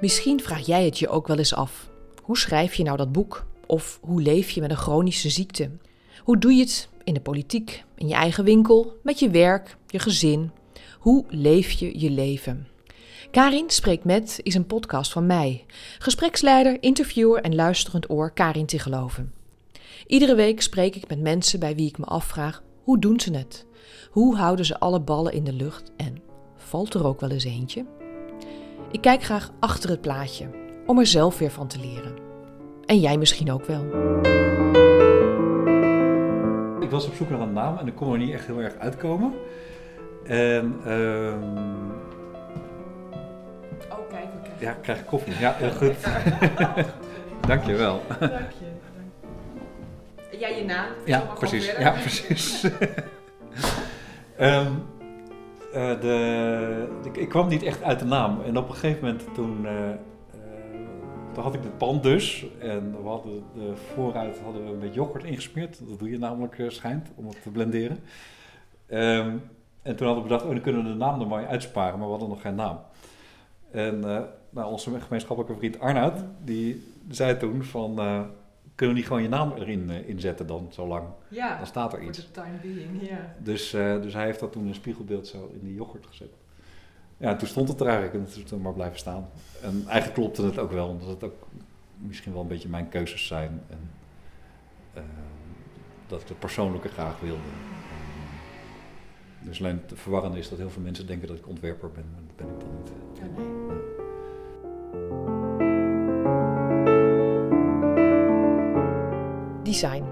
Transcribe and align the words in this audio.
Misschien 0.00 0.40
vraag 0.40 0.66
jij 0.66 0.84
het 0.84 0.98
je 0.98 1.08
ook 1.08 1.26
wel 1.26 1.38
eens 1.38 1.54
af. 1.54 1.90
Hoe 2.22 2.38
schrijf 2.38 2.74
je 2.74 2.82
nou 2.82 2.96
dat 2.96 3.12
boek? 3.12 3.46
Of 3.66 3.98
hoe 4.02 4.22
leef 4.22 4.50
je 4.50 4.60
met 4.60 4.70
een 4.70 4.76
chronische 4.76 5.30
ziekte? 5.30 5.70
Hoe 6.22 6.38
doe 6.38 6.52
je 6.52 6.60
het 6.60 6.88
in 7.04 7.14
de 7.14 7.20
politiek, 7.20 7.84
in 7.96 8.08
je 8.08 8.14
eigen 8.14 8.44
winkel, 8.44 8.98
met 9.02 9.18
je 9.18 9.30
werk, 9.30 9.76
je 9.86 9.98
gezin? 9.98 10.50
Hoe 10.98 11.24
leef 11.28 11.70
je 11.70 12.00
je 12.00 12.10
leven? 12.10 12.68
Karin 13.30 13.70
Spreekt 13.70 14.04
Met 14.04 14.40
is 14.42 14.54
een 14.54 14.66
podcast 14.66 15.12
van 15.12 15.26
mij, 15.26 15.64
gespreksleider, 15.98 16.82
interviewer 16.82 17.42
en 17.42 17.54
luisterend 17.54 18.10
oor 18.10 18.32
Karin 18.32 18.66
te 18.66 18.78
geloven. 18.78 19.32
Iedere 20.06 20.34
week 20.34 20.62
spreek 20.62 20.96
ik 20.96 21.08
met 21.08 21.20
mensen 21.20 21.60
bij 21.60 21.74
wie 21.74 21.88
ik 21.88 21.98
me 21.98 22.04
afvraag: 22.04 22.62
hoe 22.82 22.98
doen 22.98 23.20
ze 23.20 23.36
het? 23.36 23.66
Hoe 24.10 24.36
houden 24.36 24.64
ze 24.64 24.78
alle 24.78 25.00
ballen 25.00 25.32
in 25.32 25.44
de 25.44 25.52
lucht 25.52 25.90
en 25.96 26.22
valt 26.56 26.94
er 26.94 27.06
ook 27.06 27.20
wel 27.20 27.30
eens 27.30 27.44
eentje? 27.44 27.99
Ik 28.90 29.00
kijk 29.00 29.22
graag 29.22 29.50
achter 29.60 29.90
het 29.90 30.00
plaatje 30.00 30.46
om 30.86 30.98
er 30.98 31.06
zelf 31.06 31.38
weer 31.38 31.50
van 31.50 31.66
te 31.66 31.78
leren. 31.78 32.14
En 32.86 32.98
jij 32.98 33.16
misschien 33.16 33.52
ook 33.52 33.64
wel. 33.64 33.84
Ik 36.80 36.90
was 36.90 37.06
op 37.06 37.14
zoek 37.14 37.30
naar 37.30 37.40
een 37.40 37.52
naam 37.52 37.78
en 37.78 37.86
ik 37.86 37.94
kon 37.94 38.12
er 38.12 38.18
niet 38.18 38.32
echt 38.32 38.46
heel 38.46 38.58
erg 38.60 38.74
uitkomen. 38.76 39.32
En 40.24 40.76
ehm 40.84 41.58
Oh, 43.90 44.08
kijk, 44.08 44.24
we 44.32 44.40
krijgen. 44.42 44.58
ja, 44.66 44.70
ik 44.70 44.82
krijg 44.82 45.04
koffie. 45.04 45.38
Ja, 45.38 45.54
heel 45.56 45.70
goed. 45.70 45.96
Dankjewel. 47.48 48.02
Dank 48.20 48.32
je. 50.30 50.38
Jij 50.38 50.56
je 50.58 50.64
naam? 50.64 50.86
Ja, 51.04 51.18
precies. 51.20 51.72
Ja, 51.78 51.90
precies. 51.90 52.64
Ehm, 54.36 54.72
eh, 55.72 56.00
de, 56.00 56.88
ik, 57.04 57.16
ik 57.16 57.28
kwam 57.28 57.48
niet 57.48 57.62
echt 57.62 57.82
uit 57.82 57.98
de 57.98 58.04
naam. 58.04 58.40
En 58.42 58.56
op 58.56 58.68
een 58.68 58.74
gegeven 58.74 59.04
moment 59.04 59.34
toen, 59.34 59.66
eh, 59.66 59.90
eh, 59.90 59.96
had 61.34 61.54
ik 61.54 61.62
het 61.62 61.78
pand 61.78 62.02
dus. 62.02 62.46
En 62.58 63.02
we 63.02 63.08
hadden 63.08 63.42
de 63.54 63.72
vooruit 63.94 64.40
hadden 64.40 64.64
we 64.64 64.76
beetje 64.76 64.94
yoghurt 64.94 65.24
ingesmeerd. 65.24 65.88
Dat 65.88 65.98
doe 65.98 66.10
je 66.10 66.18
namelijk 66.18 66.64
schijnt, 66.68 67.08
om 67.14 67.26
het 67.26 67.42
te 67.42 67.50
blenderen. 67.50 67.98
Ehm, 68.86 69.36
en 69.82 69.96
toen 69.96 70.06
hadden 70.06 70.22
we 70.22 70.28
bedacht, 70.28 70.44
oh, 70.44 70.50
dan 70.50 70.60
kunnen 70.60 70.84
we 70.84 70.88
de 70.88 70.94
naam 70.94 71.20
er 71.20 71.26
mooi 71.26 71.44
uitsparen. 71.44 71.98
Maar 71.98 72.06
we 72.06 72.10
hadden 72.10 72.28
nog 72.28 72.40
geen 72.40 72.54
naam. 72.54 72.78
En 73.70 74.00
nou, 74.50 74.70
onze 74.70 75.00
gemeenschappelijke 75.00 75.58
vriend 75.58 75.80
Arnoud, 75.80 76.24
die 76.44 76.92
zei 77.08 77.36
toen 77.36 77.64
van... 77.64 77.98
kunnen 78.80 78.96
we 78.98 79.02
niet 79.02 79.10
gewoon 79.10 79.22
je 79.22 79.36
naam 79.36 79.52
erin 79.52 79.90
eh, 79.90 80.08
inzetten 80.08 80.46
dan, 80.46 80.68
zo 80.70 80.86
lang? 80.86 81.08
Ja, 81.28 81.56
Dan 81.56 81.66
staat 81.66 81.92
er 81.92 82.02
iets. 82.02 82.18
de 82.18 82.30
time 82.30 82.58
being, 82.62 83.08
ja. 83.08 83.34
Dus, 83.38 83.72
eh, 83.72 84.02
dus 84.02 84.14
hij 84.14 84.24
heeft 84.24 84.40
dat 84.40 84.52
toen 84.52 84.62
in 84.62 84.68
een 84.68 84.74
spiegelbeeld 84.74 85.26
zo 85.26 85.50
in 85.52 85.60
die 85.66 85.74
yoghurt 85.74 86.06
gezet. 86.06 86.30
Ja, 87.16 87.36
toen 87.36 87.48
stond 87.48 87.68
het 87.68 87.80
er 87.80 87.86
eigenlijk 87.86 88.16
en 88.16 88.24
het 88.24 88.36
is 88.36 88.44
toen 88.44 88.60
maar 88.60 88.72
blijven 88.72 88.98
staan. 88.98 89.28
En 89.62 89.82
eigenlijk 89.86 90.14
klopte 90.14 90.44
het 90.44 90.58
ook 90.58 90.72
wel, 90.72 90.88
omdat 90.88 91.08
het 91.08 91.24
ook 91.24 91.46
misschien 91.96 92.32
wel 92.32 92.42
een 92.42 92.48
beetje 92.48 92.68
mijn 92.68 92.88
keuzes 92.88 93.26
zijn. 93.26 93.62
En 93.68 93.90
eh, 94.94 95.02
dat 96.06 96.20
ik 96.20 96.28
het 96.28 96.38
persoonlijke 96.38 96.88
graag 96.88 97.20
wilde. 97.20 97.40
Dus 99.40 99.60
alleen 99.60 99.80
het 99.86 99.98
verwarrende 99.98 100.38
is 100.38 100.48
dat 100.48 100.58
heel 100.58 100.70
veel 100.70 100.82
mensen 100.82 101.06
denken 101.06 101.28
dat 101.28 101.38
ik 101.38 101.48
ontwerper 101.48 101.90
ben, 101.90 102.04
maar 102.12 102.20
dat 102.26 102.36
ben 102.36 102.54
ik 102.54 102.59
Design. 109.70 110.04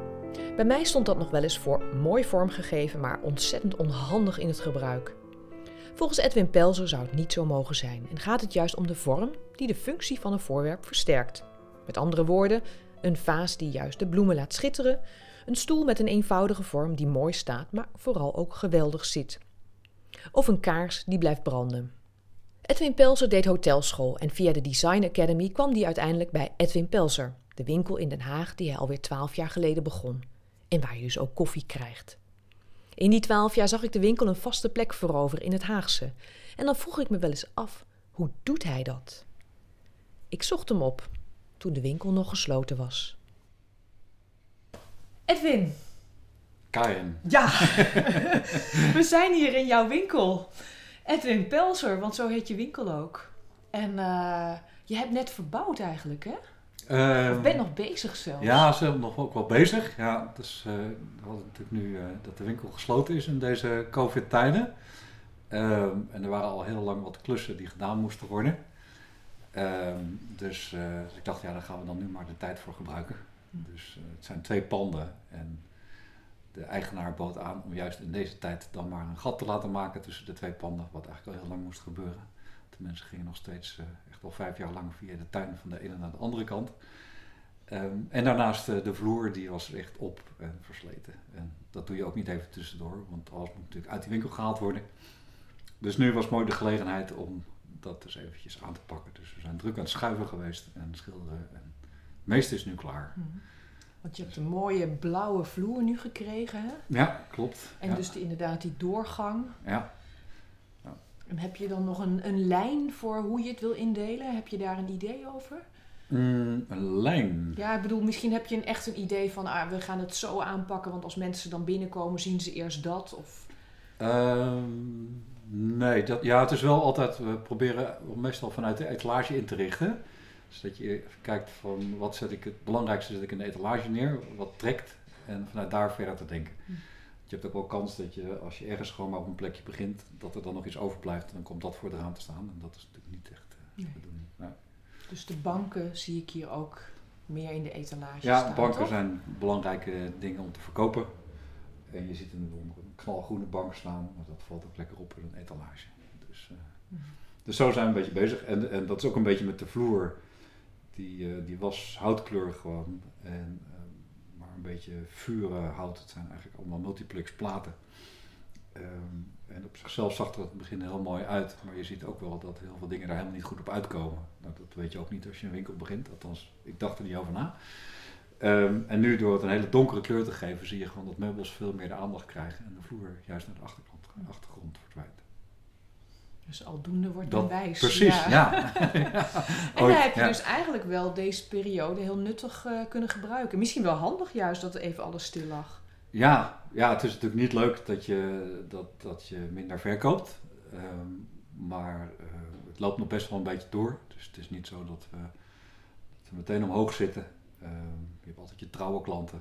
Bij 0.56 0.64
mij 0.64 0.84
stond 0.84 1.06
dat 1.06 1.18
nog 1.18 1.30
wel 1.30 1.42
eens 1.42 1.58
voor 1.58 1.82
mooi 1.84 2.24
vormgegeven, 2.24 3.00
maar 3.00 3.20
ontzettend 3.22 3.76
onhandig 3.76 4.38
in 4.38 4.48
het 4.48 4.60
gebruik. 4.60 5.14
Volgens 5.94 6.18
Edwin 6.18 6.50
Pelzer 6.50 6.88
zou 6.88 7.02
het 7.02 7.14
niet 7.14 7.32
zo 7.32 7.44
mogen 7.44 7.74
zijn 7.74 8.06
en 8.10 8.18
gaat 8.18 8.40
het 8.40 8.52
juist 8.52 8.76
om 8.76 8.86
de 8.86 8.94
vorm 8.94 9.30
die 9.54 9.66
de 9.66 9.74
functie 9.74 10.20
van 10.20 10.32
een 10.32 10.40
voorwerp 10.40 10.86
versterkt. 10.86 11.44
Met 11.86 11.96
andere 11.96 12.24
woorden, 12.24 12.62
een 13.00 13.16
vaas 13.16 13.56
die 13.56 13.70
juist 13.70 13.98
de 13.98 14.06
bloemen 14.06 14.36
laat 14.36 14.54
schitteren, 14.54 15.00
een 15.46 15.56
stoel 15.56 15.84
met 15.84 16.00
een 16.00 16.08
eenvoudige 16.08 16.62
vorm 16.62 16.94
die 16.94 17.06
mooi 17.06 17.32
staat, 17.32 17.72
maar 17.72 17.88
vooral 17.94 18.36
ook 18.36 18.54
geweldig 18.54 19.04
zit. 19.04 19.38
Of 20.32 20.48
een 20.48 20.60
kaars 20.60 21.04
die 21.06 21.18
blijft 21.18 21.42
branden. 21.42 21.92
Edwin 22.62 22.94
Pelzer 22.94 23.28
deed 23.28 23.44
hotelschool 23.44 24.18
en 24.18 24.30
via 24.30 24.52
de 24.52 24.60
Design 24.60 25.04
Academy 25.04 25.48
kwam 25.48 25.72
hij 25.72 25.84
uiteindelijk 25.84 26.30
bij 26.30 26.52
Edwin 26.56 26.88
Pelzer, 26.88 27.34
de 27.58 27.64
winkel 27.64 27.96
in 27.96 28.08
Den 28.08 28.20
Haag 28.20 28.54
die 28.54 28.68
hij 28.68 28.78
alweer 28.78 29.00
twaalf 29.00 29.34
jaar 29.34 29.50
geleden 29.50 29.82
begon. 29.82 30.22
En 30.68 30.80
waar 30.80 30.96
je 30.96 31.02
dus 31.02 31.18
ook 31.18 31.34
koffie 31.34 31.64
krijgt. 31.66 32.18
In 32.94 33.10
die 33.10 33.20
twaalf 33.20 33.54
jaar 33.54 33.68
zag 33.68 33.82
ik 33.82 33.92
de 33.92 34.00
winkel 34.00 34.26
een 34.26 34.36
vaste 34.36 34.68
plek 34.68 34.94
veroveren 34.94 35.44
in 35.44 35.52
het 35.52 35.62
Haagse. 35.62 36.12
En 36.56 36.64
dan 36.64 36.76
vroeg 36.76 37.00
ik 37.00 37.10
me 37.10 37.18
wel 37.18 37.30
eens 37.30 37.50
af, 37.54 37.84
hoe 38.10 38.30
doet 38.42 38.62
hij 38.62 38.82
dat? 38.82 39.24
Ik 40.28 40.42
zocht 40.42 40.68
hem 40.68 40.82
op 40.82 41.08
toen 41.56 41.72
de 41.72 41.80
winkel 41.80 42.12
nog 42.12 42.28
gesloten 42.28 42.76
was. 42.76 43.16
Edwin, 45.24 45.74
Karin. 46.70 47.18
ja, 47.28 47.46
we 48.98 49.02
zijn 49.02 49.34
hier 49.34 49.54
in 49.54 49.66
jouw 49.66 49.88
winkel. 49.88 50.48
Edwin 51.04 51.46
Pelzer, 51.46 52.00
want 52.00 52.14
zo 52.14 52.28
heet 52.28 52.48
je 52.48 52.54
winkel 52.54 52.92
ook. 52.92 53.30
En 53.70 53.98
eh, 53.98 54.52
je 54.84 54.96
hebt 54.96 55.10
net 55.10 55.30
verbouwd 55.30 55.78
eigenlijk, 55.78 56.24
hè? 56.24 56.36
Of 56.90 57.42
bent 57.42 57.56
nog 57.56 57.74
bezig 57.74 58.16
zelfs. 58.16 58.44
Ja, 58.44 58.72
ze 58.72 58.78
zijn 58.84 59.00
nog 59.00 59.16
ook 59.16 59.34
wel 59.34 59.46
bezig. 59.46 59.96
Ja, 59.96 60.32
dus 60.36 60.64
eh, 60.66 60.72
we 60.74 61.22
hadden 61.24 61.44
natuurlijk 61.44 61.70
nu 61.70 61.96
eh, 61.96 62.02
dat 62.22 62.38
de 62.38 62.44
winkel 62.44 62.68
gesloten 62.68 63.14
is 63.14 63.26
in 63.26 63.38
deze 63.38 63.86
COVID-tijden. 63.90 64.74
Ehm, 65.48 65.96
en 66.10 66.22
er 66.22 66.28
waren 66.28 66.48
al 66.48 66.62
heel 66.64 66.82
lang 66.82 67.02
wat 67.02 67.20
klussen 67.20 67.56
die 67.56 67.66
gedaan 67.66 67.98
moesten 67.98 68.26
worden. 68.26 68.58
Ehm, 69.50 70.04
dus, 70.36 70.72
eh, 70.72 71.02
dus 71.08 71.16
ik 71.16 71.24
dacht, 71.24 71.42
ja, 71.42 71.52
daar 71.52 71.62
gaan 71.62 71.80
we 71.80 71.86
dan 71.86 71.98
nu 71.98 72.08
maar 72.08 72.26
de 72.26 72.36
tijd 72.36 72.58
voor 72.58 72.74
gebruiken. 72.74 73.16
Dus 73.50 73.98
eh, 73.98 74.10
het 74.16 74.24
zijn 74.24 74.40
twee 74.40 74.62
panden. 74.62 75.14
En 75.28 75.60
de 76.52 76.62
eigenaar 76.62 77.14
bood 77.14 77.38
aan 77.38 77.62
om 77.64 77.74
juist 77.74 78.00
in 78.00 78.12
deze 78.12 78.38
tijd 78.38 78.68
dan 78.70 78.88
maar 78.88 79.06
een 79.06 79.18
gat 79.18 79.38
te 79.38 79.44
laten 79.44 79.70
maken 79.70 80.00
tussen 80.00 80.26
de 80.26 80.32
twee 80.32 80.52
panden. 80.52 80.88
Wat 80.90 81.06
eigenlijk 81.06 81.36
al 81.36 81.42
heel 81.42 81.52
lang 81.52 81.64
moest 81.64 81.80
gebeuren. 81.80 82.22
De 82.78 82.84
mensen 82.84 83.06
gingen 83.06 83.24
nog 83.24 83.36
steeds 83.36 83.78
eh, 83.78 83.84
echt 84.10 84.24
al 84.24 84.30
vijf 84.30 84.58
jaar 84.58 84.72
lang 84.72 84.94
via 84.94 85.16
de 85.16 85.30
tuin 85.30 85.56
van 85.56 85.70
de 85.70 85.80
ene 85.80 85.96
naar 85.96 86.10
de 86.10 86.16
andere 86.16 86.44
kant. 86.44 86.70
Ehm, 87.64 87.96
en 88.08 88.24
daarnaast 88.24 88.68
eh, 88.68 88.84
de 88.84 88.94
vloer, 88.94 89.32
die 89.32 89.50
was 89.50 89.72
echt 89.72 89.96
op 89.96 90.22
en 90.36 90.58
versleten. 90.60 91.14
En 91.34 91.52
dat 91.70 91.86
doe 91.86 91.96
je 91.96 92.04
ook 92.04 92.14
niet 92.14 92.28
even 92.28 92.50
tussendoor, 92.50 93.04
want 93.08 93.30
alles 93.30 93.48
moet 93.48 93.62
natuurlijk 93.62 93.92
uit 93.92 94.02
die 94.02 94.10
winkel 94.10 94.30
gehaald 94.30 94.58
worden. 94.58 94.82
Dus 95.78 95.96
nu 95.96 96.12
was 96.12 96.28
mooi 96.28 96.46
de 96.46 96.52
gelegenheid 96.52 97.12
om 97.12 97.44
dat 97.80 98.02
dus 98.02 98.16
eventjes 98.16 98.62
aan 98.62 98.72
te 98.72 98.80
pakken. 98.80 99.12
Dus 99.14 99.34
we 99.34 99.40
zijn 99.40 99.56
druk 99.56 99.74
aan 99.74 99.80
het 99.80 99.88
schuiven 99.88 100.28
geweest 100.28 100.68
en 100.74 100.88
schilderen. 100.94 101.48
En 101.52 101.72
het 101.80 102.24
meeste 102.24 102.54
is 102.54 102.64
nu 102.64 102.74
klaar. 102.74 103.12
Mhm. 103.16 103.26
Want 104.00 104.16
je 104.16 104.22
hebt 104.22 104.36
een 104.36 104.48
mooie 104.48 104.88
blauwe 104.88 105.44
vloer 105.44 105.82
nu 105.82 105.98
gekregen, 105.98 106.62
hè? 106.62 106.74
Ja, 106.86 107.26
klopt. 107.30 107.58
En 107.78 107.88
ja. 107.88 107.94
dus 107.94 108.10
die, 108.10 108.22
inderdaad 108.22 108.62
die 108.62 108.74
doorgang. 108.76 109.46
ja. 109.64 109.96
En 111.28 111.38
heb 111.38 111.56
je 111.56 111.68
dan 111.68 111.84
nog 111.84 111.98
een, 111.98 112.26
een 112.26 112.46
lijn 112.46 112.92
voor 112.92 113.16
hoe 113.16 113.42
je 113.42 113.48
het 113.50 113.60
wil 113.60 113.72
indelen? 113.72 114.34
Heb 114.34 114.48
je 114.48 114.58
daar 114.58 114.78
een 114.78 114.90
idee 114.90 115.24
over? 115.34 115.56
Mm, 116.06 116.64
een 116.68 117.00
lijn. 117.00 117.52
Ja, 117.56 117.76
ik 117.76 117.82
bedoel, 117.82 118.02
misschien 118.02 118.32
heb 118.32 118.46
je 118.46 118.56
een, 118.56 118.64
echt 118.64 118.86
een 118.86 119.00
idee 119.00 119.32
van... 119.32 119.46
Ah, 119.46 119.68
we 119.70 119.80
gaan 119.80 119.98
het 119.98 120.14
zo 120.14 120.40
aanpakken, 120.40 120.90
want 120.90 121.04
als 121.04 121.16
mensen 121.16 121.50
dan 121.50 121.64
binnenkomen... 121.64 122.20
zien 122.20 122.40
ze 122.40 122.52
eerst 122.52 122.82
dat, 122.82 123.14
of... 123.14 123.46
Ehm, 123.96 124.62
nee, 125.50 126.02
dat, 126.02 126.22
ja, 126.22 126.40
het 126.40 126.50
is 126.50 126.62
wel 126.62 126.82
altijd, 126.82 127.18
we 127.18 127.36
proberen 127.36 127.96
meestal 128.14 128.50
vanuit 128.50 128.76
de 128.76 128.88
etalage 128.88 129.36
in 129.36 129.44
te 129.44 129.54
richten. 129.54 130.02
Dus 130.48 130.60
dat 130.60 130.76
je 130.76 130.88
even 130.90 131.20
kijkt 131.20 131.50
van 131.50 131.98
wat 131.98 132.16
zet 132.16 132.32
ik, 132.32 132.44
het 132.44 132.64
belangrijkste 132.64 133.12
zet 133.12 133.22
ik 133.22 133.32
in 133.32 133.38
de 133.38 133.44
etalage 133.44 133.88
neer, 133.88 134.18
wat 134.36 134.52
trekt 134.56 134.96
en 135.26 135.46
vanuit 135.50 135.70
daar 135.70 135.92
verder 135.92 136.16
te 136.16 136.24
denken. 136.24 136.52
Hm. 136.66 136.72
Je 137.30 137.34
hebt 137.36 137.46
ook 137.46 137.52
wel 137.52 137.66
kans 137.66 137.96
dat 137.96 138.14
je, 138.14 138.38
als 138.38 138.58
je 138.58 138.66
ergens 138.66 138.90
gewoon 138.90 139.10
maar 139.10 139.20
op 139.20 139.26
een 139.26 139.34
plekje 139.34 139.62
begint, 139.62 140.02
dat 140.18 140.34
er 140.34 140.42
dan 140.42 140.54
nog 140.54 140.66
iets 140.66 140.78
overblijft 140.78 141.32
dan 141.32 141.42
komt 141.42 141.60
dat 141.62 141.76
voor 141.76 141.90
de 141.90 141.96
raam 141.96 142.14
te 142.14 142.20
staan. 142.20 142.50
En 142.54 142.58
dat 142.60 142.74
is 142.76 142.82
natuurlijk 142.92 143.14
niet 143.14 143.30
echt 143.30 143.46
eh, 143.48 143.56
de 143.76 143.82
Nee. 143.82 143.92
bedoeling. 143.94 144.24
Nee. 144.36 144.48
Dus 145.08 145.26
de 145.26 145.36
banken 145.36 145.96
zie 145.96 146.22
ik 146.22 146.30
hier 146.30 146.50
ook 146.50 146.80
meer 147.26 147.50
in 147.50 147.62
de 147.62 147.72
etalage 147.72 148.26
Ja, 148.26 148.38
staan, 148.38 148.54
banken 148.54 148.78
toch? 148.78 148.88
zijn 148.88 149.20
belangrijke 149.38 150.12
dingen 150.18 150.40
om 150.40 150.52
te 150.52 150.60
verkopen. 150.60 151.04
En 151.90 152.06
je 152.08 152.14
ziet 152.14 152.32
een, 152.32 152.72
knalgroene 152.94 153.44
bank 153.44 153.74
staan, 153.74 154.10
maar 154.16 154.24
dat 154.26 154.42
valt 154.46 154.64
ook 154.64 154.76
lekker 154.76 154.96
op 154.96 155.14
in 155.16 155.22
een 155.32 155.40
etalage. 155.40 155.86
Dus, 156.28 156.48
eh, 156.52 156.56
Mhm. 156.88 157.02
dus 157.44 157.56
zo 157.56 157.70
zijn 157.72 157.84
we 157.84 157.88
een 157.90 157.96
beetje 158.06 158.20
bezig. 158.20 158.44
En, 158.44 158.70
en 158.70 158.86
dat 158.86 159.02
is 159.02 159.08
ook 159.08 159.16
een 159.16 159.22
beetje 159.22 159.44
met 159.44 159.58
de 159.58 159.66
vloer. 159.66 160.16
Die, 160.94 161.34
eh, 161.36 161.44
die 161.46 161.58
was 161.58 161.96
houtkleurig 162.00 162.56
gewoon. 162.60 163.02
En, 163.22 163.60
eh, 163.64 163.67
een 164.58 164.70
beetje 164.70 164.92
vuren 165.08 165.70
hout. 165.70 165.98
Het 165.98 166.10
zijn 166.10 166.28
eigenlijk 166.28 166.58
allemaal 166.58 166.78
multiplex 166.78 167.32
platen. 167.32 167.74
Ehm, 168.72 168.86
en 169.46 169.64
op 169.64 169.76
zichzelf 169.76 170.14
zag 170.14 170.34
er 170.34 170.40
het 170.40 170.52
begin 170.52 170.82
heel 170.82 170.98
mooi 170.98 171.24
uit. 171.24 171.56
Maar 171.64 171.76
je 171.76 171.84
ziet 171.84 172.04
ook 172.04 172.20
wel 172.20 172.38
dat 172.38 172.58
heel 172.58 172.76
veel 172.78 172.88
dingen 172.88 173.06
daar 173.06 173.16
helemaal 173.16 173.36
niet 173.36 173.46
goed 173.46 173.60
op 173.60 173.68
uitkomen. 173.68 174.26
Nou, 174.38 174.54
dat 174.58 174.74
weet 174.74 174.92
je 174.92 174.98
ook 174.98 175.10
niet 175.10 175.26
als 175.26 175.40
je 175.40 175.46
een 175.46 175.52
winkel 175.52 175.74
begint. 175.74 176.10
Althans, 176.10 176.54
ik 176.62 176.80
dacht 176.80 176.98
er 176.98 177.04
niet 177.04 177.16
over 177.16 177.32
na. 177.32 177.56
Ehm, 178.38 178.80
en 178.86 179.00
nu 179.00 179.16
door 179.16 179.32
het 179.32 179.42
een 179.42 179.48
hele 179.48 179.68
donkere 179.68 180.00
kleur 180.00 180.24
te 180.24 180.32
geven, 180.32 180.66
zie 180.66 180.78
je 180.78 180.88
gewoon 180.88 181.06
dat 181.06 181.18
meubels 181.18 181.52
veel 181.52 181.72
meer 181.72 181.88
de 181.88 181.94
aandacht 181.94 182.26
krijgen. 182.26 182.64
En 182.64 182.74
de 182.74 182.82
vloer 182.82 183.20
juist 183.26 183.46
naar 183.46 183.56
de 183.56 183.62
achtergrond, 183.62 184.06
achtergrond 184.28 184.78
verdwijnt. 184.78 185.17
Dus 186.48 186.64
aldoende 186.64 187.10
wordt 187.10 187.32
men 187.32 187.48
wijs. 187.48 187.78
Precies, 187.78 188.24
ja. 188.24 188.52
En 189.74 189.86
dan 189.86 189.90
heb 189.90 190.14
je 190.14 190.22
dus 190.22 190.42
eigenlijk 190.42 190.84
wel 190.84 191.14
deze 191.14 191.48
periode 191.48 192.00
heel 192.00 192.16
nuttig 192.16 192.64
eh, 192.66 192.80
kunnen 192.88 193.08
gebruiken. 193.08 193.58
Misschien 193.58 193.82
wel 193.82 193.94
handig 193.94 194.32
juist 194.32 194.60
dat 194.60 194.74
even 194.74 195.04
alles 195.04 195.24
stil 195.24 195.46
lag. 195.46 195.82
Ja, 196.10 196.62
ja, 196.72 196.90
het 196.90 197.02
is 197.02 197.12
natuurlijk 197.12 197.40
niet 197.40 197.52
leuk 197.52 197.86
dat 197.86 198.06
je, 198.06 198.64
dat, 198.68 198.86
dat 199.02 199.28
je 199.28 199.48
minder 199.52 199.80
verkoopt. 199.80 200.38
Ehm, 200.72 201.12
maar 201.68 202.10
eh, 202.18 202.26
het 202.66 202.78
loopt 202.78 202.98
nog 202.98 203.08
best 203.08 203.28
wel 203.28 203.38
een 203.38 203.44
beetje 203.44 203.68
door. 203.70 203.98
Dus 204.14 204.26
het 204.26 204.36
is 204.36 204.50
niet 204.50 204.66
zo 204.66 204.84
dat 204.84 205.06
we, 205.10 205.16
dat 206.22 206.30
we 206.30 206.36
meteen 206.36 206.64
omhoog 206.64 206.92
zitten. 206.92 207.26
Ehm, 207.62 207.72
je 208.20 208.26
hebt 208.26 208.38
altijd 208.38 208.60
je 208.60 208.70
trouwe 208.70 209.02
klanten. 209.02 209.40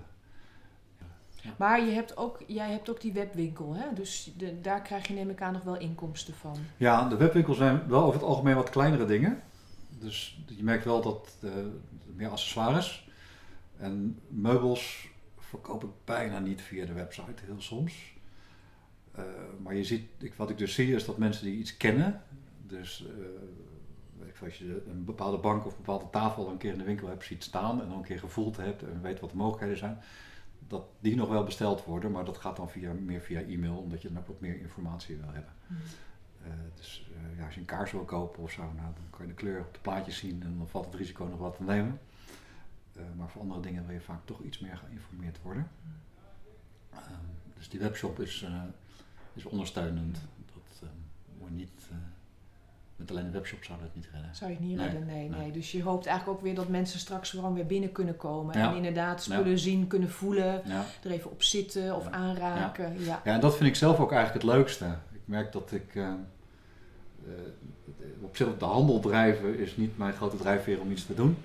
Maar 1.58 1.86
je 1.86 1.92
hebt 1.92 2.18
ook, 2.18 2.44
jij 2.48 2.72
hebt 2.72 2.90
ook 2.90 3.02
die 3.02 3.14
webwinkel, 3.14 3.76
hè? 3.76 3.94
dus 3.94 4.34
de, 4.38 4.62
daar 4.62 4.82
krijg 4.82 5.08
je 5.08 5.14
neem 5.14 5.30
ik 5.30 5.42
aan 5.42 5.54
nog 5.54 5.64
wel 5.64 5.78
inkomsten 5.78 6.34
van. 6.34 6.58
Ja, 6.78 7.10
de 7.10 7.18
webwinkels 7.18 7.58
zijn 7.58 7.88
wel 7.88 8.02
over 8.02 8.14
het 8.14 8.30
algemeen 8.30 8.56
wat 8.56 8.70
kleinere 8.70 9.06
dingen. 9.06 9.42
Dus 10.00 10.40
je 10.48 10.64
merkt 10.64 10.86
wel 10.86 11.02
dat 11.02 11.38
eh, 11.42 11.50
meer 12.16 12.30
accessoires 12.30 13.10
en 13.78 14.20
meubels 14.28 15.10
verkoop 15.38 15.84
ik 15.84 15.90
bijna 16.04 16.40
niet 16.40 16.62
via 16.62 16.86
de 16.86 16.94
website, 16.94 17.44
heel 17.46 17.62
soms. 17.62 18.16
Eh, 19.12 19.24
maar 19.64 19.76
je 19.76 19.84
ziet, 19.84 20.10
ik, 20.18 20.34
wat 20.34 20.50
ik 20.50 20.58
dus 20.58 20.74
zie 20.74 20.94
is 20.94 21.06
dat 21.06 21.18
mensen 21.18 21.46
die 21.46 21.58
iets 21.58 21.78
kennen, 21.78 22.22
dus 22.66 23.06
eh, 23.06 23.16
weet 24.20 24.30
ik 24.30 24.36
veel, 24.36 24.48
als 24.48 24.58
je 24.58 24.84
een 24.88 25.06
bepaalde 25.06 25.38
bank 25.38 25.66
of 25.66 25.72
een 25.72 25.78
bepaalde 25.78 26.10
tafel 26.12 26.50
een 26.50 26.58
keer 26.58 26.72
in 26.72 26.78
de 26.78 26.84
winkel 26.84 27.08
hebt 27.08 27.26
ziet 27.26 27.44
staan 27.44 27.82
en 27.82 27.88
dan 27.88 27.98
een 27.98 28.04
keer 28.04 28.20
gevoeld 28.20 28.58
hebt 28.58 28.84
en 28.84 29.02
weet 29.02 29.20
wat 29.20 29.30
de 29.30 29.36
mogelijkheden 29.36 29.78
zijn, 29.78 29.98
dat 30.68 30.86
die 31.00 31.16
nog 31.16 31.30
wel 31.30 31.44
besteld 31.44 31.84
worden, 31.84 32.12
maar 32.12 32.26
dat 32.26 32.38
gaat 32.38 32.56
dan 32.56 32.70
via, 32.70 32.94
meer 32.94 33.22
via 33.22 33.42
e-mail, 33.42 33.78
omdat 33.78 34.02
je 34.02 34.08
dan 34.08 34.18
ook 34.18 34.28
wat 34.28 34.40
meer 34.40 34.60
informatie 34.60 35.18
wil 35.18 35.32
hebben. 35.32 35.54
Eh, 36.44 36.52
dus 36.76 37.10
eh, 37.16 37.38
ja, 37.38 37.46
als 37.46 37.54
je 37.54 37.60
een 37.60 37.66
kaars 37.66 37.92
wil 37.92 38.04
kopen 38.04 38.44
of 38.44 38.52
zo, 38.52 38.62
nou, 38.62 38.94
dan 38.94 39.10
kan 39.10 39.22
je 39.22 39.28
de 39.28 39.38
kleur 39.38 39.60
op 39.60 39.74
de 39.74 39.80
plaatjes 39.80 40.18
zien 40.18 40.44
en 40.44 40.58
dan 40.58 40.68
valt 40.68 40.86
het 40.86 40.96
risico 40.96 41.26
nog 41.26 41.40
wat 41.40 41.56
te 41.56 41.64
nemen. 41.64 42.00
Eh, 42.94 43.04
maar 43.18 43.30
voor 43.30 43.42
andere 43.42 43.60
dingen 43.60 43.86
wil 43.86 43.94
je 43.94 44.02
vaak 44.02 44.26
toch 44.26 44.42
iets 44.42 44.60
meer 44.60 44.78
geïnformeerd 44.78 45.42
worden. 45.42 45.68
Ehm, 46.92 47.02
dus 47.56 47.70
die 47.70 47.80
webshop 47.80 48.20
is, 48.20 48.46
is 49.34 49.46
ondersteunend. 49.46 50.18
Dat 50.54 50.82
ehm, 50.90 50.98
moet 51.40 51.56
niet, 51.56 51.88
eh, 51.92 51.98
met 52.98 53.12
alleen 53.12 53.26
de 53.26 53.32
webshop 53.32 53.64
zou 53.64 53.80
dat 53.80 53.96
niet 53.96 54.08
redden. 54.14 54.36
Zou 54.36 54.50
je 54.52 54.58
het 54.58 54.66
niet 54.66 54.76
Nee, 54.78 54.86
redden? 54.86 55.06
Nee, 55.06 55.30
nee, 55.30 55.40
nee. 55.40 55.52
Dus 55.52 55.72
je 55.72 55.84
hoopt 55.84 56.06
eigenlijk 56.06 56.38
ook 56.38 56.44
weer 56.44 56.56
dat 56.56 56.68
mensen 56.68 57.00
straks 57.00 57.30
gewoon 57.30 57.54
weer 57.54 57.66
binnen 57.66 57.92
kunnen 57.92 58.18
komen. 58.18 58.58
Ja. 58.58 58.70
En 58.70 58.76
inderdaad 58.76 59.26
Ja. 59.26 59.34
spullen 59.36 59.60
zien, 59.60 59.88
kunnen 59.88 60.10
voelen, 60.10 60.62
Ja. 60.66 60.86
er 61.04 61.12
even 61.12 61.32
op 61.32 61.44
zitten 61.44 61.96
of 61.96 62.08
aanraken. 62.08 63.00
Ja. 63.04 63.22
Ja, 63.26 63.34
en 63.34 63.40
dat 63.40 63.56
vind 63.58 63.70
ik 63.70 63.76
zelf 63.76 64.00
ook 64.00 64.12
eigenlijk 64.12 64.44
het 64.44 64.54
leukste. 64.54 64.86
Ik 65.12 65.22
merk 65.26 65.52
dat 65.52 65.72
ik. 65.72 65.96
eh, 65.96 66.08
eh, 66.08 66.14
op 68.22 68.36
zich 68.38 68.58
de 68.58 68.66
handel 68.66 69.00
drijven 69.00 69.60
is 69.60 69.78
niet 69.78 69.98
mijn 69.98 70.14
grote 70.14 70.38
drijfveer 70.38 70.80
om 70.82 70.92
iets 70.92 71.06
te 71.06 71.14
doen. 71.14 71.38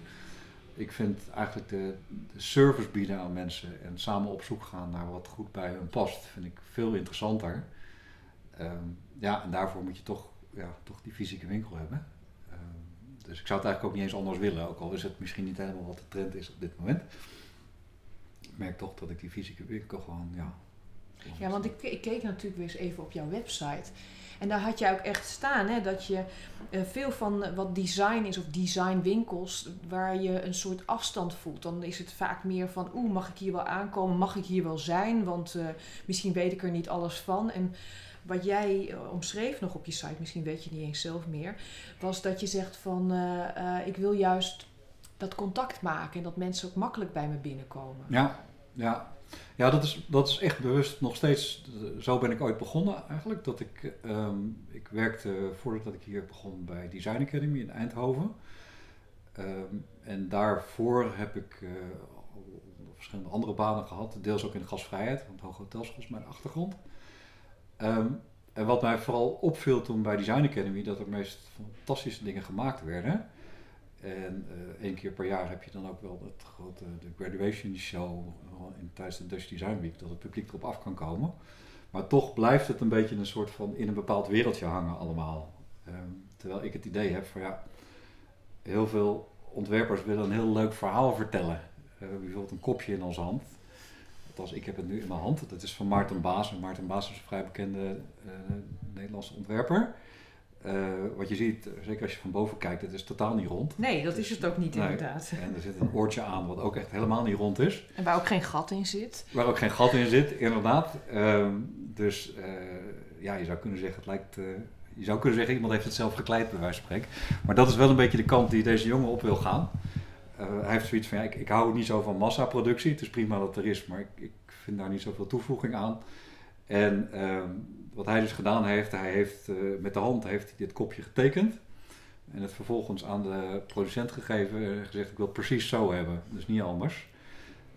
Ik 0.74 0.92
vind 0.92 1.20
eigenlijk 1.34 1.68
de, 1.68 1.94
de 2.32 2.40
service 2.40 2.88
bieden 2.88 3.18
aan 3.18 3.32
mensen 3.32 3.82
en 3.84 3.98
samen 3.98 4.32
op 4.32 4.42
zoek 4.42 4.62
gaan 4.62 4.90
naar 4.90 5.10
wat 5.10 5.28
goed 5.28 5.52
bij 5.52 5.68
hun 5.68 5.88
past, 5.88 6.24
vind 6.26 6.46
ik 6.46 6.58
veel 6.72 6.94
interessanter. 6.94 7.62
Ehm, 8.56 8.76
ja, 9.18 9.42
en 9.42 9.50
daarvoor 9.50 9.82
moet 9.82 9.96
je 9.96 10.02
toch, 10.02 10.26
ja, 10.54 10.76
toch 10.82 11.02
die 11.02 11.12
fysieke 11.12 11.46
winkel 11.46 11.76
hebben. 11.76 12.06
Ehm, 12.50 13.26
dus 13.26 13.40
ik 13.40 13.46
zou 13.46 13.58
het 13.60 13.68
eigenlijk 13.68 13.84
ook 13.84 13.94
niet 13.94 14.02
eens 14.02 14.14
anders 14.14 14.38
willen, 14.38 14.68
ook 14.68 14.78
al 14.78 14.92
is 14.92 15.02
het 15.02 15.18
misschien 15.18 15.44
niet 15.44 15.56
helemaal 15.56 15.86
wat 15.86 15.98
de 15.98 16.08
trend 16.08 16.34
is 16.34 16.50
op 16.50 16.60
dit 16.60 16.78
moment. 16.78 17.02
Ik 18.40 18.58
merk 18.58 18.78
toch 18.78 18.94
dat 18.94 19.10
ik 19.10 19.20
die 19.20 19.30
fysieke 19.30 19.64
winkel 19.64 20.00
gewoon, 20.00 20.32
ja. 20.34 20.54
Ja, 21.38 21.48
want 21.48 21.64
ik, 21.64 21.82
ik 21.82 22.00
keek 22.00 22.22
natuurlijk 22.22 22.56
weer 22.56 22.68
eens 22.68 22.76
even 22.76 23.02
op 23.02 23.12
jouw 23.12 23.28
website. 23.28 23.90
En 24.38 24.48
daar 24.48 24.60
had 24.60 24.78
jij 24.78 24.92
ook 24.92 24.98
echt 24.98 25.28
staan 25.28 25.68
hè, 25.68 25.80
dat 25.80 26.06
je 26.06 26.24
eh, 26.70 26.80
veel 26.82 27.10
van 27.10 27.44
eh, 27.44 27.54
wat 27.54 27.74
design 27.74 28.24
is 28.24 28.38
of 28.38 28.44
designwinkels, 28.44 29.68
waar 29.88 30.22
je 30.22 30.42
een 30.42 30.54
soort 30.54 30.86
afstand 30.86 31.34
voelt. 31.34 31.62
Dan 31.62 31.82
is 31.82 31.98
het 31.98 32.12
vaak 32.12 32.44
meer 32.44 32.68
van, 32.68 32.90
oeh, 32.94 33.12
mag 33.12 33.28
ik 33.28 33.38
hier 33.38 33.52
wel 33.52 33.66
aankomen? 33.66 34.16
Mag 34.16 34.36
ik 34.36 34.44
hier 34.44 34.62
wel 34.62 34.78
zijn? 34.78 35.24
Want 35.24 35.54
eh, 35.54 35.66
misschien 36.04 36.32
weet 36.32 36.52
ik 36.52 36.62
er 36.62 36.70
niet 36.70 36.88
alles 36.88 37.18
van. 37.18 37.50
En 37.50 37.74
wat 38.22 38.44
jij 38.44 38.90
eh, 38.90 39.12
omschreef 39.12 39.60
nog 39.60 39.74
op 39.74 39.86
je 39.86 39.92
site, 39.92 40.16
misschien 40.18 40.42
weet 40.42 40.64
je 40.64 40.70
niet 40.72 40.82
eens 40.82 41.00
zelf 41.00 41.26
meer, 41.26 41.54
was 42.00 42.22
dat 42.22 42.40
je 42.40 42.46
zegt 42.46 42.76
van, 42.76 43.12
eh, 43.12 43.78
eh, 43.78 43.86
ik 43.86 43.96
wil 43.96 44.12
juist 44.12 44.66
dat 45.16 45.34
contact 45.34 45.82
maken 45.82 46.16
en 46.16 46.22
dat 46.22 46.36
mensen 46.36 46.68
ook 46.68 46.74
makkelijk 46.74 47.12
bij 47.12 47.28
me 47.28 47.36
binnenkomen. 47.36 48.06
Ja, 48.08 48.44
ja. 48.72 49.12
ja 49.56 49.70
dat, 49.70 49.82
is, 49.82 50.06
dat 50.08 50.28
is 50.28 50.38
echt 50.38 50.58
bewust 50.58 51.00
nog 51.00 51.16
steeds. 51.16 51.64
Zo 52.00 52.18
ben 52.18 52.30
ik 52.30 52.40
ooit 52.40 52.58
begonnen 52.58 53.08
eigenlijk. 53.08 53.44
Dat 53.44 53.60
ik, 53.60 53.94
ehm, 54.02 54.38
ik 54.68 54.88
werkte 54.88 55.50
voordat 55.60 55.94
ik 55.94 56.02
hier 56.02 56.24
begon 56.24 56.64
bij 56.64 56.88
Design 56.88 57.22
Academy 57.22 57.60
in 57.60 57.70
Eindhoven. 57.70 58.34
Ehm, 59.32 59.76
en 60.02 60.28
daarvoor 60.28 61.12
heb 61.16 61.36
ik 61.36 61.64
verschillende 62.94 63.30
andere 63.30 63.54
banen 63.54 63.86
gehad. 63.86 64.18
Deels 64.20 64.44
ook 64.44 64.54
in 64.54 64.60
de 64.60 64.66
gasvrijheid, 64.66 65.26
want 65.26 65.40
Hoge 65.40 65.62
Hotelschool 65.62 66.02
is 66.02 66.08
mijn 66.08 66.26
achtergrond. 66.26 66.74
Ehm, 67.82 68.06
en 68.52 68.66
wat 68.66 68.82
mij 68.82 68.98
vooral 68.98 69.28
opviel 69.28 69.82
toen 69.82 70.02
bij 70.02 70.16
Design 70.16 70.44
Academy, 70.44 70.82
dat 70.82 70.98
er 70.98 71.08
meest 71.08 71.38
fantastische 71.74 72.24
dingen 72.24 72.42
gemaakt 72.42 72.84
werden. 72.84 73.26
En 74.00 74.46
eh, 74.48 74.84
één 74.84 74.94
keer 74.94 75.10
per 75.10 75.26
jaar 75.26 75.48
heb 75.48 75.62
je 75.62 75.70
dan 75.70 75.88
ook 75.88 76.02
wel 76.02 76.32
grote 76.54 76.84
de 77.00 77.24
graduation 77.24 77.76
show 77.76 78.26
in, 78.78 78.90
tijdens 78.92 79.18
de 79.18 79.26
Dutch 79.26 79.48
Design 79.48 79.80
Week, 79.80 79.98
dat 79.98 80.08
het 80.08 80.18
publiek 80.18 80.48
erop 80.48 80.64
af 80.64 80.82
kan 80.82 80.94
komen. 80.94 81.34
Maar 81.90 82.06
toch 82.06 82.34
blijft 82.34 82.68
het 82.68 82.80
een 82.80 82.88
beetje 82.88 83.16
een 83.16 83.26
soort 83.26 83.50
van 83.50 83.76
in 83.76 83.88
een 83.88 83.94
bepaald 83.94 84.28
wereldje 84.28 84.64
hangen 84.64 84.98
allemaal. 84.98 85.52
Ehm, 85.84 86.10
terwijl 86.36 86.64
ik 86.64 86.72
het 86.72 86.84
idee 86.84 87.12
heb 87.12 87.26
van 87.26 87.40
ja, 87.40 87.62
heel 88.62 88.86
veel 88.86 89.28
ontwerpers 89.48 90.04
willen 90.04 90.24
een 90.24 90.32
heel 90.32 90.52
leuk 90.52 90.72
verhaal 90.72 91.14
vertellen. 91.14 91.60
We 91.74 91.98
hebben 91.98 92.20
bijvoorbeeld 92.20 92.50
een 92.52 92.60
kopje 92.60 92.92
in 92.92 93.02
onze 93.02 93.20
hand. 93.20 93.42
Althans, 94.36 94.52
ik 94.52 94.64
heb 94.66 94.76
het 94.76 94.88
nu 94.88 95.00
in 95.00 95.08
mijn 95.08 95.20
hand. 95.20 95.42
Dat 95.50 95.62
is 95.62 95.74
van 95.74 95.88
Maarten 95.88 96.20
Baas. 96.20 96.50
En 96.52 96.60
Maarten 96.60 96.86
Baas 96.86 97.10
is 97.10 97.16
een 97.16 97.22
vrij 97.26 97.44
bekende 97.44 97.96
eh, 98.26 98.32
Nederlandse 98.94 99.34
ontwerper. 99.36 99.94
Eh, 100.62 100.74
wat 101.16 101.28
je 101.28 101.34
ziet, 101.34 101.68
zeker 101.86 102.02
als 102.02 102.12
je 102.12 102.18
van 102.18 102.30
boven 102.30 102.58
kijkt, 102.58 102.82
het 102.82 102.92
is 102.92 103.04
totaal 103.04 103.34
niet 103.34 103.46
rond. 103.48 103.78
Nee, 103.78 104.04
dat 104.04 104.16
is 104.16 104.30
het 104.30 104.44
ook 104.44 104.56
niet 104.56 104.74
Nee. 104.74 104.90
inderdaad. 104.90 105.32
En 105.42 105.54
er 105.54 105.60
zit 105.60 105.80
een 105.80 105.90
oortje 105.92 106.22
aan 106.22 106.46
wat 106.46 106.58
ook 106.60 106.76
echt 106.76 106.90
helemaal 106.90 107.22
niet 107.22 107.36
rond 107.36 107.58
is. 107.58 107.86
En 107.94 108.04
waar 108.04 108.16
ook 108.16 108.26
geen 108.26 108.42
gat 108.42 108.70
in 108.70 108.86
zit. 108.86 109.26
Waar 109.32 109.46
ook 109.46 109.58
geen 109.58 109.70
gat 109.70 109.92
in 109.92 110.06
zit, 110.06 110.30
inderdaad. 110.32 110.94
Ehm, 111.10 111.52
dus 111.74 112.34
eh, 112.34 112.44
ja, 113.18 113.34
je 113.34 113.44
zou 113.44 113.58
kunnen 113.58 113.78
zeggen, 113.78 113.96
het 113.96 114.06
lijkt... 114.06 114.38
eh, 114.38 114.44
je 114.94 115.04
zou 115.04 115.18
kunnen 115.18 115.36
zeggen, 115.38 115.54
iemand 115.54 115.72
heeft 115.72 115.84
het 115.84 115.94
zelf 115.94 116.14
gekleid, 116.14 116.50
bij 116.50 116.60
wijze 116.60 116.80
van 116.80 116.84
spreken. 116.84 117.08
Maar 117.46 117.54
dat 117.54 117.68
is 117.68 117.76
wel 117.76 117.90
een 117.90 117.96
beetje 117.96 118.16
de 118.16 118.24
kant 118.24 118.50
die 118.50 118.62
deze 118.62 118.86
jongen 118.86 119.08
op 119.08 119.22
wil 119.22 119.36
gaan. 119.36 119.70
Eh, 120.42 120.60
hij 120.62 120.72
heeft 120.72 120.86
zoiets 120.86 121.08
van, 121.08 121.18
ja, 121.18 121.24
ik, 121.24 121.34
ik 121.34 121.48
hou 121.48 121.74
niet 121.74 121.86
zo 121.86 122.00
van 122.00 122.16
massaproductie. 122.16 122.90
Het 122.90 123.00
is 123.00 123.10
prima 123.10 123.38
dat 123.38 123.56
er 123.56 123.66
is, 123.66 123.86
maar 123.86 124.00
ik, 124.14 124.30
vind 124.46 124.78
daar 124.78 124.88
niet 124.88 125.02
zoveel 125.02 125.26
toevoeging 125.26 125.74
aan. 125.74 126.00
En 126.66 127.08
ehm, 127.12 127.48
wat 127.92 128.06
hij 128.06 128.20
dus 128.20 128.32
gedaan 128.32 128.64
heeft, 128.64 128.90
hij 128.90 129.12
heeft 129.12 129.48
eh, 129.48 129.56
met 129.80 129.94
de 129.94 130.00
hand 130.00 130.24
heeft 130.24 130.48
hij 130.48 130.56
dit 130.56 130.72
kopje 130.72 131.02
getekend. 131.02 131.58
En 132.30 132.42
het 132.42 132.52
vervolgens 132.52 133.04
aan 133.04 133.22
de 133.22 133.62
producent 133.66 134.12
gegeven 134.12 134.64
en 134.64 134.84
gezegd, 134.84 135.10
ik 135.10 135.16
wil 135.16 135.26
het 135.26 135.34
precies 135.34 135.68
zo 135.68 135.92
hebben. 135.92 136.22
Dus 136.28 136.46
niet 136.46 136.60
anders. 136.60 137.08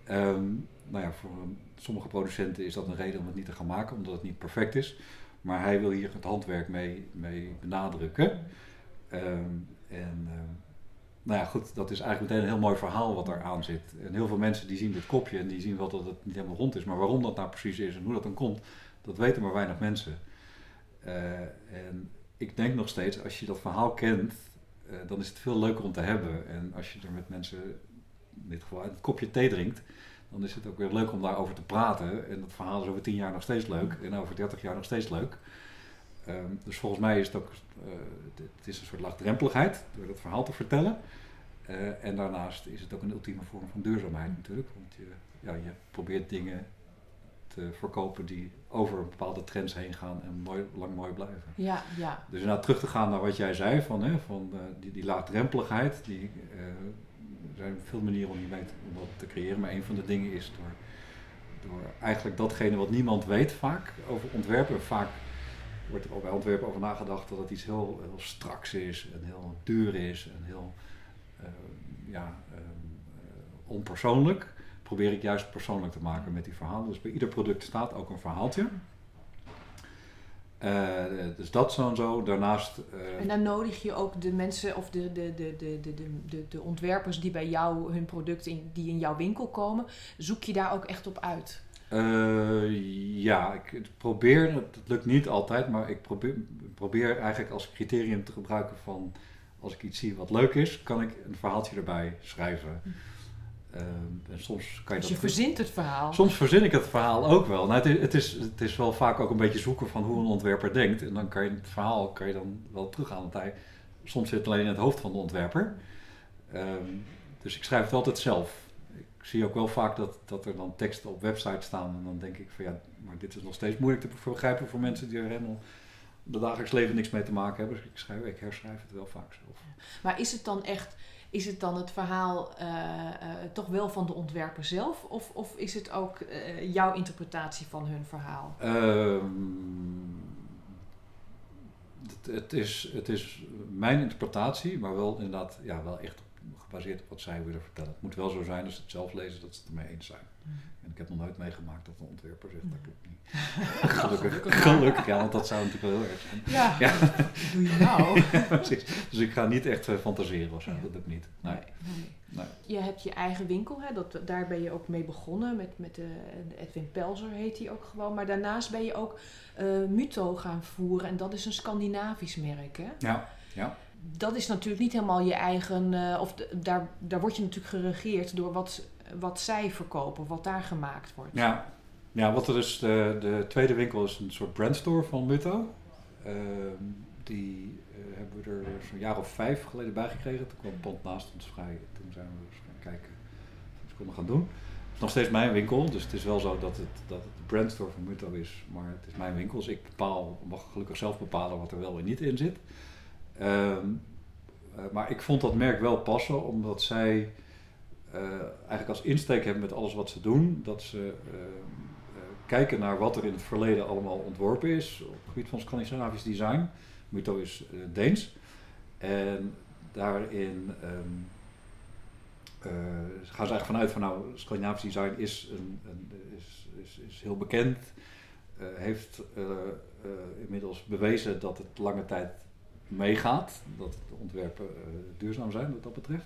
Ehm, 0.03 0.43
nou 0.87 1.03
ja, 1.03 1.11
voor 1.11 1.29
um, 1.29 1.57
sommige 1.75 2.07
producenten 2.07 2.65
is 2.65 2.73
dat 2.73 2.87
een 2.87 2.95
reden 2.95 3.19
om 3.19 3.25
het 3.25 3.35
niet 3.35 3.45
te 3.45 3.51
gaan 3.51 3.65
maken, 3.65 3.95
omdat 3.95 4.13
het 4.13 4.23
niet 4.23 4.37
perfect 4.37 4.75
is. 4.75 4.99
Maar 5.41 5.61
hij 5.61 5.79
wil 5.79 5.89
hier 5.89 6.13
het 6.13 6.23
handwerk 6.23 6.67
mee, 6.67 7.07
mee 7.11 7.55
benadrukken. 7.59 8.39
Ehm, 9.09 9.49
en 9.87 10.27
nou 11.25 11.39
ja, 11.39 11.45
goed, 11.45 11.75
dat 11.75 11.91
is 11.91 11.99
eigenlijk 11.99 12.31
meteen 12.31 12.47
een 12.47 12.53
heel 12.53 12.67
mooi 12.67 12.77
verhaal 12.77 13.15
wat 13.15 13.27
eraan 13.27 13.63
zit. 13.63 13.93
En 14.05 14.13
heel 14.13 14.27
veel 14.27 14.37
mensen 14.37 14.67
die 14.67 14.77
zien 14.77 14.91
dit 14.91 15.05
kopje 15.05 15.37
en 15.37 15.47
die 15.47 15.61
zien 15.61 15.77
wel 15.77 15.89
dat 15.89 16.05
het 16.05 16.25
niet 16.25 16.35
helemaal 16.35 16.55
rond 16.55 16.75
is. 16.75 16.83
Maar 16.83 16.97
waarom 16.97 17.21
dat 17.21 17.35
nou 17.35 17.49
precies 17.49 17.79
is 17.79 17.95
en 17.95 18.03
hoe 18.03 18.13
dat 18.13 18.23
dan 18.23 18.33
komt, 18.33 18.59
dat 19.01 19.17
weten 19.17 19.41
maar 19.41 19.53
weinig 19.53 19.79
mensen. 19.79 20.17
Eh, 20.99 21.39
en 21.71 22.11
ik 22.37 22.57
denk 22.57 22.75
nog 22.75 22.89
steeds, 22.89 23.23
als 23.23 23.39
je 23.39 23.45
dat 23.45 23.59
verhaal 23.59 23.93
kent, 23.93 24.33
eh, 24.89 24.95
dan 25.07 25.19
is 25.19 25.27
het 25.27 25.39
veel 25.39 25.59
leuker 25.59 25.83
om 25.83 25.91
te 25.91 26.01
hebben. 26.01 26.47
En 26.47 26.71
als 26.75 26.93
je 26.93 26.99
er 27.07 27.11
met 27.11 27.29
mensen, 27.29 27.63
in 28.43 28.49
dit 28.49 28.61
geval 28.61 28.83
het 28.83 29.01
kopje 29.01 29.31
thee 29.31 29.49
drinkt, 29.49 29.81
dan 30.29 30.43
is 30.43 30.53
het 30.53 30.67
ook 30.67 30.77
weer 30.77 30.93
leuk 30.93 31.11
om 31.11 31.21
daarover 31.21 31.55
te 31.55 31.61
praten. 31.61 32.29
En 32.29 32.39
dat 32.39 32.53
verhaal 32.53 32.81
is 32.81 32.87
over 32.87 33.01
tien 33.01 33.15
jaar 33.15 33.31
nog 33.31 33.43
steeds 33.43 33.67
leuk 33.67 33.97
en 34.01 34.13
over 34.13 34.35
dertig 34.35 34.61
jaar 34.61 34.75
nog 34.75 34.85
steeds 34.85 35.09
leuk. 35.09 35.37
Ehm, 36.25 36.35
dus 36.63 36.77
volgens 36.77 37.01
mij 37.01 37.19
is 37.19 37.27
het 37.27 37.35
ook, 37.35 37.51
eh, 37.85 37.91
het- 38.35 38.67
is 38.67 38.79
een 38.79 38.85
soort 38.85 39.01
laagdrempeligheid 39.01 39.83
door 39.95 40.07
dat 40.07 40.19
verhaal 40.19 40.43
te 40.43 40.53
vertellen. 40.53 40.97
Eh, 41.65 42.03
en 42.05 42.15
daarnaast 42.15 42.65
is 42.65 42.81
het 42.81 42.93
ook 42.93 43.01
een 43.01 43.11
ultieme 43.11 43.41
vorm 43.49 43.67
van 43.71 43.81
duurzaamheid 43.81 44.31
natuurlijk. 44.37 44.67
Want 44.73 44.93
je, 44.97 45.07
ja, 45.39 45.53
je 45.53 45.71
probeert 45.91 46.29
dingen 46.29 46.65
te 47.47 47.69
verkopen 47.79 48.25
die 48.25 48.51
over 48.67 48.97
bepaalde 49.07 49.43
trends 49.43 49.73
heen 49.75 49.93
gaan 49.93 50.21
en 50.23 50.41
mooi, 50.43 50.63
lang 50.77 50.95
mooi 50.95 51.11
blijven. 51.13 51.43
Ja, 51.55 51.83
ja. 51.97 52.23
Dus 52.29 52.39
inderdaad 52.39 52.63
terug 52.63 52.79
te 52.79 52.87
gaan 52.87 53.09
naar 53.09 53.21
wat 53.21 53.37
jij 53.37 53.53
zei, 53.53 53.81
van, 53.81 54.03
hè, 54.03 54.17
van 54.19 54.49
eh, 54.53 54.59
die, 54.79 54.91
die 54.91 55.05
laagdrempeligheid. 55.05 56.01
Die, 56.05 56.31
er 56.57 56.73
zijn 57.57 57.77
veel 57.89 57.99
manieren 58.01 58.29
om, 58.29 58.37
mee 58.49 58.65
te, 58.65 58.73
om 58.89 58.95
dat 58.99 59.07
te 59.17 59.25
creëren, 59.27 59.59
maar 59.59 59.71
een 59.71 59.83
van 59.83 59.95
de 59.95 60.05
dingen 60.05 60.31
is 60.31 60.51
door, 60.57 60.71
door 61.71 61.81
eigenlijk 62.01 62.37
datgene 62.37 62.75
wat 62.75 62.89
niemand 62.89 63.25
weet 63.25 63.51
vaak 63.51 63.93
over 64.07 64.29
ontwerpen. 64.31 64.81
Vaak 64.81 65.07
wordt 65.89 66.05
er 66.05 66.13
ook 66.13 66.21
bij 66.21 66.31
ontwerpen 66.31 66.67
over 66.67 66.79
nagedacht 66.79 67.29
dat 67.29 67.37
het 67.37 67.49
iets 67.49 67.65
heel, 67.65 67.99
heel 68.01 68.19
straks 68.19 68.73
is 68.73 69.09
en 69.13 69.23
heel 69.23 69.57
duur 69.63 69.95
is 69.95 70.29
en 70.37 70.43
heel 70.43 70.73
eh, 71.39 71.47
ja, 72.05 72.35
ehm, 72.51 72.61
eh, 72.61 73.71
onpersoonlijk. 73.71 74.53
Probeer 74.83 75.11
ik 75.11 75.21
juist 75.21 75.51
persoonlijk 75.51 75.93
te 75.93 76.01
maken 76.01 76.33
met 76.33 76.43
die 76.43 76.53
verhalen. 76.53 76.87
Dus 76.87 77.01
bij 77.01 77.11
ieder 77.11 77.27
product 77.27 77.63
staat 77.63 77.93
ook 77.93 78.09
een 78.09 78.19
verhaaltje. 78.19 78.67
Uh, 80.63 81.03
dus 81.37 81.51
dat 81.51 81.73
zo 81.73 81.89
en 81.89 81.95
zo. 81.95 82.23
Daarnaast. 82.23 82.77
Uh, 82.93 83.19
en 83.19 83.27
dan 83.27 83.41
nodig 83.41 83.81
je 83.81 83.93
ook 83.93 84.21
de 84.21 84.31
mensen 84.31 84.75
of 84.75 84.89
de, 84.89 85.11
de, 85.11 85.33
de, 85.33 85.55
de, 85.57 85.79
de, 85.81 85.93
de, 86.29 86.45
de 86.49 86.61
ontwerpers 86.61 87.19
die 87.19 87.31
bij 87.31 87.47
jou 87.47 87.93
hun 87.93 88.05
product 88.05 88.45
in, 88.45 88.69
die 88.73 88.89
in 88.89 88.99
jouw 88.99 89.15
winkel 89.15 89.47
komen, 89.47 89.85
zoek 90.17 90.43
je 90.43 90.53
daar 90.53 90.73
ook 90.73 90.85
echt 90.85 91.07
op 91.07 91.19
uit? 91.19 91.61
Uh, 91.95 93.23
ja, 93.23 93.53
ik 93.53 93.81
probeer, 93.97 94.53
het 94.53 94.79
lukt 94.85 95.05
niet 95.05 95.27
altijd, 95.27 95.69
maar 95.69 95.89
ik 95.89 96.01
probeer, 96.01 96.35
probeer 96.73 97.17
eigenlijk 97.17 97.51
als 97.51 97.71
criterium 97.71 98.23
te 98.23 98.31
gebruiken 98.31 98.75
van 98.83 99.13
als 99.59 99.73
ik 99.73 99.83
iets 99.83 99.99
zie 99.99 100.15
wat 100.15 100.29
leuk 100.29 100.53
is, 100.53 100.83
kan 100.83 101.01
ik 101.01 101.09
een 101.25 101.35
verhaaltje 101.35 101.75
erbij 101.75 102.17
schrijven. 102.21 102.81
Hm. 102.83 102.89
Ehm, 103.75 104.31
en 104.31 104.43
soms 104.43 104.81
kan 104.83 104.95
je 104.95 105.01
dus 105.01 105.11
je 105.11 105.17
verzint 105.17 105.57
het 105.57 105.69
verhaal? 105.69 106.13
Soms 106.13 106.33
verzin 106.33 106.63
ik 106.63 106.71
het 106.71 106.87
verhaal 106.87 107.27
ook 107.27 107.47
wel. 107.47 107.67
Nou, 107.67 107.81
het, 107.81 107.85
is, 107.85 108.01
het, 108.01 108.13
is, 108.13 108.31
het 108.31 108.61
is 108.61 108.75
wel 108.75 108.93
vaak 108.93 109.19
ook 109.19 109.29
een 109.29 109.37
beetje 109.37 109.59
zoeken 109.59 109.89
van 109.89 110.03
hoe 110.03 110.19
een 110.19 110.25
ontwerper 110.25 110.73
denkt. 110.73 111.01
En 111.01 111.13
dan 111.13 111.27
kan 111.27 111.43
je 111.43 111.49
het 111.49 111.67
verhaal 111.67 112.11
kan 112.11 112.27
je 112.27 112.33
dan 112.33 112.59
wel 112.71 112.89
teruggaan. 112.89 113.21
Want 113.21 113.33
hij, 113.33 113.53
soms 114.03 114.29
zit 114.29 114.37
het 114.37 114.47
alleen 114.47 114.59
in 114.59 114.67
het 114.67 114.77
hoofd 114.77 114.99
van 114.99 115.11
de 115.11 115.17
ontwerper. 115.17 115.75
Ehm, 116.51 116.83
dus 117.41 117.57
ik 117.57 117.63
schrijf 117.63 117.83
het 117.83 117.93
altijd 117.93 118.17
zelf. 118.17 118.64
Ik 119.25 119.31
zie 119.31 119.45
ook 119.45 119.53
wel 119.53 119.67
vaak 119.67 119.95
dat, 119.95 120.17
dat 120.25 120.45
er 120.45 120.55
dan 120.55 120.75
teksten 120.75 121.09
op 121.09 121.21
websites 121.21 121.65
staan. 121.65 121.95
En 121.95 122.03
dan 122.03 122.19
denk 122.19 122.37
ik 122.37 122.49
van 122.49 122.65
ja, 122.65 122.79
maar 122.97 123.17
dit 123.17 123.35
is 123.35 123.43
nog 123.43 123.53
steeds 123.53 123.77
moeilijk 123.77 124.03
te 124.03 124.29
begrijpen 124.29 124.67
voor 124.67 124.79
mensen 124.79 125.09
die 125.09 125.17
er 125.17 125.27
helemaal 125.27 125.59
de 126.23 126.39
dagelijks 126.39 126.71
leven 126.71 126.95
niks 126.95 127.09
mee 127.09 127.23
te 127.23 127.31
maken 127.31 127.57
hebben. 127.57 127.75
Dus 127.75 127.85
ik, 127.85 127.97
schrijf, 127.97 128.23
ik 128.23 128.39
herschrijf 128.39 128.81
het 128.81 128.91
wel 128.91 129.05
vaak 129.05 129.33
zelf. 129.33 129.59
Maar 130.03 130.19
is 130.19 130.31
het 130.31 130.43
dan 130.43 130.63
echt 130.63 130.95
is 131.29 131.45
het 131.45 131.59
dan 131.59 131.75
het 131.75 131.91
verhaal 131.91 132.53
uh, 132.61 132.65
uh, 132.65 133.09
toch 133.53 133.67
wel 133.67 133.89
van 133.89 134.05
de 134.05 134.13
ontwerper 134.13 134.63
zelf? 134.63 135.03
Of, 135.03 135.31
of 135.33 135.55
is 135.55 135.73
het 135.73 135.91
ook 135.91 136.19
uh, 136.19 136.73
jouw 136.73 136.93
interpretatie 136.93 137.67
van 137.67 137.85
hun 137.85 138.05
verhaal? 138.05 138.55
Um, 138.63 140.23
het, 142.07 142.35
het, 142.35 142.53
is, 142.53 142.91
het 142.93 143.09
is 143.09 143.43
mijn 143.69 143.99
interpretatie, 143.99 144.79
maar 144.79 144.95
wel 144.95 145.15
inderdaad 145.15 145.59
ja, 145.63 145.83
wel 145.83 145.99
echt 145.99 146.21
gebaseerd 146.57 147.01
op 147.01 147.09
wat 147.09 147.21
zij 147.21 147.43
willen 147.43 147.61
vertellen. 147.61 147.91
Het 147.91 148.01
moet 148.01 148.15
wel 148.15 148.29
zo 148.29 148.43
zijn 148.43 148.65
als 148.65 148.75
ze 148.75 148.81
het 148.81 148.91
zelf 148.91 149.13
lezen 149.13 149.41
dat 149.41 149.55
ze 149.55 149.61
het 149.61 149.69
ermee 149.69 149.87
eens 149.87 150.05
zijn. 150.05 150.27
Mm. 150.41 150.53
En 150.83 150.91
ik 150.91 150.97
heb 150.97 151.09
nog 151.09 151.17
nooit 151.17 151.37
meegemaakt 151.37 151.85
dat 151.85 151.95
een 151.99 152.07
ontwerper 152.07 152.49
zegt 152.49 152.63
dat 152.63 152.81
klopt 152.81 153.07
niet. 153.07 153.19
gelukkig, 154.01 154.61
gelukkig, 154.63 155.05
ja, 155.05 155.17
want 155.17 155.31
dat 155.31 155.47
zou 155.47 155.65
natuurlijk 155.65 155.93
wel 155.93 156.01
heel 156.01 156.11
erg 156.11 156.21
zijn. 156.21 156.41
Ja, 156.45 156.75
ja. 156.79 156.99
wat 156.99 157.51
doe 157.53 157.63
je 157.63 157.77
nou? 157.79 158.21
Precies. 158.61 158.85
Dus 159.09 159.19
ik 159.19 159.31
ga 159.31 159.45
niet 159.45 159.65
echt 159.65 159.87
uh, 159.87 159.97
fantaseren 159.97 160.55
of 160.55 160.61
zo, 160.61 160.71
ja. 160.71 160.77
dat 160.81 160.91
doe 160.91 161.01
ik 161.01 161.07
niet. 161.07 161.27
Nee. 161.41 161.53
Nee, 161.53 161.63
nee. 162.29 162.45
Je 162.65 162.79
hebt 162.79 163.03
je 163.03 163.13
eigen 163.13 163.47
winkel, 163.47 163.81
hè? 163.81 163.93
Dat, 163.93 164.19
daar 164.25 164.47
ben 164.47 164.61
je 164.61 164.71
ook 164.71 164.87
mee 164.87 165.03
begonnen, 165.03 165.55
met, 165.55 165.77
met 165.77 165.95
de, 165.95 166.07
Edwin 166.57 166.91
Pelzer 166.91 167.29
heet 167.29 167.57
hij 167.57 167.71
ook 167.71 167.83
gewoon. 167.83 168.13
Maar 168.13 168.25
daarnaast 168.25 168.71
ben 168.71 168.83
je 168.83 168.93
ook 168.93 169.19
uh, 169.59 169.87
Muto 169.87 170.35
gaan 170.35 170.63
voeren 170.63 171.07
en 171.07 171.17
dat 171.17 171.33
is 171.33 171.45
een 171.45 171.53
Scandinavisch 171.53 172.35
merk, 172.35 172.77
hè? 172.77 172.89
Ja, 172.99 173.29
ja 173.53 173.77
dat 174.17 174.35
is 174.35 174.47
natuurlijk 174.47 174.81
niet 174.81 174.93
helemaal 174.93 175.21
je 175.21 175.33
eigen. 175.33 175.93
Uh, 175.93 176.17
of 176.21 176.33
daar, 176.51 176.87
daar 176.99 177.19
word 177.19 177.35
je 177.35 177.41
natuurlijk 177.41 177.69
geregeerd 177.69 178.35
door 178.35 178.53
wat 178.53 178.87
wat 179.19 179.39
zij 179.39 179.71
verkopen, 179.71 180.27
wat 180.27 180.43
daar 180.43 180.61
gemaakt 180.61 181.15
wordt. 181.15 181.31
Ja, 181.33 181.73
ja 182.11 182.33
wat 182.33 182.47
er 182.47 182.57
is, 182.57 182.79
de, 182.79 183.17
de 183.19 183.45
tweede 183.47 183.73
winkel 183.73 184.03
is 184.03 184.19
een 184.19 184.31
soort 184.31 184.53
brandstore 184.53 185.03
van 185.03 185.25
Mutto. 185.25 185.73
Uh, 186.25 186.33
die 187.23 187.79
uh, 187.91 188.17
hebben 188.17 188.43
we 188.43 188.49
er 188.49 188.65
zo'n 188.89 188.99
jaar 188.99 189.17
of 189.17 189.27
vijf 189.27 189.63
geleden 189.63 189.93
bij 189.93 190.09
gekregen. 190.09 190.47
Toen 190.47 190.57
kwam 190.59 190.79
pand 190.79 191.03
naast 191.03 191.31
ons 191.33 191.47
vrij. 191.47 191.77
Toen 191.93 192.11
zijn 192.13 192.25
we 192.25 192.45
dus 192.49 192.57
gaan 192.65 192.91
kijken 192.91 193.09
wat 193.81 193.89
we 193.89 193.95
konden 193.95 194.15
gaan 194.15 194.25
doen. 194.25 194.47
Het 194.49 194.93
is 194.93 194.99
nog 194.99 195.09
steeds 195.09 195.29
mijn 195.29 195.51
winkel, 195.51 195.89
dus 195.89 196.03
het 196.03 196.13
is 196.13 196.23
wel 196.23 196.39
zo 196.39 196.57
dat 196.59 196.77
het, 196.77 196.87
dat 197.07 197.17
het 197.23 197.37
de 197.37 197.43
brandstore 197.45 197.91
van 197.91 198.03
Mutto 198.03 198.31
is. 198.31 198.63
Maar 198.73 198.89
het 198.89 199.07
is 199.07 199.15
mijn 199.15 199.35
winkel, 199.35 199.57
dus 199.57 199.67
ik 199.67 199.83
bepaal, 199.83 200.39
mag 200.49 200.65
gelukkig 200.71 200.97
zelf 200.97 201.19
bepalen 201.19 201.57
wat 201.57 201.71
er 201.71 201.79
wel 201.79 201.97
en 201.97 202.05
niet 202.05 202.21
in 202.21 202.37
zit. 202.37 202.57
Um, 203.41 204.01
uh, 204.77 204.83
maar 204.91 205.11
ik 205.11 205.21
vond 205.21 205.41
dat 205.41 205.55
merk 205.55 205.81
wel 205.81 205.97
passen, 205.97 206.43
omdat 206.43 206.81
zij 206.81 207.31
uh, 208.13 208.21
eigenlijk 208.57 208.89
als 208.89 209.01
insteek 209.01 209.43
hebben 209.43 209.61
met 209.61 209.73
alles 209.73 209.93
wat 209.93 210.09
ze 210.09 210.21
doen, 210.21 210.61
dat 210.63 210.81
ze 210.81 211.13
uh, 211.27 211.39
kijken 212.45 212.79
naar 212.79 212.97
wat 212.97 213.15
er 213.15 213.25
in 213.25 213.31
het 213.31 213.41
verleden 213.41 213.87
allemaal 213.87 214.17
ontworpen 214.17 214.69
is 214.69 215.01
op 215.01 215.13
het 215.13 215.27
gebied 215.27 215.49
van 215.49 215.59
Scandinavisch 215.59 216.23
design. 216.23 216.69
Muto 217.09 217.37
is 217.37 217.65
Deens. 217.93 218.35
En 218.97 219.53
daarin 219.91 220.73
um, 220.83 221.27
gaan 223.23 223.47
ze 223.47 223.53
eigenlijk 223.53 223.65
vanuit 223.65 223.91
van 223.91 224.01
nou, 224.01 224.23
Scandinavisch 224.33 224.81
design 224.81 225.13
is, 225.17 225.49
een, 225.51 225.79
een, 225.85 226.11
is, 226.37 226.67
is, 226.83 226.99
is, 227.07 227.21
heel 227.21 227.37
bekend, 227.37 227.77
heeft 228.75 229.21
inmiddels 230.41 230.85
bewezen 230.85 231.39
dat 231.39 231.57
het 231.57 231.77
lange 231.77 232.05
tijd 232.05 232.44
meegaat, 232.87 233.61
dat 233.77 233.91
de 233.91 234.15
ontwerpen 234.19 234.67
duurzaam 235.17 235.51
zijn 235.51 235.71
wat 235.71 235.83
dat 235.83 235.93
betreft. 235.93 236.25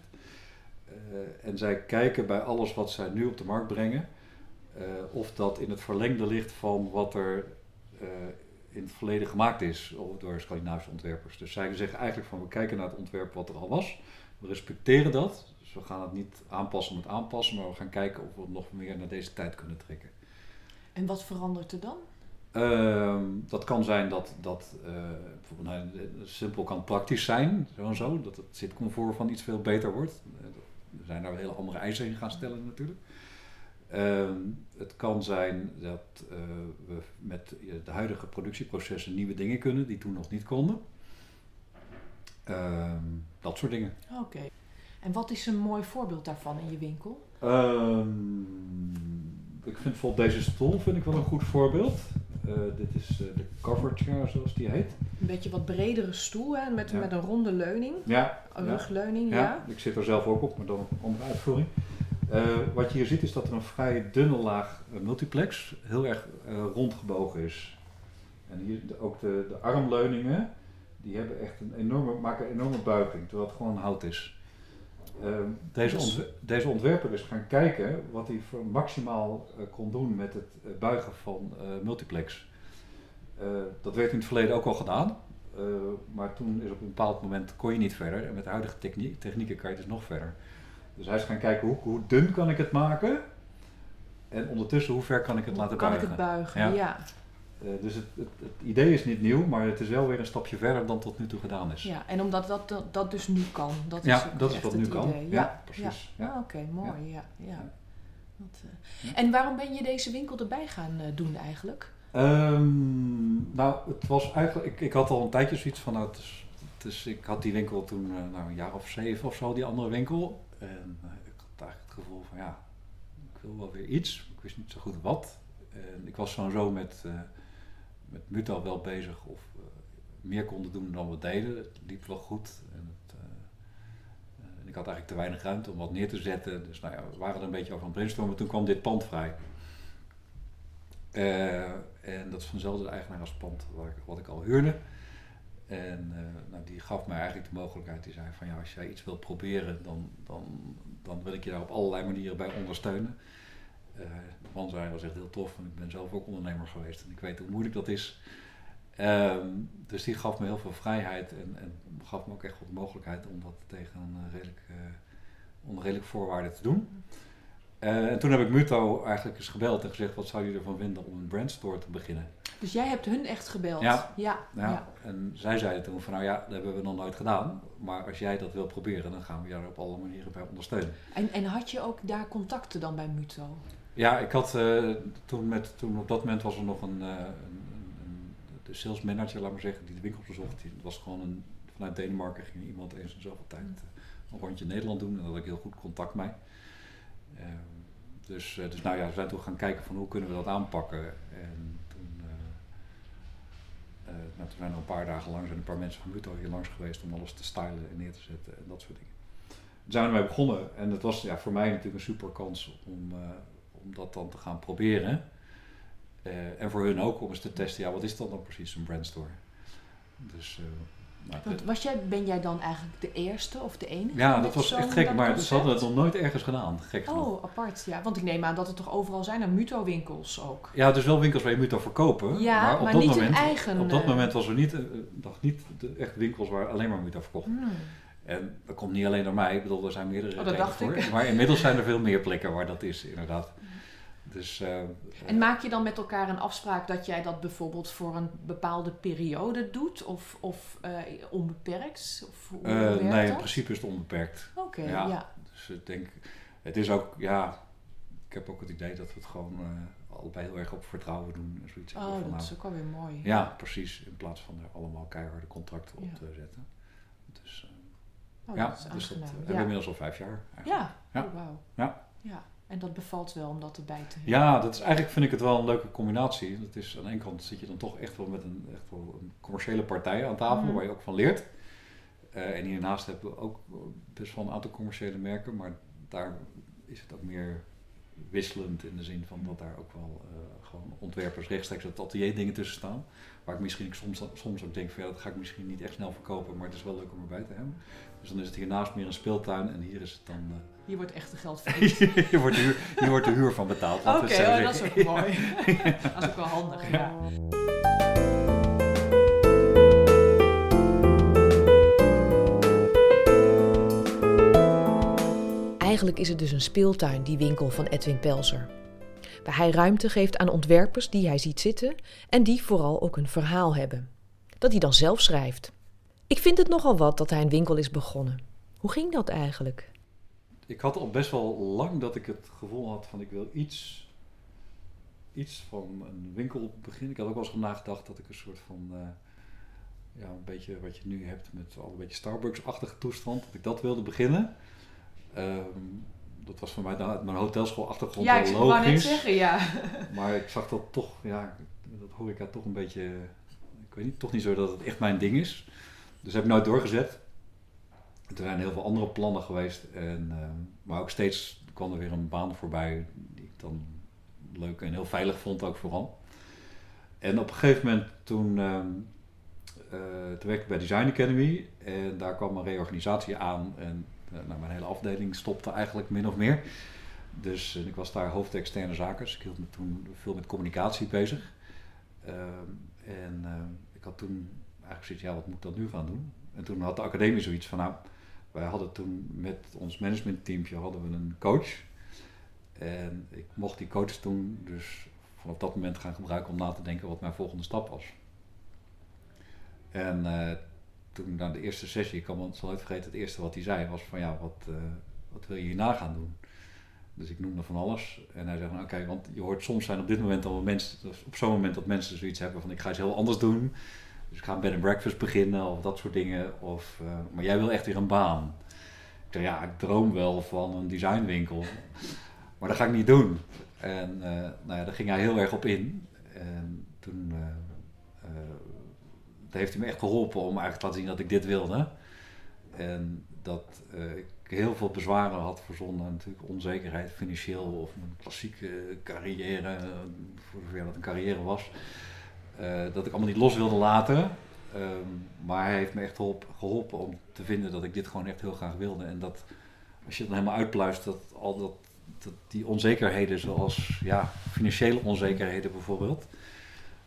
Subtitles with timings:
[0.87, 4.09] Uh, en zij kijken bij alles wat zij nu op de markt brengen,
[4.77, 7.45] uh, of dat in het verlengde ligt van wat er
[8.69, 11.37] in het verleden gemaakt is door Scandinavische ontwerpers.
[11.37, 14.01] Dus zij zeggen eigenlijk van we kijken naar het ontwerp wat er al was,
[14.37, 17.89] we respecteren dat, dus we gaan het niet aanpassen om het aanpassen, maar we gaan
[17.89, 20.09] kijken of we het nog meer naar deze tijd kunnen trekken.
[20.93, 21.97] En wat verandert er dan?
[22.53, 23.15] Uh,
[23.47, 24.91] dat kan zijn dat, dat uh,
[25.61, 25.89] nou,
[26.23, 30.23] simpel kan praktisch zijn, zo en zo, dat het zitcomfort van iets veel beter wordt
[30.97, 32.99] er zijn daar hele andere eisen in gaan stellen natuurlijk.
[33.93, 34.29] Uh,
[34.77, 36.23] het kan zijn dat
[36.85, 40.79] we met de huidige productieprocessen nieuwe dingen kunnen die toen nog niet konden.
[42.49, 42.93] Uh,
[43.41, 43.93] dat soort dingen.
[44.21, 44.39] Oké.
[44.99, 47.27] En wat is een mooi voorbeeld daarvan in je winkel?
[47.39, 48.39] Ehm,
[49.63, 51.99] ik vind bijvoorbeeld deze stoel vind ik wel een goed voorbeeld.
[52.49, 54.91] Uh, dit is uh, de cover chair zoals die heet.
[55.21, 56.69] Een beetje wat bredere stoel hè?
[56.69, 57.95] Met, met een ronde leuning.
[58.05, 58.43] Ja.
[58.53, 59.63] Een rugleuning, ja.
[59.67, 61.67] Ik zit er zelf ook op, maar dan onder uitvoering.
[62.33, 66.27] Uh, wat je hier ziet is dat er een vrij dunne laag multiplex heel erg
[66.73, 67.77] rondgebogen is.
[68.49, 70.49] En hier de, ook de, de armleuningen,
[70.97, 74.38] die hebben echt een enorme, maken een enorme buiging, terwijl het gewoon hout is.
[75.23, 80.15] Ehm, deze, dus- deze, ontwerper is gaan kijken wat hij voor maximaal uh, kon doen
[80.15, 82.47] met het uh, buigen van uh, multiplex.
[83.81, 85.17] dat werd in het verleden ook al gedaan,
[86.11, 88.27] maar toen is op een bepaald moment kon je niet verder.
[88.27, 90.35] En met de huidige techniek, technieken kan je dus nog verder.
[90.95, 93.19] Dus hij is gaan kijken hoe, hoe dun kan ik het maken
[94.29, 95.99] en ondertussen hoe ver kan ik het laten buigen.
[95.99, 96.97] Kan ik het buigen, ja.
[97.61, 100.25] Uh, dus het, het, het, idee is niet nieuw, maar het is wel weer een
[100.25, 101.83] stapje verder dan tot nu toe gedaan is.
[101.83, 103.71] Ja, en omdat dat, dat, dat dus nu kan.
[103.87, 105.09] Dat ja, is dat is wat nu kan.
[105.09, 106.13] Ja, ja, precies.
[106.15, 106.27] Ja.
[106.27, 107.11] Ah, Oké, okay, mooi.
[107.11, 107.23] Ja.
[107.35, 107.71] Ja,
[108.35, 109.11] dat, uh.
[109.15, 111.91] En waarom ben je deze winkel erbij gaan uh, doen eigenlijk?
[112.15, 116.17] Um, nou, het was eigenlijk, ik, ik had al een tijdje zoiets van, nou, het
[116.17, 116.45] is,
[116.77, 119.65] het is, ik had die winkel toen nou, een jaar of zeven of zo, die
[119.65, 120.45] andere winkel.
[120.57, 122.59] En ik had eigenlijk het gevoel van, ja,
[123.33, 124.29] ik wil wel weer iets.
[124.35, 125.37] Ik wist niet zo goed wat.
[125.73, 127.03] En ik was zo met
[128.09, 129.41] met Muta wel bezig of
[130.21, 131.57] meer konden doen dan we deden.
[131.57, 132.61] Het liep wel goed.
[132.71, 133.25] En het, eh,
[134.39, 136.65] eh, ik had eigenlijk te weinig ruimte om wat neer te zetten.
[136.65, 138.35] Dus nou ja, we waren er een beetje over aan het brainstormen.
[138.35, 139.35] Toen kwam dit pand vrij.
[141.11, 143.67] Eh, en dat is van dezelfde eigenaar als pand
[144.05, 144.75] wat ik al huurde.
[145.69, 148.03] En eh, nou, die gaf mij eigenlijk de mogelijkheid.
[148.03, 151.49] Die zei van ja, als jij iets wilt proberen, dan, dan, dan wil ik je
[151.49, 153.17] daar op allerlei manieren bij ondersteunen.
[154.41, 157.11] De man zei, was echt heel tof, want ik ben zelf ook ondernemer geweest en
[157.11, 158.21] ik weet hoe moeilijk dat is.
[158.95, 159.47] Ehm,
[159.87, 163.27] dus die gaf me heel veel vrijheid en, en gaf me ook echt wat mogelijkheid
[163.27, 164.75] om dat tegen een redelijk, uh,
[165.63, 167.03] onder redelijke voorwaarden te doen.
[167.79, 170.77] Uh, en toen heb ik Muto eigenlijk eens gebeld en gezegd, wat zou je ervan
[170.77, 172.27] vinden om een brandstore te beginnen?
[172.59, 173.81] Dus jij hebt hun echt gebeld?
[173.81, 174.13] Ja.
[174.15, 174.39] ja.
[174.55, 174.69] ja.
[174.69, 174.87] ja.
[175.03, 177.61] En zij zeiden toen van, nou ja, dat hebben we nog nooit gedaan.
[177.77, 180.93] Maar als jij dat wil proberen, dan gaan we jou op alle manieren bij ondersteunen.
[181.13, 183.57] En, en had je ook daar contacten dan bij Muto?
[183.93, 187.07] Ja, ik had uh, toen, met, toen op dat moment was er nog een, uh,
[187.07, 187.61] een,
[188.05, 190.61] een de sales manager, laat maar zeggen, die de winkel bezocht.
[190.61, 191.43] Die was gewoon een,
[191.73, 195.09] vanuit Denemarken ging iemand eens in zoveel tijd uh, een rondje Nederland doen.
[195.09, 196.29] En daar had ik heel goed contact mee.
[197.37, 197.47] Ehm,
[198.25, 201.05] dus, dus nou ja, we zijn toen gaan kijken van hoe kunnen we dat aanpakken.
[201.33, 202.21] En toen,
[204.05, 206.49] nou, toen zijn er een paar dagen lang zijn een paar mensen van Muto hier
[206.49, 209.13] langs geweest om alles te stylen en neer te zetten en dat soort dingen.
[209.83, 212.79] Toen zijn we ermee begonnen en het was ja, voor mij natuurlijk een super kans
[212.85, 213.13] om,
[213.83, 215.23] om dat dan te gaan proberen.
[216.23, 218.75] Uh, en voor hun ook om eens te testen, ja, wat is dat dan precies,
[218.75, 219.29] een brandstore?
[220.17, 224.17] Dus, uh, Want was jij, ben jij dan eigenlijk de eerste of de enige?
[224.17, 226.79] Ja, dat was echt gek, maar ze hadden het nog nooit ergens gedaan.
[226.81, 227.43] Gek oh, genoeg.
[227.43, 228.01] apart, ja.
[228.01, 230.69] Want ik neem aan dat het toch overal zijn, aan Muto-winkels ook.
[230.73, 232.39] Ja, dus wel winkels waar je Muto verkopen.
[232.39, 233.79] Ja, maar, op maar dat niet moment, een eigen...
[233.79, 234.75] Op dat uh, moment was er niet,
[235.21, 237.45] nog niet de, echt winkels waar alleen maar Muto verkocht.
[237.45, 237.71] hmm.
[238.25, 240.65] En dat komt niet alleen door mij, ik bedoel, er zijn meerdere Oh, dat redenen
[240.65, 240.95] dacht voor.
[240.95, 241.11] ik.
[241.11, 243.51] Maar inmiddels zijn er veel meer plekken waar dat is, inderdaad.
[244.31, 244.81] Dus, uh,
[245.25, 248.91] En maak je dan met elkaar een afspraak dat jij dat bijvoorbeeld voor een bepaalde
[248.91, 250.03] periode doet?
[250.03, 250.97] Of, of uh,
[251.29, 252.25] onbeperkt?
[252.27, 253.29] Of hoe uh, werkt nee, dat?
[253.29, 254.49] in principe is het onbeperkt.
[254.55, 255.07] Oké, okay, ja.
[255.07, 255.31] ja.
[255.51, 256.09] Dus ik denk,
[256.61, 257.59] het is ook, ja,
[258.27, 259.59] ik heb ook het idee dat we het gewoon
[260.09, 261.59] allebei heel erg op vertrouwen doen.
[261.63, 261.95] En zoiets.
[261.95, 263.21] Oh, van, dat nou, is ook alweer mooi.
[263.23, 264.03] Ja, precies.
[264.03, 266.17] In plaats van er allemaal keiharde contracten op Ja.
[266.17, 266.67] te zetten.
[267.41, 267.73] Dus,
[268.49, 270.39] Oh, ja, dat is dus dat hebben we inmiddels al vijf jaar.
[270.55, 270.91] eigenlijk.
[271.11, 271.21] Ja.
[271.21, 271.61] Oh, wauw.
[271.75, 272.07] Ja.
[272.21, 272.43] ja.
[272.69, 274.33] En dat bevalt wel om dat erbij te hebben.
[274.33, 276.59] Ja, dat is, eigenlijk vind ik het wel een leuke combinatie.
[276.59, 278.81] Dat is, aan de ene kant zit je dan toch echt wel met een, echt
[278.89, 280.73] wel een commerciële partij aan tafel, Mhm.
[280.73, 281.43] waar je ook van leert.
[282.31, 283.59] Eh, en hiernaast hebben we ook
[284.13, 285.71] best wel een aantal commerciële merken, maar
[286.09, 286.37] daar
[286.85, 287.63] is het ook meer
[288.29, 292.35] wisselend in de zin van dat daar ook wel eh, gewoon ontwerpers rechtstreeks het atelier
[292.35, 293.05] dingen tussen staan.
[293.43, 295.93] Waar ik misschien soms, soms ook denk van ja, dat ga ik misschien niet echt
[295.93, 297.75] snel verkopen, maar het is wel leuk om erbij te hebben.
[298.21, 300.35] Dus dan is het hiernaast meer een speeltuin en hier is het dan...
[300.51, 300.57] eh,
[300.89, 301.97] Hier wordt echt een geld verdiend.
[302.29, 303.99] hier, wordt de huur, hier wordt de huur van betaald.
[303.99, 305.23] Oké, oh, dat is ook mooi.
[306.13, 306.91] dat is ook wel handig.
[306.91, 307.11] Ja.
[315.77, 318.67] Eigenlijk is het dus een speeltuin, die winkel van Edwin Pelzer.
[319.43, 321.95] Waar hij ruimte geeft aan ontwerpers die hij ziet zitten
[322.29, 324.09] en die vooral ook een verhaal hebben.
[324.57, 325.71] Dat hij dan zelf schrijft.
[326.27, 328.39] Ik vind het nogal wat dat hij een winkel is begonnen.
[328.77, 329.89] Hoe ging dat eigenlijk?
[330.69, 334.07] Ik had al best wel lang dat ik het gevoel had van ik wil iets,
[335.33, 337.11] iets van een winkel beginnen.
[337.11, 338.99] Ik had ook wel eens nagedacht dat ik een soort van, uh,
[340.13, 343.63] ja, een beetje wat je nu hebt met al een beetje Starbucks-achtige toestand, dat ik
[343.63, 344.55] dat wilde beginnen.
[345.37, 346.05] Um,
[346.45, 348.69] dat was voor mij uit mijn hotelschoolachtergrond ja, wel ik logisch.
[348.69, 349.59] wou net zeggen, ja.
[350.15, 353.03] Maar ik zag dat toch, ja, dat ik toch een beetje,
[353.89, 355.67] ik weet niet, toch niet zo dat het echt mijn ding is.
[356.21, 357.19] Dus heb ik nooit doorgezet.
[358.37, 359.83] Er zijn heel veel andere plannen geweest.
[359.93, 360.37] En, uh,
[360.83, 363.85] maar ook steeds kwam er weer een baan voorbij die ik dan
[364.53, 366.17] leuk en heel veilig vond ook vooral.
[367.19, 368.79] En op een gegeven moment toen, uh,
[370.41, 371.67] werkte ik bij Design Academy.
[371.83, 373.73] En daar kwam een reorganisatie aan.
[373.77, 376.63] En nou, mijn hele afdeling stopte eigenlijk min of meer.
[377.33, 379.25] Dus ik was daar hoofd externe zaken.
[379.25, 381.51] Dus ik hield me toen veel met communicatie bezig.
[382.25, 382.69] Ehm,
[383.05, 383.45] en
[383.93, 386.31] ik had toen eigenlijk zoiets, ja wat moet ik dan nu gaan doen?
[386.55, 387.93] En toen had de academie zoiets van, nou,
[388.59, 391.87] wij hadden toen met ons managementteampje hadden we een coach.
[392.79, 396.81] En ik mocht die coach toen dus vanaf dat moment gaan gebruiken om na te
[396.81, 398.03] denken wat mijn volgende stap was.
[399.91, 400.51] En uh,
[401.11, 403.63] toen na de eerste sessie, ik kan me zal nooit vergeten, het eerste wat hij
[403.63, 404.75] zei was van ja, wat, uh,
[405.31, 406.35] wat wil je hierna gaan doen?
[407.13, 408.21] Dus ik noemde van alles.
[408.33, 411.09] En hij zei van oké, want je hoort soms zijn op dit moment al mensen,
[411.25, 413.73] op zo'n moment dat mensen zoiets hebben van ik ga iets heel anders doen.
[414.29, 416.61] Dus ik ga een bed and breakfast beginnen of dat soort dingen.
[416.61, 418.55] Of, uh, maar jij wil echt weer een baan.
[419.27, 421.63] Ik zei, ja, ik droom wel van een designwinkel.
[422.57, 423.37] Maar dat ga ik niet doen.
[423.79, 424.23] En uh,
[424.63, 426.07] nou ja, daar ging hij heel erg op in.
[426.33, 428.29] En toen uh,
[429.49, 431.87] heeft hij me echt geholpen om eigenlijk te laten zien dat ik dit wilde.
[432.75, 433.81] En dat
[434.15, 436.11] ik heel veel bezwaren had verzonnen.
[436.11, 439.77] Natuurlijk onzekerheid financieel of mijn klassieke carrière,
[440.35, 441.71] voor zover dat een carrière was.
[442.59, 444.31] Uh, dat ik allemaal niet los wilde laten.
[444.75, 446.19] Um, maar hij heeft me echt
[446.57, 449.03] geholpen om te vinden dat ik dit gewoon echt heel graag wilde.
[449.03, 449.43] En dat
[450.05, 455.71] als je het dan helemaal uitpluist, dat al dat, die onzekerheden, zoals ja, financiële onzekerheden
[455.71, 456.25] bijvoorbeeld,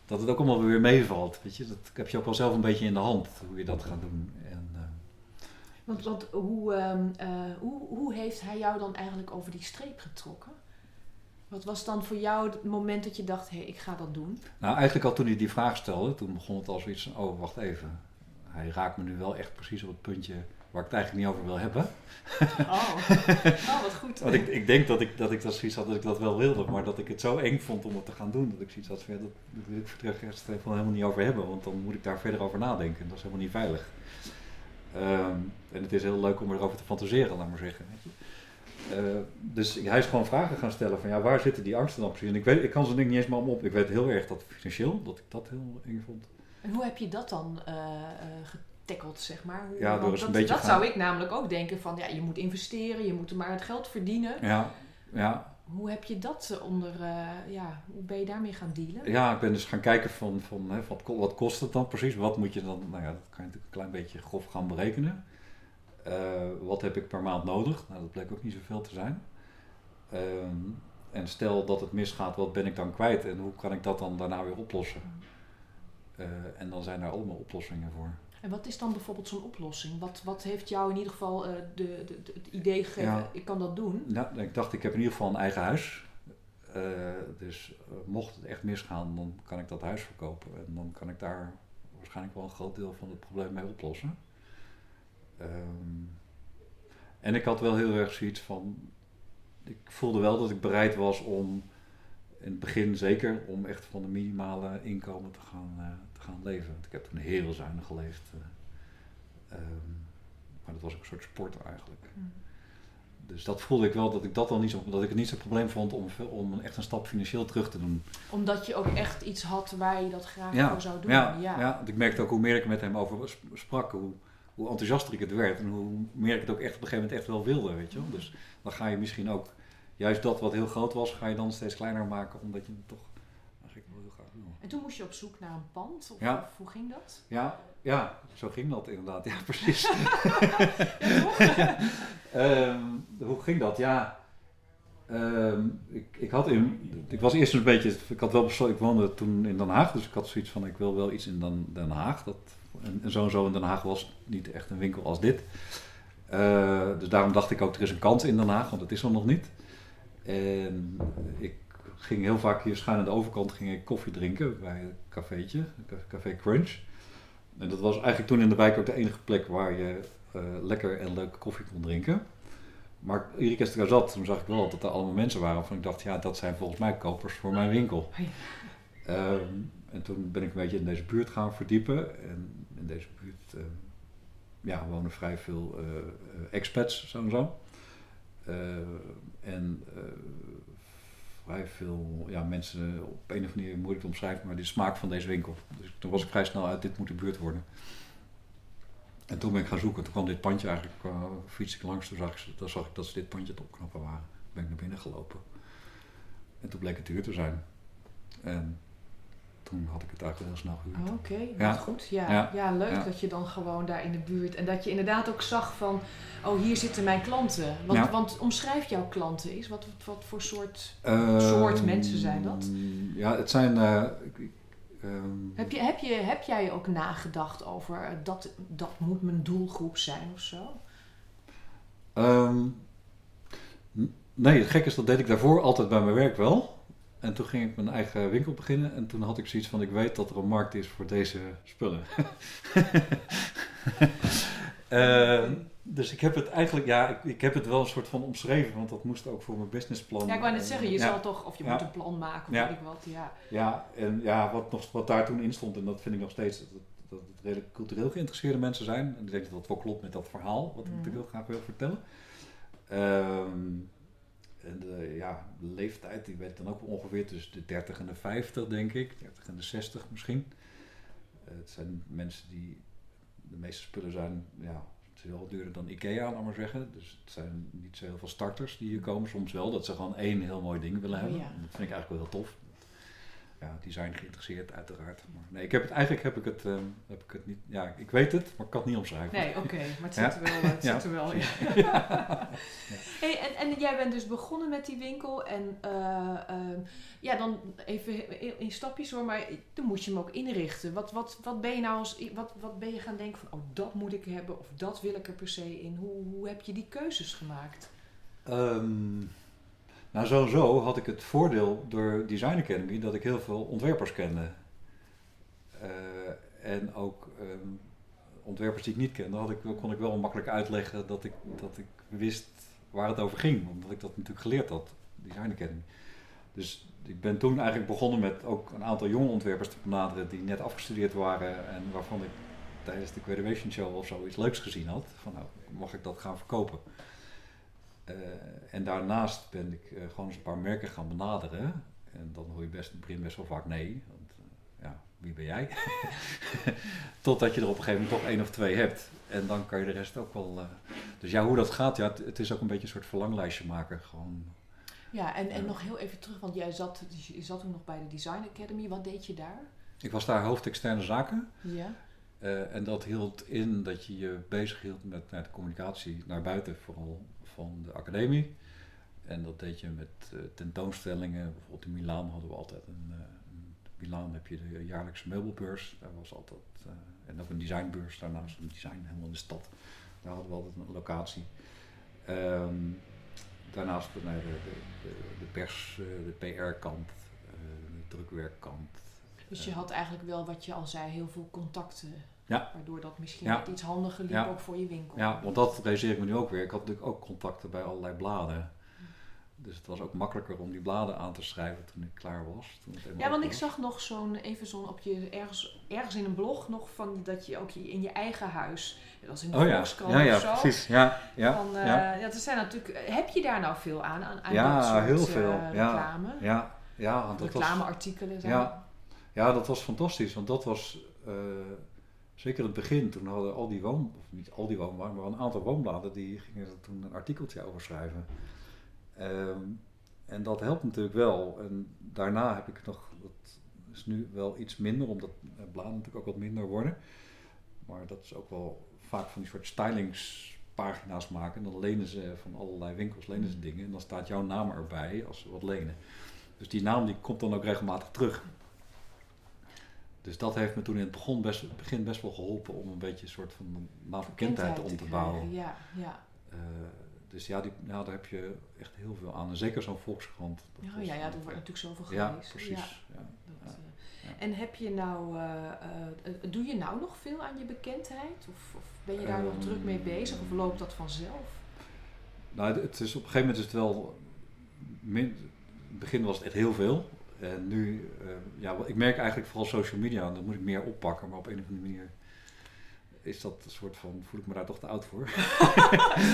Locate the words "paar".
340.41-340.57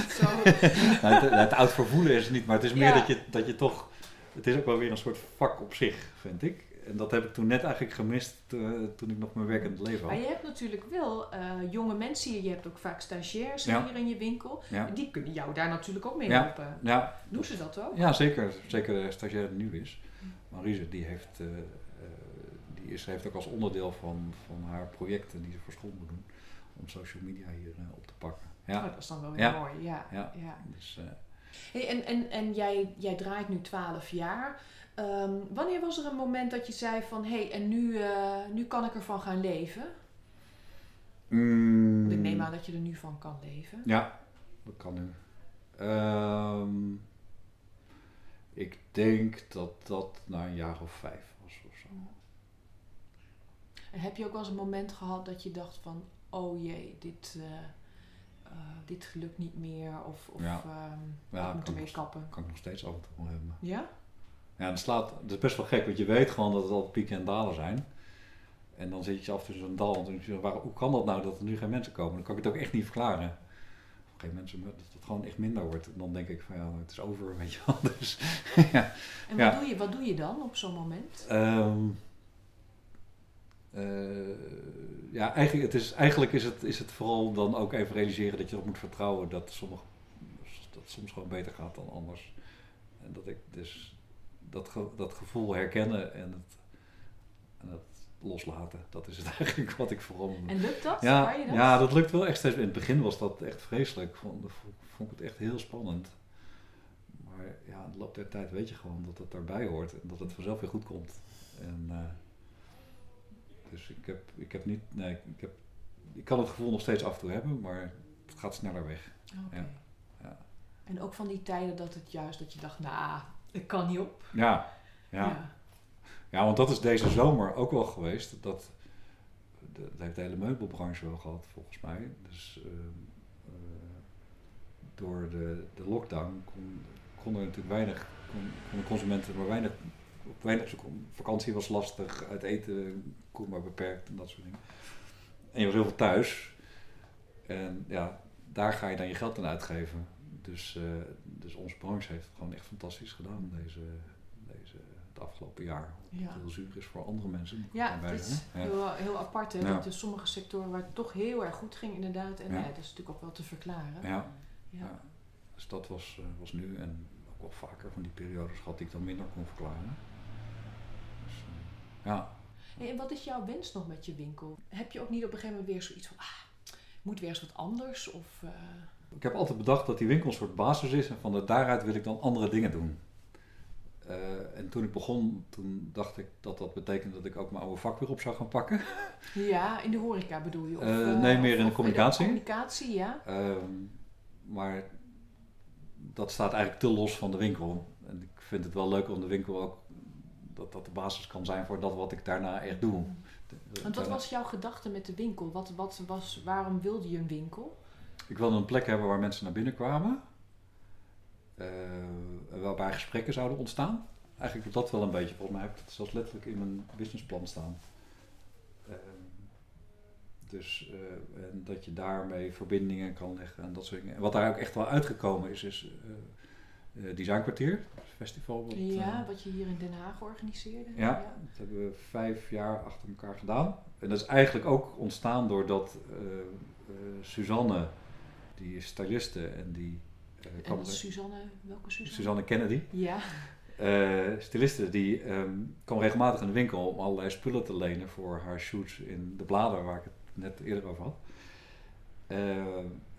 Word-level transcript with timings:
Zo. 0.09 0.25
nou, 1.01 1.13
het, 1.13 1.29
het 1.29 1.53
oud 1.53 1.71
voor 1.71 1.85
voelen 1.87 2.11
is 2.13 2.23
het 2.23 2.33
niet, 2.33 2.45
maar 2.45 2.55
het 2.55 2.65
is 2.65 2.73
meer 2.73 2.87
Ja. 2.87 2.93
dat, 2.93 3.07
je, 3.07 3.17
dat 3.29 3.45
je 3.47 3.55
toch, 3.55 3.87
het 4.33 4.47
is 4.47 4.55
ook 4.55 4.65
wel 4.65 4.77
weer 4.77 4.91
een 4.91 4.97
soort 4.97 5.17
vak 5.35 5.61
op 5.61 5.73
zich, 5.73 5.95
vind 6.19 6.43
ik. 6.43 6.67
En 6.87 6.97
dat 6.97 7.11
heb 7.11 7.23
ik 7.25 7.33
toen 7.33 7.47
net 7.47 7.63
eigenlijk 7.63 7.93
gemist 7.93 8.35
eh, 8.47 8.59
toen 8.95 9.09
ik 9.09 9.17
nog 9.17 9.33
mijn 9.33 9.47
werkend 9.47 9.79
leven 9.79 10.05
Maar 10.05 10.15
had. 10.15 10.23
je 10.23 10.29
hebt 10.29 10.43
natuurlijk 10.43 10.83
wel 10.91 11.31
eh, 11.31 11.39
jonge 11.71 11.95
mensen 11.95 12.31
hier. 12.31 12.43
Je 12.43 12.49
hebt 12.49 12.67
ook 12.67 12.77
vaak 12.77 13.01
stagiairs 13.01 13.63
Ja. 13.65 13.85
hier 13.85 13.95
in 13.95 14.07
je 14.07 14.17
winkel. 14.17 14.63
Ja, 14.67 14.89
Die 14.93 15.11
kunnen 15.11 15.33
jou 15.33 15.53
daar 15.53 15.69
natuurlijk 15.69 16.05
ook 16.05 16.17
mee 16.17 16.31
helpen. 16.31 16.77
ja, 16.81 17.19
Doen 17.29 17.43
ze 17.43 17.57
dat 17.57 17.79
ook? 17.79 17.97
Ja, 17.97 18.13
zeker. 18.13 18.53
Zeker 18.67 18.93
de 19.05 19.11
stagiair 19.11 19.49
die 19.49 19.57
nu 19.69 19.79
is. 19.81 20.01
Marise, 20.49 20.89
die 20.89 21.03
heeft, 21.05 21.39
eh, 21.39 21.47
eh, 21.57 21.63
die 22.73 22.91
is, 22.93 23.05
heeft 23.05 23.27
ook 23.27 23.33
als 23.33 23.45
onderdeel 23.45 23.91
van, 23.91 24.33
van 24.45 24.63
haar 24.63 24.87
projecten 24.87 25.41
die 25.41 25.51
ze 25.51 25.57
voor 25.59 25.73
school 25.73 25.93
moet 25.99 26.07
doen, 26.09 26.25
om 26.73 26.87
social 26.87 27.23
media 27.23 27.47
hier 27.47 27.71
eh, 27.77 27.83
op 27.93 28.07
te 28.07 28.13
pakken. 28.17 28.47
Oh, 28.47 28.75
Ja, 28.75 28.81
dat 28.87 28.97
is 28.97 29.07
dan 29.07 29.21
wel 29.21 29.31
weer 29.31 29.39
Ja. 29.39 29.59
mooi. 29.59 29.71
Ja. 29.83 30.05
Ja. 30.11 30.31
ja. 30.35 30.57
dus, 30.75 30.99
Hey, 31.71 31.87
en 31.87 32.05
en, 32.05 32.29
en 32.31 32.53
jij, 32.53 32.93
jij 32.97 33.15
draait 33.15 33.49
nu 33.49 33.61
12 33.61 34.09
jaar. 34.09 34.61
Ehm, 34.95 35.31
wanneer 35.49 35.79
was 35.79 35.97
er 35.97 36.05
een 36.11 36.15
moment 36.15 36.51
dat 36.51 36.67
je 36.67 36.73
zei 36.73 37.01
van... 37.01 37.23
hé, 37.25 37.29
hey, 37.29 37.51
en 37.51 37.67
nu, 37.67 37.97
nu 38.53 38.65
kan 38.65 38.85
ik 38.85 38.95
ervan 38.95 39.19
gaan 39.19 39.39
leven? 39.41 39.83
mm, 41.27 42.11
Ik 42.11 42.17
neem 42.17 42.41
aan 42.41 42.51
dat 42.51 42.65
je 42.65 42.71
er 42.73 42.79
nu 42.79 42.95
van 42.95 43.17
kan 43.19 43.37
leven. 43.43 43.81
Ja, 43.85 44.19
dat 44.63 44.73
kan 44.77 44.93
nu. 44.93 45.09
Ehm, 45.77 46.93
ik 48.59 48.79
denk 48.91 49.45
dat 49.51 49.87
dat 49.87 50.21
na 50.25 50.45
een 50.45 50.55
jaar 50.55 50.81
of 50.81 50.91
vijf 50.91 51.35
was 51.43 51.53
of 51.67 51.73
zo. 51.75 51.87
En 53.91 53.99
heb 53.99 54.17
je 54.17 54.25
ook 54.25 54.31
wel 54.31 54.39
eens 54.39 54.49
een 54.49 54.55
moment 54.55 54.91
gehad 54.91 55.25
dat 55.25 55.43
je 55.43 55.51
dacht 55.51 55.77
van... 55.77 56.03
oh 56.29 56.63
jee, 56.63 56.95
dit, 56.99 57.37
eh, 57.37 57.57
eh, 58.43 58.57
dit 58.85 59.11
lukt 59.13 59.37
niet 59.37 59.57
meer. 59.57 60.03
Of, 60.03 60.27
of 60.29 60.41
Ja. 60.41 60.61
ehm, 60.65 60.99
Ja, 61.29 61.49
ik 61.49 61.55
moet 61.55 61.67
ermee 61.67 61.91
kappen. 61.91 62.27
Kan 62.29 62.43
ik 62.43 62.49
nog 62.49 62.57
steeds 62.57 62.85
af 62.85 62.93
en 62.93 63.01
toe 63.01 63.11
wel 63.15 63.27
hebben. 63.27 63.55
Ja? 63.59 63.89
Ja, 64.55 64.69
dat, 64.69 64.79
slaat, 64.79 65.09
dat 65.21 65.31
is 65.31 65.37
best 65.37 65.57
wel 65.57 65.65
gek, 65.65 65.85
want 65.85 65.97
je 65.97 66.05
weet 66.05 66.29
gewoon 66.31 66.53
dat 66.53 66.63
het 66.63 66.71
altijd 66.71 66.91
pieken 66.91 67.17
en 67.17 67.25
dalen 67.25 67.55
zijn. 67.55 67.85
En 68.75 68.89
dan 68.89 69.03
zit 69.03 69.25
je 69.25 69.31
af 69.31 69.39
en 69.39 69.45
toe 69.45 69.55
in 69.55 69.61
zo'n 69.61 69.75
dal 69.75 69.95
en 69.95 70.03
dan 70.03 70.11
denk 70.11 70.23
je, 70.23 70.39
waar, 70.39 70.53
hoe 70.53 70.73
kan 70.73 70.91
dat 70.91 71.05
nou 71.05 71.21
dat 71.21 71.37
er 71.37 71.43
nu 71.43 71.57
geen 71.57 71.69
mensen 71.69 71.93
komen? 71.93 72.13
Dan 72.13 72.23
kan 72.23 72.37
ik 72.37 72.43
het 72.43 72.53
ook 72.53 72.59
echt 72.59 72.73
niet 72.73 72.83
verklaren. 72.83 73.37
Geen 74.19 74.33
mensen, 74.33 74.63
dat 74.63 74.73
het 74.93 75.03
gewoon 75.03 75.25
echt 75.25 75.37
minder 75.37 75.63
wordt. 75.63 75.85
En 75.85 75.93
dan 75.97 76.13
denk 76.13 76.27
ik 76.27 76.41
van 76.41 76.55
ja, 76.55 76.71
het 76.79 76.91
is 76.91 76.99
over, 76.99 77.37
weet 77.37 77.53
je 77.53 77.59
wel. 77.65 77.77
Dus, 77.99 78.17
ja. 78.71 78.93
En 79.29 79.37
Ja. 79.37 79.51
wat, 79.51 79.59
doe 79.59 79.69
je, 79.69 79.77
wat 79.77 79.91
doe 79.91 80.01
je 80.03 80.15
dan 80.15 80.41
op 80.41 80.55
zo'n 80.55 80.73
moment? 80.73 81.25
Ehm, 81.29 81.87
eh, 83.71 85.11
ja, 85.11 85.33
eigenlijk, 85.33 85.71
het 85.73 85.81
is, 85.81 85.91
eigenlijk 85.91 86.33
is, 86.33 86.43
het, 86.43 86.63
is 86.63 86.79
het 86.79 86.91
vooral 86.91 87.33
dan 87.33 87.55
ook 87.55 87.73
even 87.73 87.95
realiseren 87.95 88.37
dat 88.37 88.49
je 88.49 88.53
erop 88.55 88.67
moet 88.67 88.77
vertrouwen 88.77 89.29
dat, 89.29 89.51
sommige, 89.51 89.81
dat 90.73 90.81
het 90.81 90.91
soms 90.91 91.11
gewoon 91.11 91.29
beter 91.29 91.51
gaat 91.53 91.75
dan 91.75 91.89
anders. 91.89 92.33
En 93.03 93.13
dat 93.13 93.27
ik 93.27 93.37
dus 93.51 93.95
dat, 94.49 94.69
ge- 94.69 94.89
dat 94.95 95.13
gevoel 95.13 95.53
herkennen 95.55 96.13
en 96.13 96.31
het, 96.31 96.57
en 97.57 97.67
het 97.69 97.98
loslaten, 98.21 98.79
dat 98.89 99.07
is 99.07 99.17
het 99.17 99.25
eigenlijk 99.39 99.71
wat 99.71 99.91
ik 99.91 100.01
vooral 100.01 100.27
moet. 100.27 100.49
En 100.49 100.59
lukt 100.59 100.83
dat? 100.83 101.01
Ja, 101.01 101.31
je 101.31 101.45
dat? 101.45 101.55
ja, 101.55 101.77
dat 101.77 101.93
lukt 101.93 102.11
wel 102.11 102.27
echt 102.27 102.37
steeds. 102.37 102.55
In 102.55 102.61
het 102.61 102.71
begin 102.71 103.01
was 103.01 103.17
dat 103.19 103.41
echt 103.41 103.61
vreselijk. 103.61 104.15
Vond, 104.15 104.51
vond 104.95 105.11
ik 105.11 105.17
het 105.17 105.27
echt 105.27 105.37
heel 105.37 105.59
spannend. 105.59 106.09
Maar 107.05 107.45
ja, 107.65 107.83
in 107.85 107.91
de 107.91 107.97
loop 107.97 108.15
der 108.15 108.27
tijd 108.27 108.51
weet 108.51 108.69
je 108.69 108.75
gewoon 108.75 109.03
dat 109.05 109.17
het 109.17 109.31
daarbij 109.31 109.65
hoort 109.65 109.93
en 109.93 110.07
dat 110.07 110.19
het 110.19 110.33
vanzelf 110.33 110.59
weer 110.59 110.69
goed 110.69 110.83
komt. 110.83 111.21
En, 111.61 111.85
eh, 111.89 111.99
dus 113.69 113.89
ik 113.89 114.05
heb, 114.05 114.31
ik 114.35 114.51
heb 114.51 114.65
niet, 114.65 114.81
nee, 114.89 115.11
ik, 115.11 115.41
heb, 115.41 115.51
ik 116.13 116.25
kan 116.25 116.39
het 116.39 116.49
gevoel 116.49 116.71
nog 116.71 116.81
steeds 116.81 117.03
af 117.03 117.13
en 117.13 117.19
toe 117.19 117.31
hebben, 117.31 117.59
maar 117.59 117.93
het 118.25 118.39
gaat 118.39 118.55
sneller 118.55 118.87
weg. 118.87 119.11
Ja, 119.51 119.65
ja. 120.21 120.37
En 120.83 121.01
ook 121.01 121.13
van 121.13 121.27
die 121.27 121.41
tijden 121.41 121.75
dat 121.75 121.93
het 121.93 122.11
juist 122.11 122.39
dat 122.39 122.53
je 122.53 122.59
dacht, 122.59 122.79
nou, 122.79 123.21
ik 123.51 123.67
kan 123.67 123.87
niet 123.87 123.99
op. 123.99 124.23
Ja, 124.31 124.73
ja. 125.09 125.27
Ja, 125.27 125.51
want 126.29 126.57
dat 126.57 126.69
is 126.69 126.79
deze 126.79 127.09
zomer 127.09 127.55
ook 127.55 127.71
wel 127.71 127.85
geweest. 127.85 128.43
Dat, 128.43 128.71
de- 129.73 129.81
dat 129.81 129.91
heeft 129.97 130.15
de 130.15 130.21
hele 130.21 130.35
meubelbranche 130.35 131.05
wel 131.05 131.17
gehad, 131.17 131.47
volgens 131.53 131.79
mij. 131.81 132.11
Dus 132.29 132.59
ehm, 132.65 132.75
eh, 133.45 133.51
door 134.95 135.29
de, 135.29 135.63
de 135.75 135.83
lockdown 135.89 136.41
kon, 136.45 136.81
kon 137.23 137.35
er 137.35 137.41
natuurlijk 137.41 137.69
weinig, 137.69 138.07
kon, 138.31 138.41
konden 138.69 138.87
consumenten 138.87 139.35
maar 139.37 139.47
weinig, 139.47 139.71
op 140.27 140.43
weinig 140.43 140.75
vakantie 141.11 141.53
was 141.53 141.67
lastig, 141.67 142.23
uit 142.29 142.43
eten 142.43 143.15
kon 143.31 143.49
maar 143.49 143.61
beperkt 143.61 144.09
en 144.09 144.15
dat 144.15 144.29
soort 144.29 144.43
dingen. 144.43 144.59
En 145.51 145.59
je 145.59 145.65
was 145.65 145.73
heel 145.75 145.83
veel 145.83 145.95
thuis. 145.95 146.53
En 147.47 147.85
ja, 147.87 148.21
daar 148.51 148.73
ga 148.73 148.87
je 148.87 148.97
dan 148.97 149.07
je 149.07 149.15
geld 149.15 149.37
aan 149.37 149.45
uitgeven. 149.45 150.07
Dus, 150.41 150.75
eh, 150.75 150.83
dus 151.23 151.55
onze 151.55 151.77
branche 151.77 152.11
heeft 152.11 152.25
het 152.25 152.35
gewoon 152.37 152.53
echt 152.53 152.65
fantastisch 152.65 153.11
gedaan 153.11 153.51
deze, 153.63 153.79
deze, 154.47 154.75
het 155.19 155.27
afgelopen 155.29 155.63
jaar. 155.63 155.93
Ja. 156.09 156.33
Heel 156.39 156.49
zuur 156.49 156.77
is 156.77 156.85
voor 156.85 157.05
andere 157.05 157.27
mensen. 157.29 157.69
Ja, 157.71 157.99
het 157.99 158.19
is 158.19 158.41
heel, 158.51 158.93
heel 158.93 159.17
apart 159.17 159.53
hè, 159.53 159.63
dat 159.63 159.85
er 159.85 159.93
sommige 159.93 160.25
sectoren 160.25 160.69
waar 160.69 160.81
het 160.81 160.95
toch 160.95 161.13
heel 161.13 161.45
erg 161.45 161.55
goed 161.55 161.75
ging 161.75 161.93
inderdaad. 161.93 162.39
En 162.39 162.51
Ja. 162.51 162.59
ja. 162.59 162.67
dat 162.67 162.77
is 162.77 162.89
natuurlijk 162.89 163.09
ook 163.09 163.21
wel 163.21 163.31
te 163.31 163.43
verklaren. 163.43 164.01
Ja, 164.01 164.25
Ja. 164.69 164.99
dus 165.55 165.67
dat 165.67 165.87
was, 165.87 166.17
eh, 166.19 166.25
was 166.39 166.53
nu 166.53 166.75
en 166.75 167.07
ook 167.29 167.41
wel 167.41 167.51
vaker 167.51 167.91
van 167.91 168.01
die 168.01 168.11
periodes 168.11 168.57
gehad 168.59 168.77
die 168.77 168.87
ik 168.87 168.93
dan 168.93 169.03
minder 169.03 169.25
kon 169.33 169.45
verklaren. 169.45 169.97
Dus, 171.25 171.33
eh, 171.33 172.05
ja. 172.11 172.37
Hey, 172.77 172.89
en 172.89 172.97
wat 172.97 173.11
is 173.11 173.23
jouw 173.23 173.45
wens 173.45 173.73
nog 173.73 173.87
met 173.87 174.05
je 174.05 174.15
winkel? 174.15 174.57
Heb 174.69 174.91
je 174.91 175.01
ook 175.01 175.09
niet 175.09 175.25
op 175.25 175.31
een 175.31 175.37
gegeven 175.37 175.55
moment 175.55 175.73
weer 175.73 175.81
zoiets 175.81 176.07
van, 176.07 176.17
ah, 176.17 176.25
moet 177.01 177.19
weer 177.19 177.29
eens 177.29 177.41
wat 177.41 177.53
anders? 177.53 178.11
Of, 178.11 178.43
eh, 178.43 178.49
Ik 179.09 179.23
heb 179.23 179.33
altijd 179.33 179.57
bedacht 179.57 179.85
dat 179.85 179.97
die 179.97 180.07
winkel 180.07 180.27
een 180.29 180.35
soort 180.35 180.55
basis 180.55 180.91
is 180.91 181.09
en 181.09 181.17
van 181.21 181.45
daaruit 181.45 181.83
wil 181.83 181.93
ik 181.95 182.03
dan 182.03 182.21
andere 182.21 182.49
dingen 182.49 182.71
doen. 182.71 182.99
Eh, 184.09 184.57
en 184.57 184.69
toen 184.69 184.83
ik 184.83 184.91
begon, 184.91 185.45
toen 185.49 185.89
dacht 185.93 186.17
ik 186.17 186.25
dat 186.39 186.57
dat 186.57 186.73
betekende 186.73 187.15
dat 187.15 187.25
ik 187.25 187.37
ook 187.37 187.51
mijn 187.51 187.63
oude 187.63 187.79
vak 187.79 187.99
weer 187.99 188.09
op 188.09 188.21
zou 188.21 188.35
gaan 188.35 188.47
pakken. 188.47 188.81
ja, 189.33 189.81
in 189.81 189.91
de 189.91 189.97
horeca 189.97 190.41
bedoel 190.41 190.65
je? 190.65 190.77
Of, 190.77 190.83
Eh, 190.83 191.11
eh, 191.11 191.19
nee, 191.21 191.37
meer 191.37 191.53
of- 191.53 191.59
in 191.59 191.65
de 191.65 191.71
communicatie. 191.71 192.25
communicatie, 192.25 192.93
ja. 192.93 193.21
Ehm, 193.25 193.71
maar 194.45 194.83
dat 196.13 196.31
staat 196.31 196.51
eigenlijk 196.53 196.81
te 196.81 196.87
los 196.89 197.17
van 197.17 197.31
de 197.31 197.37
winkel. 197.37 197.87
En 198.07 198.21
ik 198.21 198.41
vind 198.41 198.63
het 198.63 198.73
wel 198.73 198.89
leuk 198.89 199.09
om 199.09 199.19
de 199.19 199.27
winkel 199.27 199.61
ook, 199.61 199.77
dat 200.53 200.71
dat 200.71 200.85
de 200.85 200.91
basis 200.91 201.27
kan 201.27 201.45
zijn 201.45 201.65
voor 201.65 201.79
dat 201.79 201.95
wat 201.95 202.11
ik 202.11 202.25
daarna 202.25 202.61
echt 202.61 202.81
doe. 202.81 203.03
De- 203.47 203.55
de- 203.71 203.81
Want 203.81 203.95
wat 203.95 204.07
was 204.07 204.29
jouw 204.29 204.43
gedachte 204.43 204.89
met 204.89 205.05
de 205.05 205.13
winkel? 205.13 205.51
Wat, 205.51 205.71
wat 205.75 206.01
was, 206.07 206.41
waarom 206.45 206.81
wilde 206.81 207.09
je 207.09 207.17
een 207.17 207.27
winkel? 207.27 207.77
Ik 208.27 208.37
wilde 208.37 208.55
een 208.55 208.65
plek 208.65 208.85
hebben 208.85 209.07
waar 209.07 209.19
mensen 209.19 209.43
naar 209.43 209.53
binnen 209.53 209.75
kwamen. 209.75 210.21
Eh, 211.59 212.61
waarbij 212.61 212.93
gesprekken 212.93 213.33
zouden 213.33 213.57
ontstaan. 213.57 214.07
Eigenlijk 214.37 214.73
dat 214.73 214.91
wel 214.91 215.01
een 215.01 215.11
beetje. 215.11 215.35
Volgens 215.35 215.57
mij 215.57 215.67
heb 215.67 215.77
ik 215.77 215.81
het 215.83 215.91
zelfs 215.91 216.11
letterlijk 216.11 216.45
in 216.45 216.57
mijn 216.57 216.85
businessplan 216.95 217.47
staan. 217.47 217.79
Ehm, 218.87 218.97
dus 220.49 220.91
eh, 220.93 221.43
en 221.43 221.63
dat 221.65 221.85
je 221.85 221.93
daarmee 221.93 222.53
verbindingen 222.53 223.13
kan 223.13 223.35
leggen 223.35 223.63
en 223.63 223.73
dat 223.73 223.85
soort 223.85 224.01
dingen. 224.01 224.15
En 224.15 224.21
wat 224.21 224.31
daar 224.31 224.49
ook 224.49 224.57
echt 224.57 224.75
wel 224.75 224.87
uitgekomen 224.87 225.49
is, 225.49 225.63
is 225.63 225.91
eh, 226.93 227.15
Designkwartier, 227.15 227.85
het 227.95 228.03
festival. 228.17 228.65
Wat, 228.65 228.73
ja, 228.77 229.25
wat 229.27 229.43
je 229.43 229.49
hier 229.49 229.67
in 229.67 229.77
Den 229.79 229.93
Haag 229.93 230.21
organiseerde. 230.21 230.89
ja, 230.95 231.33
dat 231.49 231.57
hebben 231.57 231.85
we 231.85 231.93
vijf 231.93 232.49
jaar 232.49 232.83
achter 232.83 233.09
elkaar 233.09 233.39
gedaan. 233.39 233.75
En 233.99 234.09
dat 234.09 234.19
is 234.19 234.25
eigenlijk 234.25 234.65
ook 234.65 234.97
ontstaan 234.97 235.47
doordat 235.47 235.97
Suzanne, 237.21 237.87
die 238.55 238.75
is 238.75 238.85
styliste 238.85 239.47
en 239.47 239.71
die 239.71 239.99
En 240.45 240.73
er- 240.75 240.81
is 240.81 240.99
Suzanne, 240.99 241.35
welke 241.61 241.89
Suzanne? 241.91 242.13
Suzanne 242.13 242.43
Kennedy, 242.43 242.81
Ja, 242.89 243.17
eh 243.77 244.39
styliste, 244.39 244.89
die 244.89 245.21
ehm, 245.21 245.49
kwam 245.85 245.99
regelmatig 245.99 246.41
in 246.41 246.47
de 246.47 246.53
winkel 246.53 246.87
om 246.87 246.99
allerlei 246.99 247.29
spullen 247.29 247.63
te 247.63 247.75
lenen 247.75 248.09
voor 248.09 248.39
haar 248.45 248.59
shoots 248.59 248.99
in 248.99 249.33
de 249.37 249.43
bladen 249.43 249.83
waar 249.83 249.97
ik 249.97 250.03
het 250.03 250.13
net 250.33 250.59
eerder 250.59 250.85
over 250.85 251.03
had. 251.03 251.15
Eh, 252.27 252.37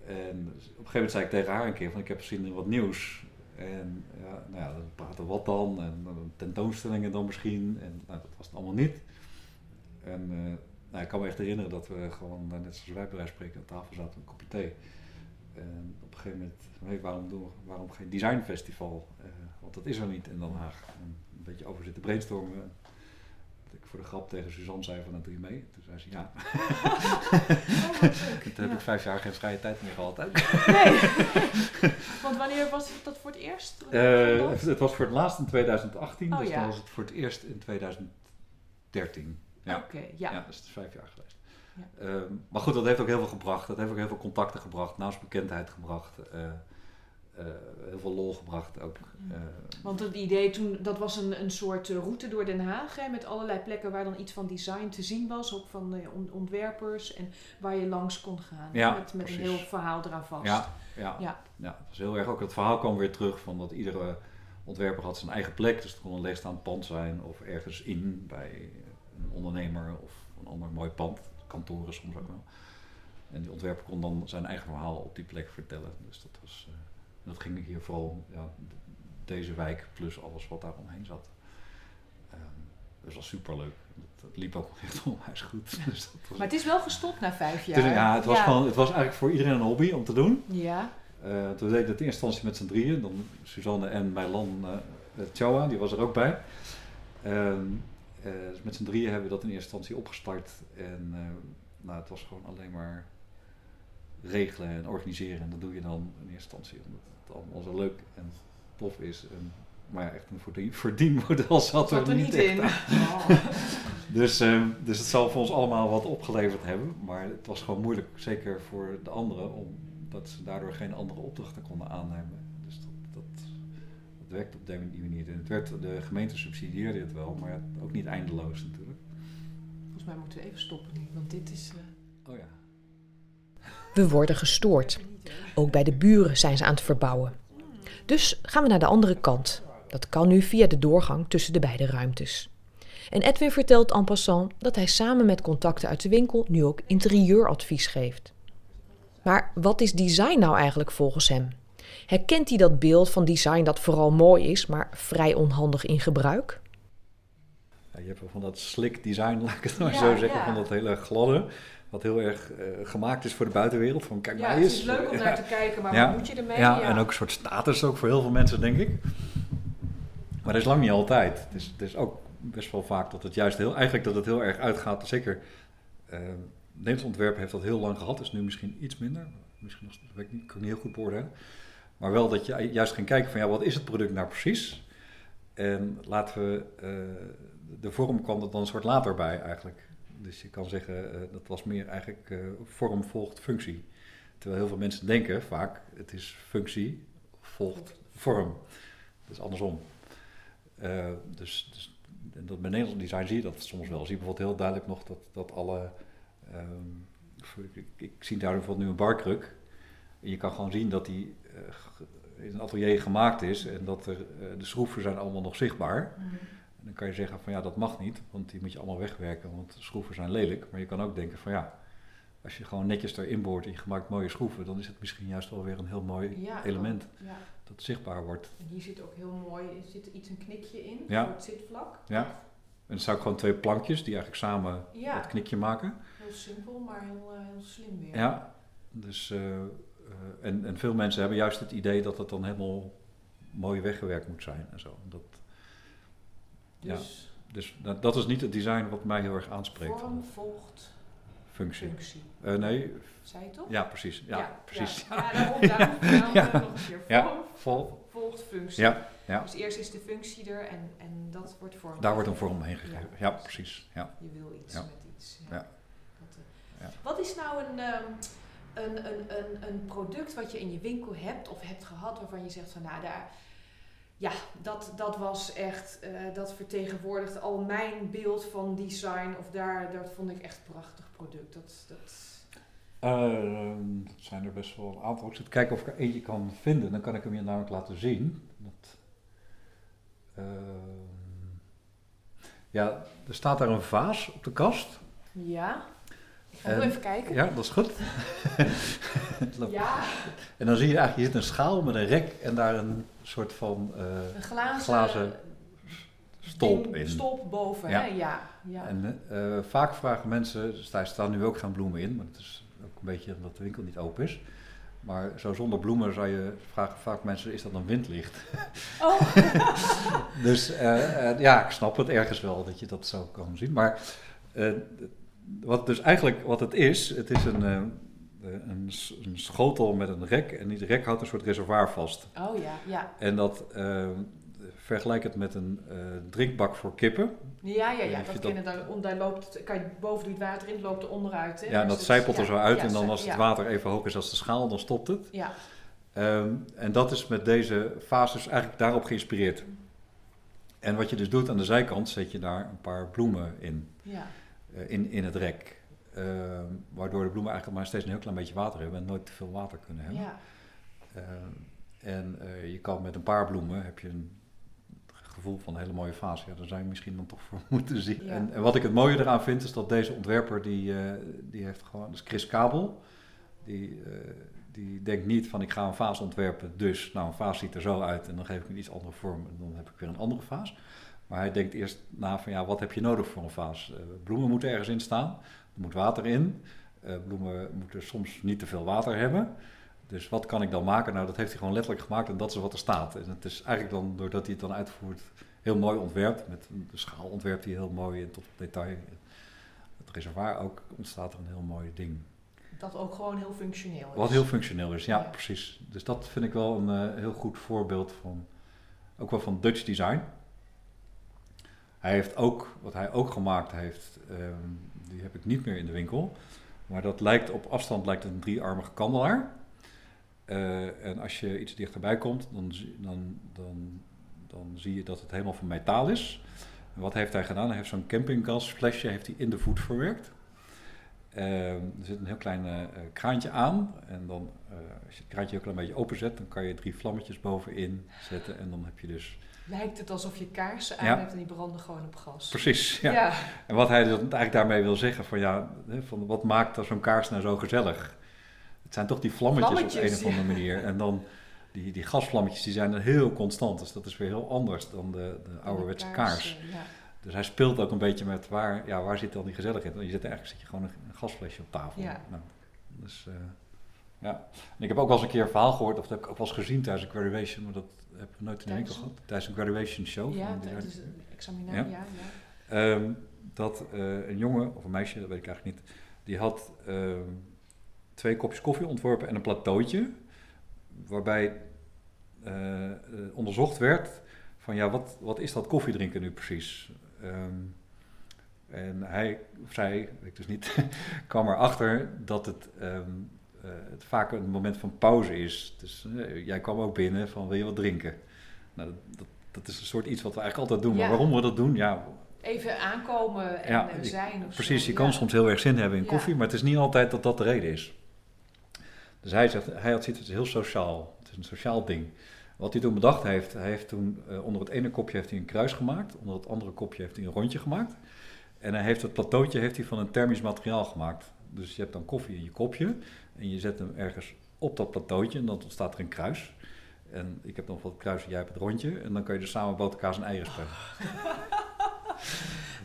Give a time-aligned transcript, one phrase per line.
[0.06, 2.44] en op een gegeven moment zei ik tegen haar een keer van ik heb zin
[2.46, 3.24] in wat nieuws.
[3.56, 6.06] En ja, nou ja, dan praten we wat dan en
[6.36, 7.78] tentoonstellingen dan misschien.
[7.82, 9.02] En nou, dat was het allemaal niet.
[10.04, 10.52] En eh,
[10.90, 13.32] nou, ik kan me echt herinneren dat we gewoon, eh, net zoals wij bij wijze
[13.32, 14.72] spreken, aan tafel zaten, een kopje thee.
[15.54, 19.08] En op een gegeven moment, hey, waarom, doen we, waarom geen designfestival?
[19.18, 19.24] Eh,
[19.60, 20.82] want dat is er niet in Den Haag.
[20.86, 22.72] En een beetje over zitten brainstormen.
[23.64, 25.64] Dat ik voor de grap tegen Suzanne zei van, dat doe je mee?
[25.72, 26.32] Toen zei ze ja.
[28.54, 30.16] Toen heb ik vijf jaar geen vrije tijd meer gehad.
[30.16, 30.30] Nee.
[32.22, 33.82] Want wanneer was dat voor het eerst?
[33.82, 34.60] Eh, Dat?
[34.60, 36.56] het, was voor het laatst in 2018, Oh, dus ja.
[36.58, 39.38] dan was het voor het eerst in 2013.
[39.62, 39.76] Ja.
[39.76, 40.32] Oké, ja.
[40.32, 41.36] Ja, dus het is vijf jaar geweest.
[41.76, 42.06] Ja.
[42.06, 43.66] Ehm, maar goed, dat heeft ook heel veel gebracht.
[43.68, 46.18] Dat heeft ook heel veel contacten gebracht, naamsbekendheid gebracht.
[46.32, 46.44] eh,
[47.36, 47.46] eh,
[47.88, 48.96] heel veel lol gebracht ook.
[49.16, 49.30] Mm.
[49.32, 49.38] Eh,
[49.82, 53.08] Want het idee toen, dat was een, een soort eh, route door Den Haag, hè,
[53.08, 57.14] met allerlei plekken waar dan iets van design te zien was, ook van on- ontwerpers
[57.14, 58.68] en waar je langs kon gaan.
[58.72, 60.46] Ja, met met een heel verhaal eraan vast.
[60.46, 61.40] ja, ja, Ja.
[61.56, 61.68] ja.
[61.78, 62.40] het was heel erg ook.
[62.40, 64.16] Het verhaal kwam weer terug van dat iedere
[64.64, 65.82] ontwerper had zijn eigen plek.
[65.82, 68.70] Dus het kon een leegstaand pand zijn of ergens in bij
[69.18, 71.20] een ondernemer of een ander mooi pand.
[71.50, 72.44] Kantoren soms ook wel.
[73.32, 75.92] En die ontwerper kon dan zijn eigen verhaal op die plek vertellen.
[76.08, 76.74] Dus dat was, eh,
[77.32, 78.48] dat ging hier vooral ja,
[79.24, 81.28] deze wijk plus alles wat daar omheen zat.
[82.30, 82.40] Ehm,
[83.00, 83.74] dus dat was super leuk.
[83.94, 85.70] Het, het liep ook echt onwijs goed.
[85.90, 87.92] Dus dat was, Maar het is wel gestopt na vijf jaar.
[87.92, 90.44] ja, het, was Gewoon, het was eigenlijk voor iedereen een hobby om te doen.
[90.46, 90.90] Ja,
[91.22, 93.00] Eh, toen deden we het in eerste instantie met z'n drieën.
[93.00, 94.58] Dan Suzanne en Mijlan
[95.14, 96.38] uh, Chowa, die was er ook bij.
[97.22, 97.56] Ehm, eh,
[98.22, 100.50] dus met z'n drieën hebben we dat in eerste instantie opgestart.
[100.76, 101.20] En eh,
[101.80, 103.04] nou, het was gewoon alleen maar
[104.22, 105.40] regelen en organiseren.
[105.40, 108.32] En dat doe je dan in eerste instantie omdat het allemaal zo leuk en
[108.76, 109.26] tof is.
[109.30, 109.52] En,
[109.90, 112.60] maar ja, echt een verdien- verdienmodel zat, zat er niet echt in.
[112.60, 113.30] Oh.
[114.12, 116.94] Dus, ehm, dus het zal voor ons allemaal wat opgeleverd hebben.
[117.04, 121.62] Maar het was gewoon moeilijk, zeker voor de anderen, omdat ze daardoor geen andere opdrachten
[121.62, 122.49] konden aannemen.
[124.30, 125.28] Dat, dat werkt op die manier niet.
[125.28, 128.98] En het werd, de gemeente subsidieerde het wel, maar ook niet eindeloos natuurlijk.
[129.84, 131.72] Volgens mij moeten we even stoppen nu, want dit is...
[132.26, 132.48] Oh ja.
[133.94, 135.00] We worden gestoord.
[135.54, 137.32] Ook bij de buren zijn ze aan het verbouwen.
[138.04, 139.62] Dus gaan we naar de andere kant.
[139.88, 142.50] Dat kan nu via de doorgang tussen de beide ruimtes.
[143.10, 146.80] En Edwin vertelt en passant dat hij samen met contacten uit de winkel nu ook
[146.86, 148.32] interieuradvies geeft.
[149.22, 151.48] Maar wat is design nou eigenlijk volgens hem?
[152.06, 156.60] Herkent hij dat beeld van design dat vooral mooi is, maar vrij onhandig in gebruik?
[157.94, 160.38] Ja, je hebt wel van dat slick design, laat ik het maar Ja, zo zeggen,
[160.38, 160.44] ja.
[160.44, 161.44] van dat hele gladde,
[161.90, 164.04] wat heel erg eh, gemaakt is voor de buitenwereld.
[164.06, 164.78] Van kijk Ja, maar het eens.
[164.78, 165.24] is leuk om Ja.
[165.24, 166.06] naar te kijken, maar Ja.
[166.08, 166.58] wat moet je ermee?
[166.58, 168.88] Ja, en ook een soort status ook voor heel veel mensen, denk ik.
[170.42, 171.38] Maar dat is lang niet altijd.
[171.38, 174.24] Het is, het is ook best wel vaak dat het juist heel, eigenlijk dat het
[174.24, 175.08] heel erg uitgaat.
[175.08, 175.38] Zeker,
[176.06, 176.18] eh
[176.72, 179.26] Nederlands ontwerp heeft dat heel lang gehad, is nu misschien iets minder.
[179.58, 181.30] Misschien nog, dat weet ik niet, kan ik niet heel goed beoordelen.
[182.00, 184.88] Maar wel dat je juist ging kijken van ja, wat is het product nou precies?
[185.54, 187.26] En laten we, eh,
[187.80, 189.88] de vorm kwam er dan een soort later bij eigenlijk.
[190.16, 193.84] Dus je kan zeggen, eh, dat was meer eigenlijk eh, vorm volgt functie.
[194.38, 197.04] Terwijl heel veel mensen denken vaak, het is functie
[197.40, 198.56] volgt vorm.
[199.24, 199.80] Dat is andersom.
[201.34, 201.98] Dus, dus
[202.34, 204.06] en dat bij Nederlands design zie je dat soms wel.
[204.06, 205.92] Zie je bijvoorbeeld heel duidelijk nog dat, dat alle...
[206.52, 209.54] ehm, ik, zie daar bijvoorbeeld nu een barkruk.
[210.20, 211.34] En je kan gewoon zien dat die
[212.36, 216.14] in een atelier gemaakt is en dat er, eh, de schroeven zijn allemaal nog zichtbaar.
[216.18, 218.98] En dan kan je zeggen van ja, dat mag niet, want die moet je allemaal
[218.98, 220.66] wegwerken, want de schroeven zijn lelijk.
[220.70, 221.78] Maar je kan ook denken van ja,
[222.42, 225.26] als je gewoon netjes erin boort en je maakt mooie schroeven, dan is het misschien
[225.26, 227.36] juist wel weer een heel mooi Ja, element Ja.
[227.64, 228.50] dat zichtbaar wordt.
[228.58, 231.24] En hier zit ook heel mooi, er zit iets een knikje in Ja.
[231.24, 231.98] voor het zitvlak.
[232.06, 232.24] Ja.
[232.86, 234.84] En het zijn ook gewoon twee plankjes die eigenlijk samen
[235.14, 235.94] dat knikje maken.
[236.22, 238.16] heel simpel, maar heel, eh, heel slim weer.
[238.16, 238.54] Ja,
[238.90, 239.62] dus eh, eh,
[240.40, 242.92] en, en veel mensen hebben juist het idee dat het dan helemaal
[243.50, 244.98] mooi weggewerkt moet zijn en zo.
[245.08, 245.20] Dat,
[246.80, 246.94] ja.
[246.96, 250.00] Dus dus dat, dat is niet het design wat mij heel erg aanspreekt.
[250.00, 250.90] vorm volgt
[251.52, 251.88] Functie.
[251.88, 252.22] functie.
[252.40, 253.66] Eh, nee, Zei je toch?
[253.70, 254.24] ja, precies.
[254.26, 255.06] Ja, precies.
[255.08, 256.50] Ja, ja daarom, daarom, daarom Ja.
[256.52, 257.00] nog een keer.
[257.08, 257.22] Ja.
[257.22, 258.82] Vorm Vol, volgt functie.
[258.82, 262.00] ja, ja, Dus eerst is de functie er en, en dat wordt vorm.
[262.00, 263.08] daar wordt een vorm heen gegeven.
[263.18, 263.30] Ja.
[263.30, 263.88] Precies.
[263.94, 264.14] Ja.
[264.18, 264.84] Je wil iets met
[265.16, 265.38] iets.
[265.50, 265.56] Ja.
[266.18, 266.36] Dat,
[266.78, 266.92] eh, Ja.
[267.02, 268.02] Wat is nou een, ehm,
[268.84, 272.42] een, een, een, een product wat je in je winkel hebt of hebt gehad waarvan
[272.42, 273.30] je zegt van nou daar,
[274.16, 279.92] ja, dat, dat was echt, eh, dat vertegenwoordigt al mijn beeld van design of daar,
[279.92, 281.52] dat vond ik echt een prachtig product.
[281.52, 281.98] Dat, dat,
[284.06, 285.28] dat zijn er best wel een aantal.
[285.28, 286.92] Ik zit te kijken of ik er eentje kan vinden.
[286.92, 288.48] Dan kan ik hem je namelijk laten zien.
[288.56, 288.96] Dat,
[290.34, 291.10] ehm,
[292.70, 295.00] ja, er staat daar een vaas op de kast.
[295.32, 295.86] ja,
[296.64, 297.34] even kijken.
[297.34, 297.90] Ja, dat is goed.
[299.70, 299.94] Ja,
[300.56, 303.06] En dan zie je eigenlijk, je zit een schaal met een rek en daar een
[303.22, 304.02] soort van eh,
[304.36, 305.32] een glazen, Glazen
[306.40, 307.08] stolp in.
[307.08, 308.00] Stolp boven, Ja.
[308.00, 308.06] hè?
[308.06, 308.86] Ja, ja.
[308.86, 312.40] En eh, vaak vragen mensen, dus daar staan nu ook geen bloemen in, maar het
[312.40, 314.40] is ook een beetje omdat de winkel niet open is.
[315.00, 318.36] Maar zo zonder bloemen zou je vragen vaak mensen, is dat een windlicht?
[319.02, 319.20] Oh,
[320.42, 323.72] Dus eh, ja, ik snap het ergens wel dat je dat zo kan zien.
[323.72, 323.98] Maar
[325.60, 327.80] wat dus eigenlijk wat het is, het is een, eh,
[328.42, 328.90] een,
[329.24, 332.28] een schotel met een rek en die rek houdt een soort reservoir vast.
[332.38, 333.12] oh ja, ja.
[333.18, 334.08] En dat eh,
[334.76, 335.96] vergelijk het met een eh,
[336.30, 337.30] drinkbak voor kippen.
[337.60, 338.64] Ja, ja, Ja, Dat kennen
[339.00, 341.60] daar, loopt, kan je boven doet water in, het loopt er onderuit.
[341.60, 341.66] Hè?
[341.66, 343.66] Ja, en Dus dat zijpelt er ja, zo uit ja, en dan als het water
[343.66, 345.28] even hoog is als de schaal, dan stopt het.
[345.30, 345.52] Ja,
[346.12, 349.64] Ehm, en dat is met deze fases eigenlijk daarop geïnspireerd.
[350.78, 353.88] En wat je dus doet aan de zijkant, zet je daar een paar bloemen in,
[354.02, 354.26] ja.
[354.74, 355.82] Eh, in, in het rek.
[356.14, 359.26] Ehm, waardoor de bloemen eigenlijk maar steeds een heel klein beetje water hebben en nooit
[359.26, 360.22] te veel water kunnen hebben.
[360.22, 360.38] ja.
[361.14, 361.52] Ehm,
[362.00, 364.30] en eh, je kan met een paar bloemen heb je een
[365.12, 366.44] gevoel van een hele mooie fase.
[366.48, 368.24] Ja, daar zou je misschien dan toch voor moeten zien.
[368.24, 368.30] Ja.
[368.30, 371.12] En, en wat ik het mooie eraan vind, is dat deze ontwerper, die, eh,
[371.42, 373.02] die heeft gewoon, dat is Chris Kabel.
[373.64, 374.02] Die,
[374.72, 377.80] die denkt niet van ik ga een vaas ontwerpen, dus nou een vaas ziet er
[377.80, 380.08] zo uit en dan geef ik een iets andere vorm en dan heb ik weer
[380.08, 380.76] een andere vaas.
[381.30, 383.92] Maar hij denkt eerst na van ja, wat heb je nodig voor een vaas?
[383.96, 385.28] Eh, bloemen moeten ergens in staan,
[385.74, 386.62] er moet water in.
[387.00, 389.54] Eh, bloemen moeten soms niet te veel water hebben.
[390.06, 391.14] Dus wat kan ik dan maken?
[391.14, 393.14] Nou, dat heeft hij gewoon letterlijk gemaakt en dat is wat er staat.
[393.14, 395.22] En het is eigenlijk dan, doordat hij het dan uitvoert,
[395.62, 396.48] heel mooi ontwerpt.
[396.48, 398.96] Met de schaal ontwerpt hij heel mooi en tot op detail.
[399.96, 402.18] Het reservoir ook ontstaat er een heel mooi ding.
[402.78, 404.16] Dat ook gewoon heel functioneel is.
[404.16, 405.22] Wat heel functioneel is, ja, Ja.
[405.22, 405.80] precies.
[405.90, 408.46] Dus dat vind ik wel een eh, heel goed voorbeeld van,
[409.18, 410.20] ook wel van Dutch design.
[412.00, 414.68] Hij heeft ook, wat hij ook gemaakt heeft, ehm,
[415.08, 416.36] die heb ik niet meer in de winkel.
[416.86, 419.50] Maar dat lijkt op afstand lijkt een driearmige kandelaar.
[420.44, 424.00] Eh, en als je iets dichterbij komt, dan, dan, dan,
[424.46, 426.42] dan zie je dat het helemaal van metaal is.
[426.94, 427.66] Wat heeft hij gedaan?
[427.66, 430.32] Hij heeft zo'n campinggasflesje heeft hij in de voet verwerkt.
[431.34, 433.94] Ehm, er zit een heel klein eh, kraantje aan.
[434.08, 434.76] En dan, eh,
[435.06, 438.58] als je het kraantje heel klein beetje openzet, dan kan je drie vlammetjes bovenin zetten.
[438.58, 439.38] En dan heb je dus...
[439.64, 441.18] Lijkt het alsof je kaarsen aan Ja.
[441.18, 442.48] hebt en die branden gewoon op gas.
[442.48, 443.12] Precies, ja.
[443.12, 443.32] ja.
[443.66, 445.70] En wat hij eigenlijk daarmee wil zeggen, van ja,
[446.06, 448.16] van wat maakt dan zo'n kaars nou zo gezellig?
[448.82, 450.84] Het zijn toch die vlammetjes, op een of andere manier.
[450.84, 451.24] En dan
[451.72, 453.78] die, die gasvlammetjes, die zijn dan heel constant.
[453.78, 456.58] Dus dat is weer heel anders dan de, de ouderwetse kaars.
[456.72, 456.78] Ja.
[457.20, 459.94] Dus hij speelt ook een beetje met waar, ja, waar zit dan die gezelligheid?
[459.94, 462.02] Want je zit eigenlijk zit je gewoon een, gasflesje op tafel.
[462.02, 462.20] Ja.
[462.28, 462.42] Nou,
[462.88, 463.34] dus eh,
[464.18, 464.48] ja.
[464.52, 466.30] En ik heb ook wel eens een keer een verhaal gehoord, of dat heb ik
[466.30, 467.84] ook wel eens gezien tijdens een graduation, maar dat
[468.16, 469.12] heb ik nooit in de winkel gehad.
[469.24, 470.34] Tijdens een graduation show.
[470.34, 472.04] Ja, tijdens een examinatie, Ja.
[472.68, 472.94] ja.
[472.94, 473.12] Ehm,
[473.54, 475.90] dat eh, een jongen, of een meisje, dat weet ik eigenlijk niet,
[476.24, 477.20] die had ehm,
[478.14, 480.10] twee kopjes koffie ontworpen en een plateautje,
[481.06, 481.60] waarbij
[482.42, 482.90] eh,
[483.32, 484.20] onderzocht werd
[484.58, 486.92] van ja, wat, wat is dat koffiedrinken nu precies?
[487.22, 487.54] Ehm,
[488.68, 489.38] en hij,
[489.76, 490.76] weet ik dus niet,
[491.26, 493.10] kwam erachter dat het, ehm,
[493.62, 495.74] eh, het vaak een moment van pauze is.
[495.78, 498.14] Dus eh, jij kwam ook binnen van wil je wat drinken?
[498.74, 500.98] Nou, dat, dat, dat is een soort iets wat we eigenlijk altijd doen.
[500.98, 501.08] Ja.
[501.08, 501.74] Maar waarom we dat doen?
[501.74, 502.04] Ja,
[502.40, 504.90] Even aankomen en Ja, zijn of Precies, zo.
[504.90, 505.12] je kan ja.
[505.12, 507.44] soms heel erg zin hebben in koffie, maar het is niet altijd dat dat de
[507.44, 507.94] reden is.
[509.20, 511.16] Dus hij zegt, hij had zoiets, het is heel sociaal.
[511.18, 512.06] Het is een sociaal ding.
[512.60, 515.38] Wat hij toen bedacht heeft, hij heeft toen eh, onder het ene kopje heeft hij
[515.38, 517.96] een kruis gemaakt, onder het andere kopje heeft hij een rondje gemaakt.
[518.58, 521.32] En hij heeft het plateautje heeft hij van een thermisch materiaal gemaakt.
[521.50, 522.96] Dus je hebt dan koffie in je kopje
[523.36, 526.54] en je zet hem ergens op dat plateautje en dan ontstaat er een kruis.
[527.10, 528.98] En ik heb dan voor het kruis, jij hebt het rondje.
[528.98, 530.68] En dan kan je dus samen boterkaas en eieren spelen.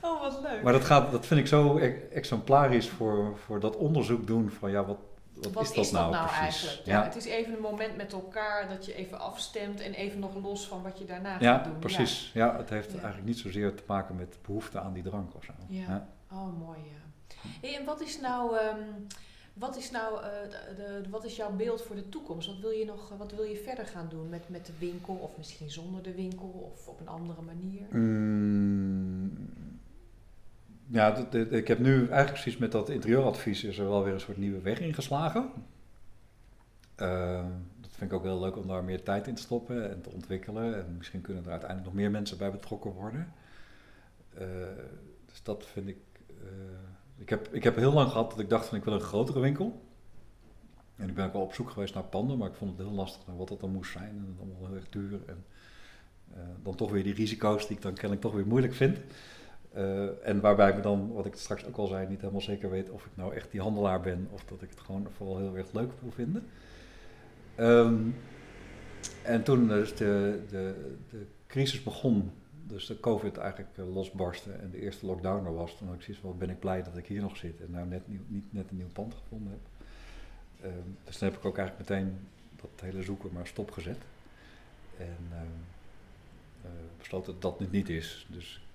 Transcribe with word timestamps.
Oh, 0.02 0.22
wat 0.22 0.40
leuk. 0.42 0.64
Maar 0.64 0.74
dat, 0.74 0.86
gaat, 0.86 1.12
dat 1.12 1.26
vind 1.26 1.40
ik 1.40 1.48
zo 1.48 1.78
e- 1.78 2.02
exemplarisch 2.12 2.90
voor, 2.90 3.38
voor 3.38 3.60
dat 3.60 3.76
onderzoek 3.76 4.28
doen 4.28 4.50
van 4.50 4.72
ja, 4.72 4.86
wat, 4.86 4.98
wat, 5.42 5.52
Wat 5.52 5.64
is 5.78 5.92
dat 5.92 6.12
nou, 6.12 6.26
precies? 6.26 6.38
eigenlijk? 6.38 6.86
Ja, 6.86 7.04
Het 7.04 7.16
is 7.16 7.26
even 7.26 7.54
een 7.54 7.62
moment 7.62 7.96
met 7.98 8.14
elkaar 8.14 8.70
dat 8.70 8.86
je 8.86 8.94
even 8.96 9.20
afstemt 9.20 9.80
en 9.82 9.94
even 9.94 10.20
nog 10.20 10.36
los 10.42 10.68
van 10.68 10.84
wat 10.84 10.98
je 11.00 11.06
daarna 11.06 11.40
Ja, 11.40 11.56
gaat 11.56 11.64
doen. 11.64 11.80
precies. 11.80 12.32
Ja. 12.34 12.58
het 12.58 12.70
heeft 12.70 12.92
eigenlijk 12.92 13.26
niet 13.26 13.38
zozeer 13.40 13.74
te 13.76 13.84
maken 13.88 14.16
met 14.16 14.38
behoefte 14.46 14.80
aan 14.80 14.94
die 14.94 15.04
drank 15.04 15.36
of 15.36 15.44
zo. 15.44 15.52
Ja. 15.68 15.82
Ja. 15.88 16.08
Oh, 16.32 16.60
mooi 16.66 16.78
ja. 16.80 16.94
Hey, 17.62 17.76
en 17.80 17.86
wat 17.86 18.02
is 18.02 18.20
nou, 18.20 18.58
ehm, 18.58 18.80
wat 19.54 19.78
is 19.78 19.92
nou 19.92 20.24
eh, 20.24 20.30
de, 20.76 21.02
de- 21.04 21.10
wat 21.10 21.26
is 21.26 21.36
jouw 21.36 21.52
beeld 21.52 21.82
voor 21.82 21.96
de 21.96 22.10
toekomst? 22.10 22.48
Wat 22.48 22.60
wil 22.60 22.70
je 22.70 22.86
nog, 22.86 23.12
wat 23.18 23.32
wil 23.32 23.44
je 23.44 23.56
verder 23.58 23.86
gaan 23.86 24.08
doen 24.10 24.30
met, 24.30 24.50
met 24.50 24.66
de 24.66 24.74
winkel 24.80 25.14
of 25.16 25.38
misschien 25.38 25.70
zonder 25.70 26.04
de 26.04 26.14
winkel 26.16 26.72
of 26.74 26.88
op 26.88 27.00
een 27.00 27.08
andere 27.08 27.42
manier? 27.42 27.88
Mm, 27.92 29.32
ja, 30.88 31.18
ik 31.50 31.68
heb 31.68 31.80
nu 31.80 31.96
eigenlijk 31.98 32.32
precies 32.32 32.58
met 32.58 32.72
dat 32.72 32.90
interieuradvies 32.90 33.64
is 33.64 33.78
er 33.78 33.88
wel 33.88 34.04
weer 34.04 34.14
een 34.14 34.20
soort 34.20 34.38
nieuwe 34.38 34.62
weg 34.62 34.80
ingeslagen. 34.80 35.50
Ehm, 36.96 37.50
dat 37.82 37.92
vind 37.92 38.12
ik 38.12 38.18
ook 38.18 38.24
heel 38.24 38.40
leuk 38.40 38.58
om 38.58 38.68
daar 38.68 38.84
meer 38.84 39.04
tijd 39.04 39.28
in 39.28 39.36
te 39.36 39.42
stoppen 39.42 39.92
en 39.92 40.02
te 40.02 40.10
ontwikkelen. 40.10 40.78
En 40.78 40.96
misschien 40.98 41.22
kunnen 41.22 41.44
er 41.44 41.50
uiteindelijk 41.52 41.90
nog 41.90 42.00
meer 42.02 42.12
mensen 42.12 42.38
bij 42.38 42.52
betrokken 42.52 42.92
worden. 42.92 43.34
Eh, 44.34 44.48
dus 45.26 45.44
dat 45.44 45.66
vind 45.66 45.88
ik. 45.88 45.98
eh, 46.28 46.46
ik, 47.18 47.30
heb, 47.30 47.48
ik 47.54 47.64
heb 47.64 47.76
heel 47.76 47.94
lang 47.94 48.12
gehad 48.12 48.30
dat 48.30 48.40
ik 48.40 48.50
dacht 48.50 48.66
van 48.68 48.78
ik 48.78 48.84
wil 48.84 48.94
een 48.94 49.00
grotere 49.00 49.40
winkel. 49.40 49.82
En 50.96 51.10
ik 51.10 51.16
ben 51.16 51.26
ook 51.26 51.34
wel 51.34 51.42
op 51.42 51.54
zoek 51.54 51.70
geweest 51.70 51.94
naar 51.94 52.04
panden, 52.04 52.38
maar 52.38 52.50
ik 52.50 52.56
vond 52.56 52.78
het 52.78 52.88
heel 52.88 52.96
lastig 52.96 53.28
naar 53.28 53.38
wat 53.38 53.48
dat 53.48 53.60
dan 53.60 53.72
moest 53.72 53.92
zijn. 53.92 54.10
En 54.10 54.36
allemaal 54.40 54.68
heel 54.68 54.76
erg 54.76 54.90
duur. 54.90 55.20
En 55.26 55.46
eh, 56.34 56.40
dan 56.64 56.76
toch 56.76 56.92
weer 56.92 57.04
die 57.04 57.14
risico's 57.14 57.68
die 57.68 57.76
ik 57.76 57.82
dan 57.82 57.94
kennelijk 57.94 58.22
toch 58.22 58.34
weer 58.34 58.48
moeilijk 58.48 58.74
vind. 58.74 58.98
Eh, 59.76 60.28
en 60.28 60.40
waarbij 60.40 60.70
ik 60.70 60.76
me 60.76 60.82
dan, 60.82 61.14
wat 61.14 61.26
ik 61.26 61.36
straks 61.36 61.66
ook 61.66 61.78
al 61.78 61.88
zei, 61.88 62.08
niet 62.08 62.22
helemaal 62.22 62.42
zeker 62.42 62.70
weet 62.70 62.90
of 62.90 63.06
ik 63.06 63.12
nou 63.14 63.34
echt 63.34 63.52
die 63.52 63.62
handelaar 63.62 64.02
ben 64.02 64.28
of 64.32 64.46
dat 64.46 64.62
ik 64.62 64.70
het 64.70 64.80
gewoon 64.80 65.08
vooral 65.12 65.38
heel 65.38 65.58
erg 65.58 65.72
leuk 65.72 65.92
wil 66.02 66.12
vinden. 66.12 66.48
Ehm, 67.56 67.96
en 69.24 69.44
toen 69.44 69.68
de, 69.68 69.92
de, 70.50 70.96
de 71.10 71.26
crisis 71.48 71.84
begon, 71.84 72.32
dus 72.68 72.86
de 72.86 73.00
COVID 73.00 73.38
eigenlijk 73.38 73.78
eh, 73.78 73.94
losbarstte 73.94 74.52
en 74.52 74.72
de 74.72 74.82
eerste 74.82 75.06
lockdown 75.06 75.46
er 75.46 75.54
was, 75.54 75.78
toen 75.78 75.88
had 75.88 75.96
ik 75.96 76.02
zoiets 76.02 76.24
van, 76.24 76.38
ben 76.38 76.50
ik 76.50 76.60
blij 76.60 76.84
dat 76.84 76.98
ik 76.98 77.06
hier 77.06 77.22
nog 77.22 77.38
zit 77.38 77.62
en 77.62 77.72
nou 77.72 77.88
net 77.88 78.02
niet 78.08 78.54
net 78.54 78.70
een 78.70 78.78
nieuw 78.78 78.92
pand 78.94 79.14
gevonden 79.14 79.52
heb. 79.52 79.62
Ehm, 80.62 80.90
dus 81.04 81.18
toen 81.18 81.28
heb 81.28 81.38
ik 81.38 81.46
ook 81.46 81.58
eigenlijk 81.58 81.90
meteen 81.90 82.18
dat 82.62 82.70
hele 82.82 83.04
zoeken 83.04 83.30
maar 83.34 83.48
stopgezet. 83.48 84.00
En 84.98 85.18
ehm, 85.32 85.46
eh, 86.62 86.70
besloten 86.98 87.36
dat 87.40 87.60
het 87.60 87.72
niet 87.72 87.90
is. 87.90 88.28
Dus 88.30 88.66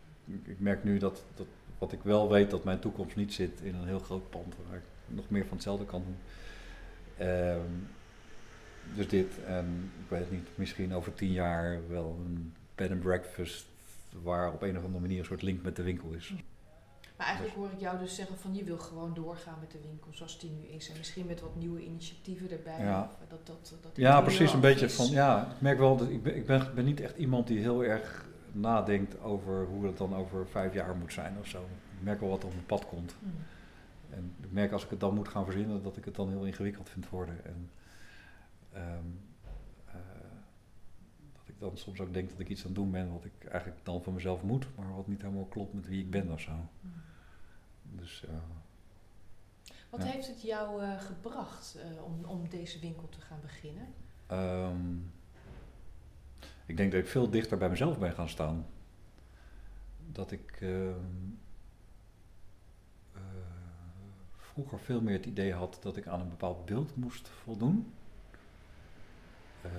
ik, 0.44 0.60
merk 0.60 0.84
nu 0.84 0.98
dat, 0.98 1.22
dat 1.34 1.46
wat 1.78 1.92
ik 1.92 2.02
wel 2.02 2.28
weet, 2.28 2.50
dat 2.50 2.64
mijn 2.64 2.78
toekomst 2.78 3.16
niet 3.16 3.32
zit 3.32 3.60
in 3.60 3.74
een 3.74 3.86
heel 3.86 3.98
groot 3.98 4.30
pand 4.30 4.54
waar 4.68 4.76
ik 4.76 4.84
nog 5.06 5.24
meer 5.28 5.44
van 5.44 5.52
hetzelfde 5.52 5.84
kan 5.84 6.02
doen. 6.04 6.16
Ehm, 7.26 7.70
dus 8.94 9.08
dit, 9.08 9.44
en 9.46 9.92
ik 10.04 10.10
weet 10.10 10.20
het 10.20 10.30
niet, 10.30 10.48
misschien 10.54 10.94
over 10.94 11.14
tien 11.14 11.32
jaar 11.32 11.80
wel 11.88 12.18
een 12.26 12.54
bed 12.74 12.90
and 12.90 13.00
breakfast 13.00 13.66
waar 14.22 14.52
op 14.52 14.62
een 14.62 14.76
of 14.76 14.84
andere 14.84 15.00
manier 15.00 15.18
een 15.18 15.24
soort 15.24 15.42
link 15.42 15.62
met 15.62 15.76
de 15.76 15.82
winkel 15.82 16.12
is. 16.12 16.34
Maar 17.16 17.28
eigenlijk 17.28 17.58
hoor 17.58 17.70
ik 17.72 17.80
jou 17.80 17.98
dus 17.98 18.14
zeggen 18.14 18.38
van 18.38 18.54
je 18.54 18.64
wil 18.64 18.78
gewoon 18.78 19.14
doorgaan 19.14 19.56
met 19.60 19.70
de 19.70 19.78
winkel 19.82 20.10
zoals 20.12 20.38
die 20.38 20.50
nu 20.50 20.76
is. 20.76 20.90
En 20.90 20.96
misschien 20.96 21.26
met 21.26 21.40
wat 21.40 21.56
nieuwe 21.56 21.84
initiatieven 21.84 22.50
erbij. 22.50 22.84
Ja. 22.84 23.10
Dat, 23.28 23.46
dat, 23.46 23.74
dat 23.82 23.90
Ja, 23.94 24.20
precies. 24.20 24.52
Een 24.52 24.60
beetje 24.60 24.90
van, 24.90 25.06
ja, 25.06 25.50
ik 25.54 25.60
merk 25.60 25.78
wel 25.78 25.96
dat 25.96 26.08
ik 26.08 26.22
ben, 26.22 26.36
ik 26.36 26.46
ben, 26.46 26.74
ben 26.74 26.84
niet 26.84 27.00
echt 27.00 27.16
iemand 27.16 27.46
die 27.46 27.58
heel 27.58 27.84
erg 27.84 28.28
nadenkt 28.52 29.20
over 29.20 29.66
hoe 29.66 29.86
het 29.86 29.96
dan 29.96 30.14
over 30.14 30.46
vijf 30.48 30.74
jaar 30.74 30.96
moet 30.96 31.12
zijn 31.12 31.38
of 31.38 31.46
zo. 31.46 31.62
Ik 31.62 32.02
merk 32.02 32.20
wel 32.20 32.28
wat 32.28 32.40
er 32.40 32.46
op 32.46 32.54
mijn 32.54 32.66
pad 32.66 32.86
komt. 32.86 33.14
Hmm. 33.20 33.32
En 34.10 34.34
ik 34.40 34.52
merk 34.52 34.72
als 34.72 34.84
ik 34.84 34.90
het 34.90 35.00
dan 35.00 35.14
moet 35.14 35.28
gaan 35.28 35.44
verzinnen, 35.44 35.82
dat 35.82 35.96
ik 35.96 36.04
het 36.04 36.14
dan 36.14 36.28
heel 36.28 36.44
ingewikkeld 36.44 36.88
vind 36.88 37.08
worden. 37.08 37.44
En 37.44 37.70
ehm, 38.72 39.04
eh, 39.86 39.94
dat 41.32 41.48
ik 41.48 41.54
dan 41.58 41.76
soms 41.76 42.00
ook 42.00 42.12
denk 42.12 42.30
dat 42.30 42.38
ik 42.38 42.48
iets 42.48 42.60
aan 42.60 42.66
het 42.66 42.74
doen 42.76 42.90
ben 42.90 43.12
wat 43.12 43.24
ik 43.24 43.44
eigenlijk 43.44 43.84
dan 43.84 44.02
van 44.02 44.14
mezelf 44.14 44.42
moet, 44.42 44.66
maar 44.76 44.94
wat 44.94 45.06
niet 45.06 45.22
helemaal 45.22 45.44
klopt 45.44 45.74
met 45.74 45.86
wie 45.86 46.00
ik 46.00 46.10
ben 46.10 46.32
of 46.32 46.40
zo. 46.40 46.52
Hmm. 46.80 46.92
Dus 47.82 48.24
eh, 48.24 48.34
Wat 49.90 50.02
Ja. 50.02 50.08
heeft 50.08 50.26
het 50.28 50.42
jou 50.42 50.82
eh, 50.82 51.00
gebracht 51.00 51.78
om, 52.04 52.24
om 52.24 52.48
deze 52.48 52.78
winkel 52.78 53.08
te 53.08 53.20
gaan 53.20 53.40
beginnen? 53.40 53.86
Ehm, 54.26 54.96
ik 56.70 56.76
denk 56.76 56.92
dat 56.92 57.00
ik 57.00 57.08
veel 57.08 57.30
dichter 57.30 57.58
bij 57.58 57.68
mezelf 57.68 57.98
ben 57.98 58.12
gaan 58.12 58.28
staan. 58.28 58.66
Dat 60.12 60.30
ik 60.30 60.58
ehm, 60.60 60.94
eh, 63.14 63.20
vroeger 64.36 64.78
veel 64.78 65.00
meer 65.00 65.16
het 65.16 65.26
idee 65.26 65.52
had 65.52 65.78
dat 65.82 65.96
ik 65.96 66.06
aan 66.06 66.20
een 66.20 66.28
bepaald 66.28 66.64
beeld 66.64 66.96
moest 66.96 67.28
voldoen. 67.28 67.92
Eh, 69.62 69.70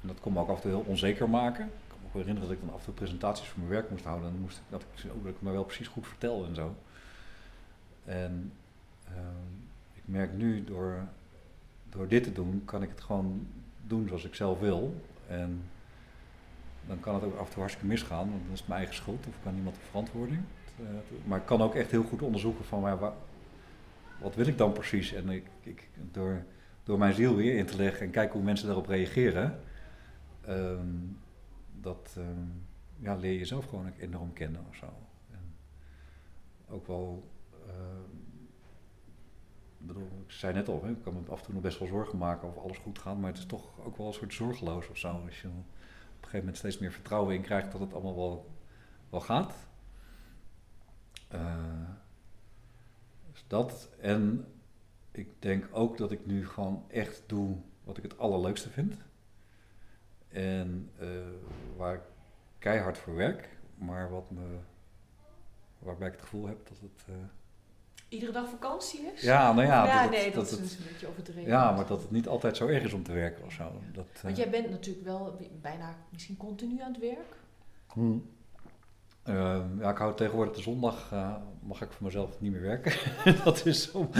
en 0.00 0.08
dat 0.08 0.20
kon 0.20 0.32
me 0.32 0.40
ook 0.40 0.48
af 0.48 0.56
en 0.56 0.62
toe 0.62 0.70
heel 0.70 0.84
onzeker 0.86 1.28
maken. 1.28 1.64
Ik 1.64 1.88
kan 1.88 1.98
me 2.00 2.06
ook 2.06 2.12
herinneren 2.12 2.48
dat 2.48 2.56
ik 2.56 2.64
dan 2.64 2.72
af 2.72 2.78
en 2.78 2.84
toe 2.84 2.94
presentaties 2.94 3.48
voor 3.48 3.58
mijn 3.58 3.72
werk 3.72 3.90
moest 3.90 4.04
houden. 4.04 4.26
En 4.26 4.32
dan 4.32 4.42
moest 4.42 4.58
ik, 4.58 4.64
dat 4.68 4.82
ik, 4.82 5.10
ook 5.12 5.24
dat 5.24 5.34
ik 5.34 5.42
me 5.42 5.50
wel 5.50 5.64
precies 5.64 5.88
goed 5.88 6.06
vertel 6.06 6.44
en 6.44 6.54
zo. 6.54 6.74
En 8.04 8.52
ehm, 9.04 9.52
ik 9.94 10.02
merk 10.04 10.32
nu 10.32 10.64
door 10.64 11.08
door 11.90 12.08
dit 12.08 12.22
te 12.22 12.32
doen, 12.32 12.62
kan 12.64 12.82
ik 12.82 12.88
het 12.88 13.00
gewoon 13.00 13.46
doen 13.86 14.06
zoals 14.06 14.24
ik 14.24 14.34
zelf 14.34 14.60
wil. 14.60 14.94
En 15.28 15.62
dan 16.86 17.00
kan 17.00 17.14
het 17.14 17.24
ook 17.24 17.34
af 17.36 17.44
en 17.46 17.50
toe 17.50 17.58
hartstikke 17.60 17.86
misgaan, 17.88 18.30
want 18.30 18.42
dan 18.42 18.52
is 18.52 18.58
het 18.58 18.68
mijn 18.68 18.80
eigen 18.80 18.96
schuld 18.96 19.26
of 19.26 19.34
kan 19.42 19.54
niemand 19.54 19.74
de 19.76 19.82
verantwoording. 19.82 20.40
Eh, 20.78 20.84
Maar 21.24 21.38
ik 21.38 21.46
kan 21.46 21.62
ook 21.62 21.74
echt 21.74 21.90
heel 21.90 22.02
goed 22.02 22.22
onderzoeken 22.22 22.64
van 22.64 22.80
ja, 22.80 22.96
wa- 22.98 23.14
wat 24.20 24.34
wil 24.34 24.46
ik 24.46 24.58
dan 24.58 24.72
precies? 24.72 25.12
En 25.12 25.28
ik, 25.28 25.46
ik, 25.62 25.88
door, 26.12 26.44
door 26.84 26.98
mijn 26.98 27.14
ziel 27.14 27.36
weer 27.36 27.56
in 27.56 27.66
te 27.66 27.76
leggen 27.76 28.06
en 28.06 28.10
kijken 28.12 28.34
hoe 28.34 28.42
mensen 28.44 28.66
daarop 28.66 28.86
reageren, 28.86 29.60
ehm, 30.40 30.86
dat, 31.80 32.14
ehm, 32.18 32.46
ja, 32.98 33.14
leer 33.14 33.32
je 33.32 33.38
jezelf 33.38 33.68
gewoon 33.68 33.86
ook 33.88 33.98
enorm 33.98 34.32
kennen 34.32 34.64
of 34.68 34.76
zo. 34.76 34.86
En 35.30 35.54
ook 36.68 36.86
wel, 36.86 37.28
uh, 39.80 39.86
bedoel, 39.86 40.22
ik 40.26 40.32
zei 40.32 40.54
net 40.54 40.68
al, 40.68 40.82
hè, 40.84 40.90
ik 40.90 41.02
kan 41.02 41.14
me 41.14 41.30
af 41.30 41.38
en 41.38 41.44
toe 41.44 41.54
nog 41.54 41.62
best 41.62 41.78
wel 41.78 41.88
zorgen 41.88 42.18
maken 42.18 42.48
of 42.48 42.56
alles 42.56 42.78
goed 42.78 42.98
gaat, 42.98 43.18
maar 43.18 43.30
het 43.30 43.38
is 43.38 43.46
toch 43.46 43.80
ook 43.84 43.96
wel 43.96 44.06
een 44.06 44.12
soort 44.12 44.34
zorgeloos 44.34 44.88
of 44.88 44.96
zo. 44.96 45.08
Als 45.08 45.40
je 45.40 45.48
op 45.48 45.54
een 45.54 45.64
gegeven 46.20 46.38
moment 46.38 46.56
steeds 46.56 46.78
meer 46.78 46.92
vertrouwen 46.92 47.34
in 47.34 47.42
krijgt 47.42 47.72
dat 47.72 47.80
het 47.80 47.92
allemaal 47.92 48.16
wel, 48.16 48.50
wel 49.10 49.20
gaat. 49.20 49.54
Uh, 51.34 51.88
dus 53.32 53.44
dat 53.46 53.90
en 54.00 54.44
ik 55.10 55.42
denk 55.42 55.68
ook 55.72 55.96
dat 55.96 56.12
ik 56.12 56.26
nu 56.26 56.46
gewoon 56.46 56.84
echt 56.88 57.22
doe 57.26 57.56
wat 57.84 57.96
ik 57.96 58.02
het 58.02 58.18
allerleukste 58.18 58.70
vind. 58.70 58.96
En 60.28 60.90
uh, 61.00 61.08
waar 61.76 61.94
ik 61.94 62.02
keihard 62.58 62.98
voor 62.98 63.14
werk, 63.14 63.58
maar 63.74 64.10
wat 64.10 64.30
me, 64.30 64.58
waarbij 65.78 66.06
ik 66.06 66.12
het 66.12 66.22
gevoel 66.22 66.46
heb 66.46 66.68
dat 66.68 66.78
het. 66.80 67.06
Uh, 67.08 67.16
Iedere 68.08 68.32
dag 68.32 68.48
vakantie 68.48 69.00
is? 69.14 69.22
Ja, 69.22 69.52
nou 69.52 69.66
ja. 69.66 69.86
ja 69.86 70.02
dat, 70.02 70.10
nee, 70.10 70.24
dat, 70.24 70.34
dat 70.34 70.60
is 70.60 70.70
het, 70.70 70.78
een 70.78 70.86
beetje 70.92 71.08
overdreven. 71.08 71.50
Ja, 71.50 71.72
maar 71.72 71.86
dat 71.86 72.02
het 72.02 72.10
niet 72.10 72.28
altijd 72.28 72.56
zo 72.56 72.66
erg 72.66 72.84
is 72.84 72.92
om 72.92 73.02
te 73.02 73.12
werken 73.12 73.44
of 73.44 73.52
zo. 73.52 73.72
Dat, 73.92 74.06
Want 74.22 74.36
jij 74.36 74.50
bent 74.50 74.70
natuurlijk 74.70 75.06
wel 75.06 75.38
bijna 75.60 75.94
misschien 76.10 76.36
continu 76.36 76.80
aan 76.80 76.92
het 76.92 77.00
werk. 77.00 77.36
Hmm. 77.92 78.36
Uh, 79.28 79.60
ja, 79.80 79.90
ik 79.90 79.96
hou 79.96 80.14
tegenwoordig 80.14 80.54
de 80.54 80.62
zondag, 80.62 81.10
uh, 81.12 81.34
mag 81.60 81.82
ik 81.82 81.92
voor 81.92 82.06
mezelf 82.06 82.40
niet 82.40 82.52
meer 82.52 82.60
werken. 82.60 82.92
dat 83.44 83.66
is 83.66 83.90
zo, 83.90 84.10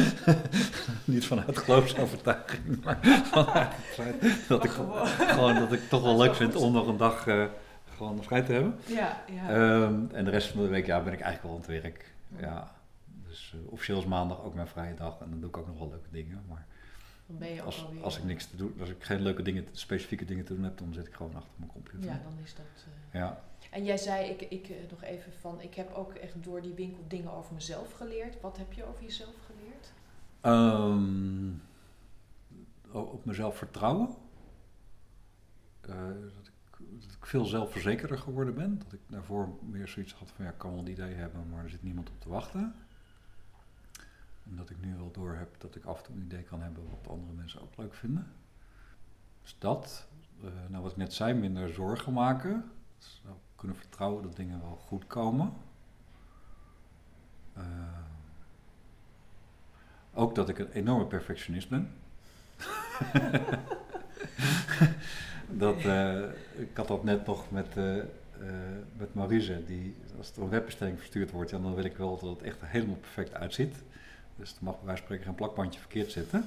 niet 1.05 1.27
vanuit 1.27 1.59
geloofsovertuiging, 1.59 2.85
maar 2.85 2.99
vanuit 3.03 3.69
het 3.75 3.95
feit 3.95 4.49
dat 4.49 4.65
ik, 4.65 4.71
gewoon, 5.35 5.55
dat 5.55 5.73
ik 5.73 5.89
toch 5.89 6.03
wel 6.03 6.17
leuk 6.17 6.35
vind 6.35 6.55
om 6.55 6.73
nog 6.73 6.87
een 6.87 6.97
dag 6.97 7.27
uh, 7.27 7.45
gewoon 7.97 8.23
vrij 8.23 8.43
te 8.43 8.53
hebben. 8.53 8.79
Ja, 8.87 9.23
ja. 9.27 9.81
Um, 9.83 10.09
en 10.13 10.25
de 10.25 10.31
rest 10.31 10.49
van 10.49 10.63
de 10.63 10.69
week 10.69 10.87
ja, 10.87 11.03
ben 11.03 11.13
ik 11.13 11.21
eigenlijk 11.21 11.43
wel 11.43 11.53
aan 11.53 11.73
het 11.73 11.83
werk. 11.83 12.13
Ja. 12.41 12.77
Dus 13.39 13.61
officieel 13.67 13.99
is 13.99 14.05
maandag 14.05 14.43
ook 14.43 14.55
mijn 14.55 14.69
vrije 14.69 14.95
dag 14.95 15.21
en 15.21 15.31
dan 15.31 15.41
doe 15.41 15.49
ik 15.49 15.57
ook 15.57 15.67
nog 15.67 15.79
wel 15.79 15.89
leuke 15.89 16.11
dingen. 16.11 16.45
Maar 16.49 16.67
dan 17.27 17.39
ben 17.39 17.49
je 17.49 17.63
als, 17.63 17.85
alweer, 17.85 18.03
als 18.03 18.17
ik 18.19 18.25
niks 18.25 18.47
te 18.47 18.57
doen, 18.57 18.75
als 18.81 18.89
ik 18.89 19.05
geen 19.05 19.21
leuke 19.21 19.43
dingen, 19.43 19.67
specifieke 19.73 20.25
dingen 20.25 20.45
te 20.45 20.55
doen 20.55 20.65
heb, 20.65 20.79
dan 20.79 20.93
zit 20.93 21.07
ik 21.07 21.15
gewoon 21.15 21.35
achter 21.35 21.53
mijn 21.57 21.71
computer. 21.73 22.11
Ja, 22.11 22.21
dan 22.23 22.39
is 22.45 22.55
dat... 22.55 22.67
ja. 23.13 23.43
En 23.71 23.85
jij 23.85 23.97
zei, 23.97 24.31
ik, 24.31 24.41
ik 24.41 24.91
nog 24.91 25.03
even 25.03 25.33
van, 25.33 25.61
ik 25.61 25.75
heb 25.75 25.95
ook 25.95 26.13
echt 26.13 26.43
door 26.43 26.63
die 26.63 26.75
winkel 26.75 27.05
dingen 27.09 27.33
over 27.33 27.55
mezelf 27.55 27.93
geleerd. 27.93 28.41
Wat 28.41 28.57
heb 28.57 28.73
je 28.73 28.85
over 28.85 29.03
jezelf 29.03 29.35
geleerd? 29.47 29.93
Um, 30.43 31.63
op 32.91 33.25
mezelf 33.25 33.57
vertrouwen. 33.57 34.09
Uh, 35.89 35.97
dat, 36.35 36.47
ik, 36.47 36.79
dat, 37.01 37.13
ik, 37.13 37.27
veel 37.27 37.45
zelfverzekerder 37.45 38.19
geworden 38.19 38.55
ben. 38.55 38.79
Dat 38.79 38.93
ik 38.93 39.01
daarvoor 39.07 39.49
meer 39.61 39.89
zoiets 39.89 40.13
had 40.13 40.31
van, 40.31 40.45
ja, 40.45 40.51
ik 40.51 40.59
kan 40.59 40.71
wel 40.71 40.81
een 40.81 40.91
idee 40.91 41.15
hebben, 41.15 41.49
maar 41.49 41.65
er 41.65 41.71
zit 41.71 41.83
niemand 41.83 42.09
op 42.09 42.21
te 42.21 42.29
wachten. 42.29 42.75
Dat 44.51 44.71
ik 44.71 44.81
nu 44.81 44.97
wel 44.97 45.11
door 45.11 45.35
heb 45.35 45.61
dat 45.61 45.75
ik 45.75 45.85
af 45.85 45.99
en 45.99 46.05
toe 46.05 46.15
een 46.15 46.23
idee 46.23 46.43
kan 46.43 46.63
hebben 46.63 46.85
wat 46.91 47.09
andere 47.09 47.33
mensen 47.33 47.63
ook 47.63 47.77
leuk 47.77 47.95
vinden. 47.95 48.33
Dus 49.43 49.57
dat, 49.59 50.07
uh, 50.45 50.51
nou 50.69 50.83
wat 50.83 50.91
ik 50.91 50.97
net 50.97 51.13
zei, 51.13 51.35
minder 51.35 51.69
zorgen 51.69 52.13
maken. 52.13 52.71
Dus 52.99 53.23
kunnen 53.57 53.77
vertrouwen 53.77 54.23
dat 54.23 54.37
dingen 54.37 54.61
wel 54.61 54.77
goed 54.87 55.07
komen. 55.07 55.53
Uh, 57.57 57.65
ook 60.15 60.35
dat 60.35 60.49
ik 60.49 60.59
een 60.59 60.71
enorme 60.71 61.07
perfectionist 61.07 61.69
ben. 61.69 61.91
dat, 65.65 65.85
uh, 65.85 66.23
ik 66.57 66.77
had 66.77 66.89
dat 66.89 67.05
net 67.05 67.27
nog 67.27 67.51
met, 67.51 67.77
uh, 67.77 68.03
met 68.97 69.15
Maurice, 69.15 69.65
die 69.67 69.97
als 70.19 70.33
er 70.37 70.43
een 70.43 70.49
webbestelling 70.49 70.99
verstuurd 70.99 71.31
wordt, 71.31 71.51
ja, 71.51 71.59
dan 71.59 71.75
wil 71.75 71.85
ik 71.85 71.97
wel 71.97 72.19
dat 72.19 72.31
het 72.31 72.43
echt 72.43 72.59
helemaal 72.61 72.97
perfect 72.97 73.35
uitziet. 73.35 73.77
Dus 74.39 74.57
er 74.57 74.65
mag 74.65 74.77
bij 74.77 74.87
wijze 74.87 75.03
spreken 75.03 75.29
een 75.29 75.35
plakbandje 75.35 75.81
verkeerd 75.81 76.13
zitten. 76.13 76.45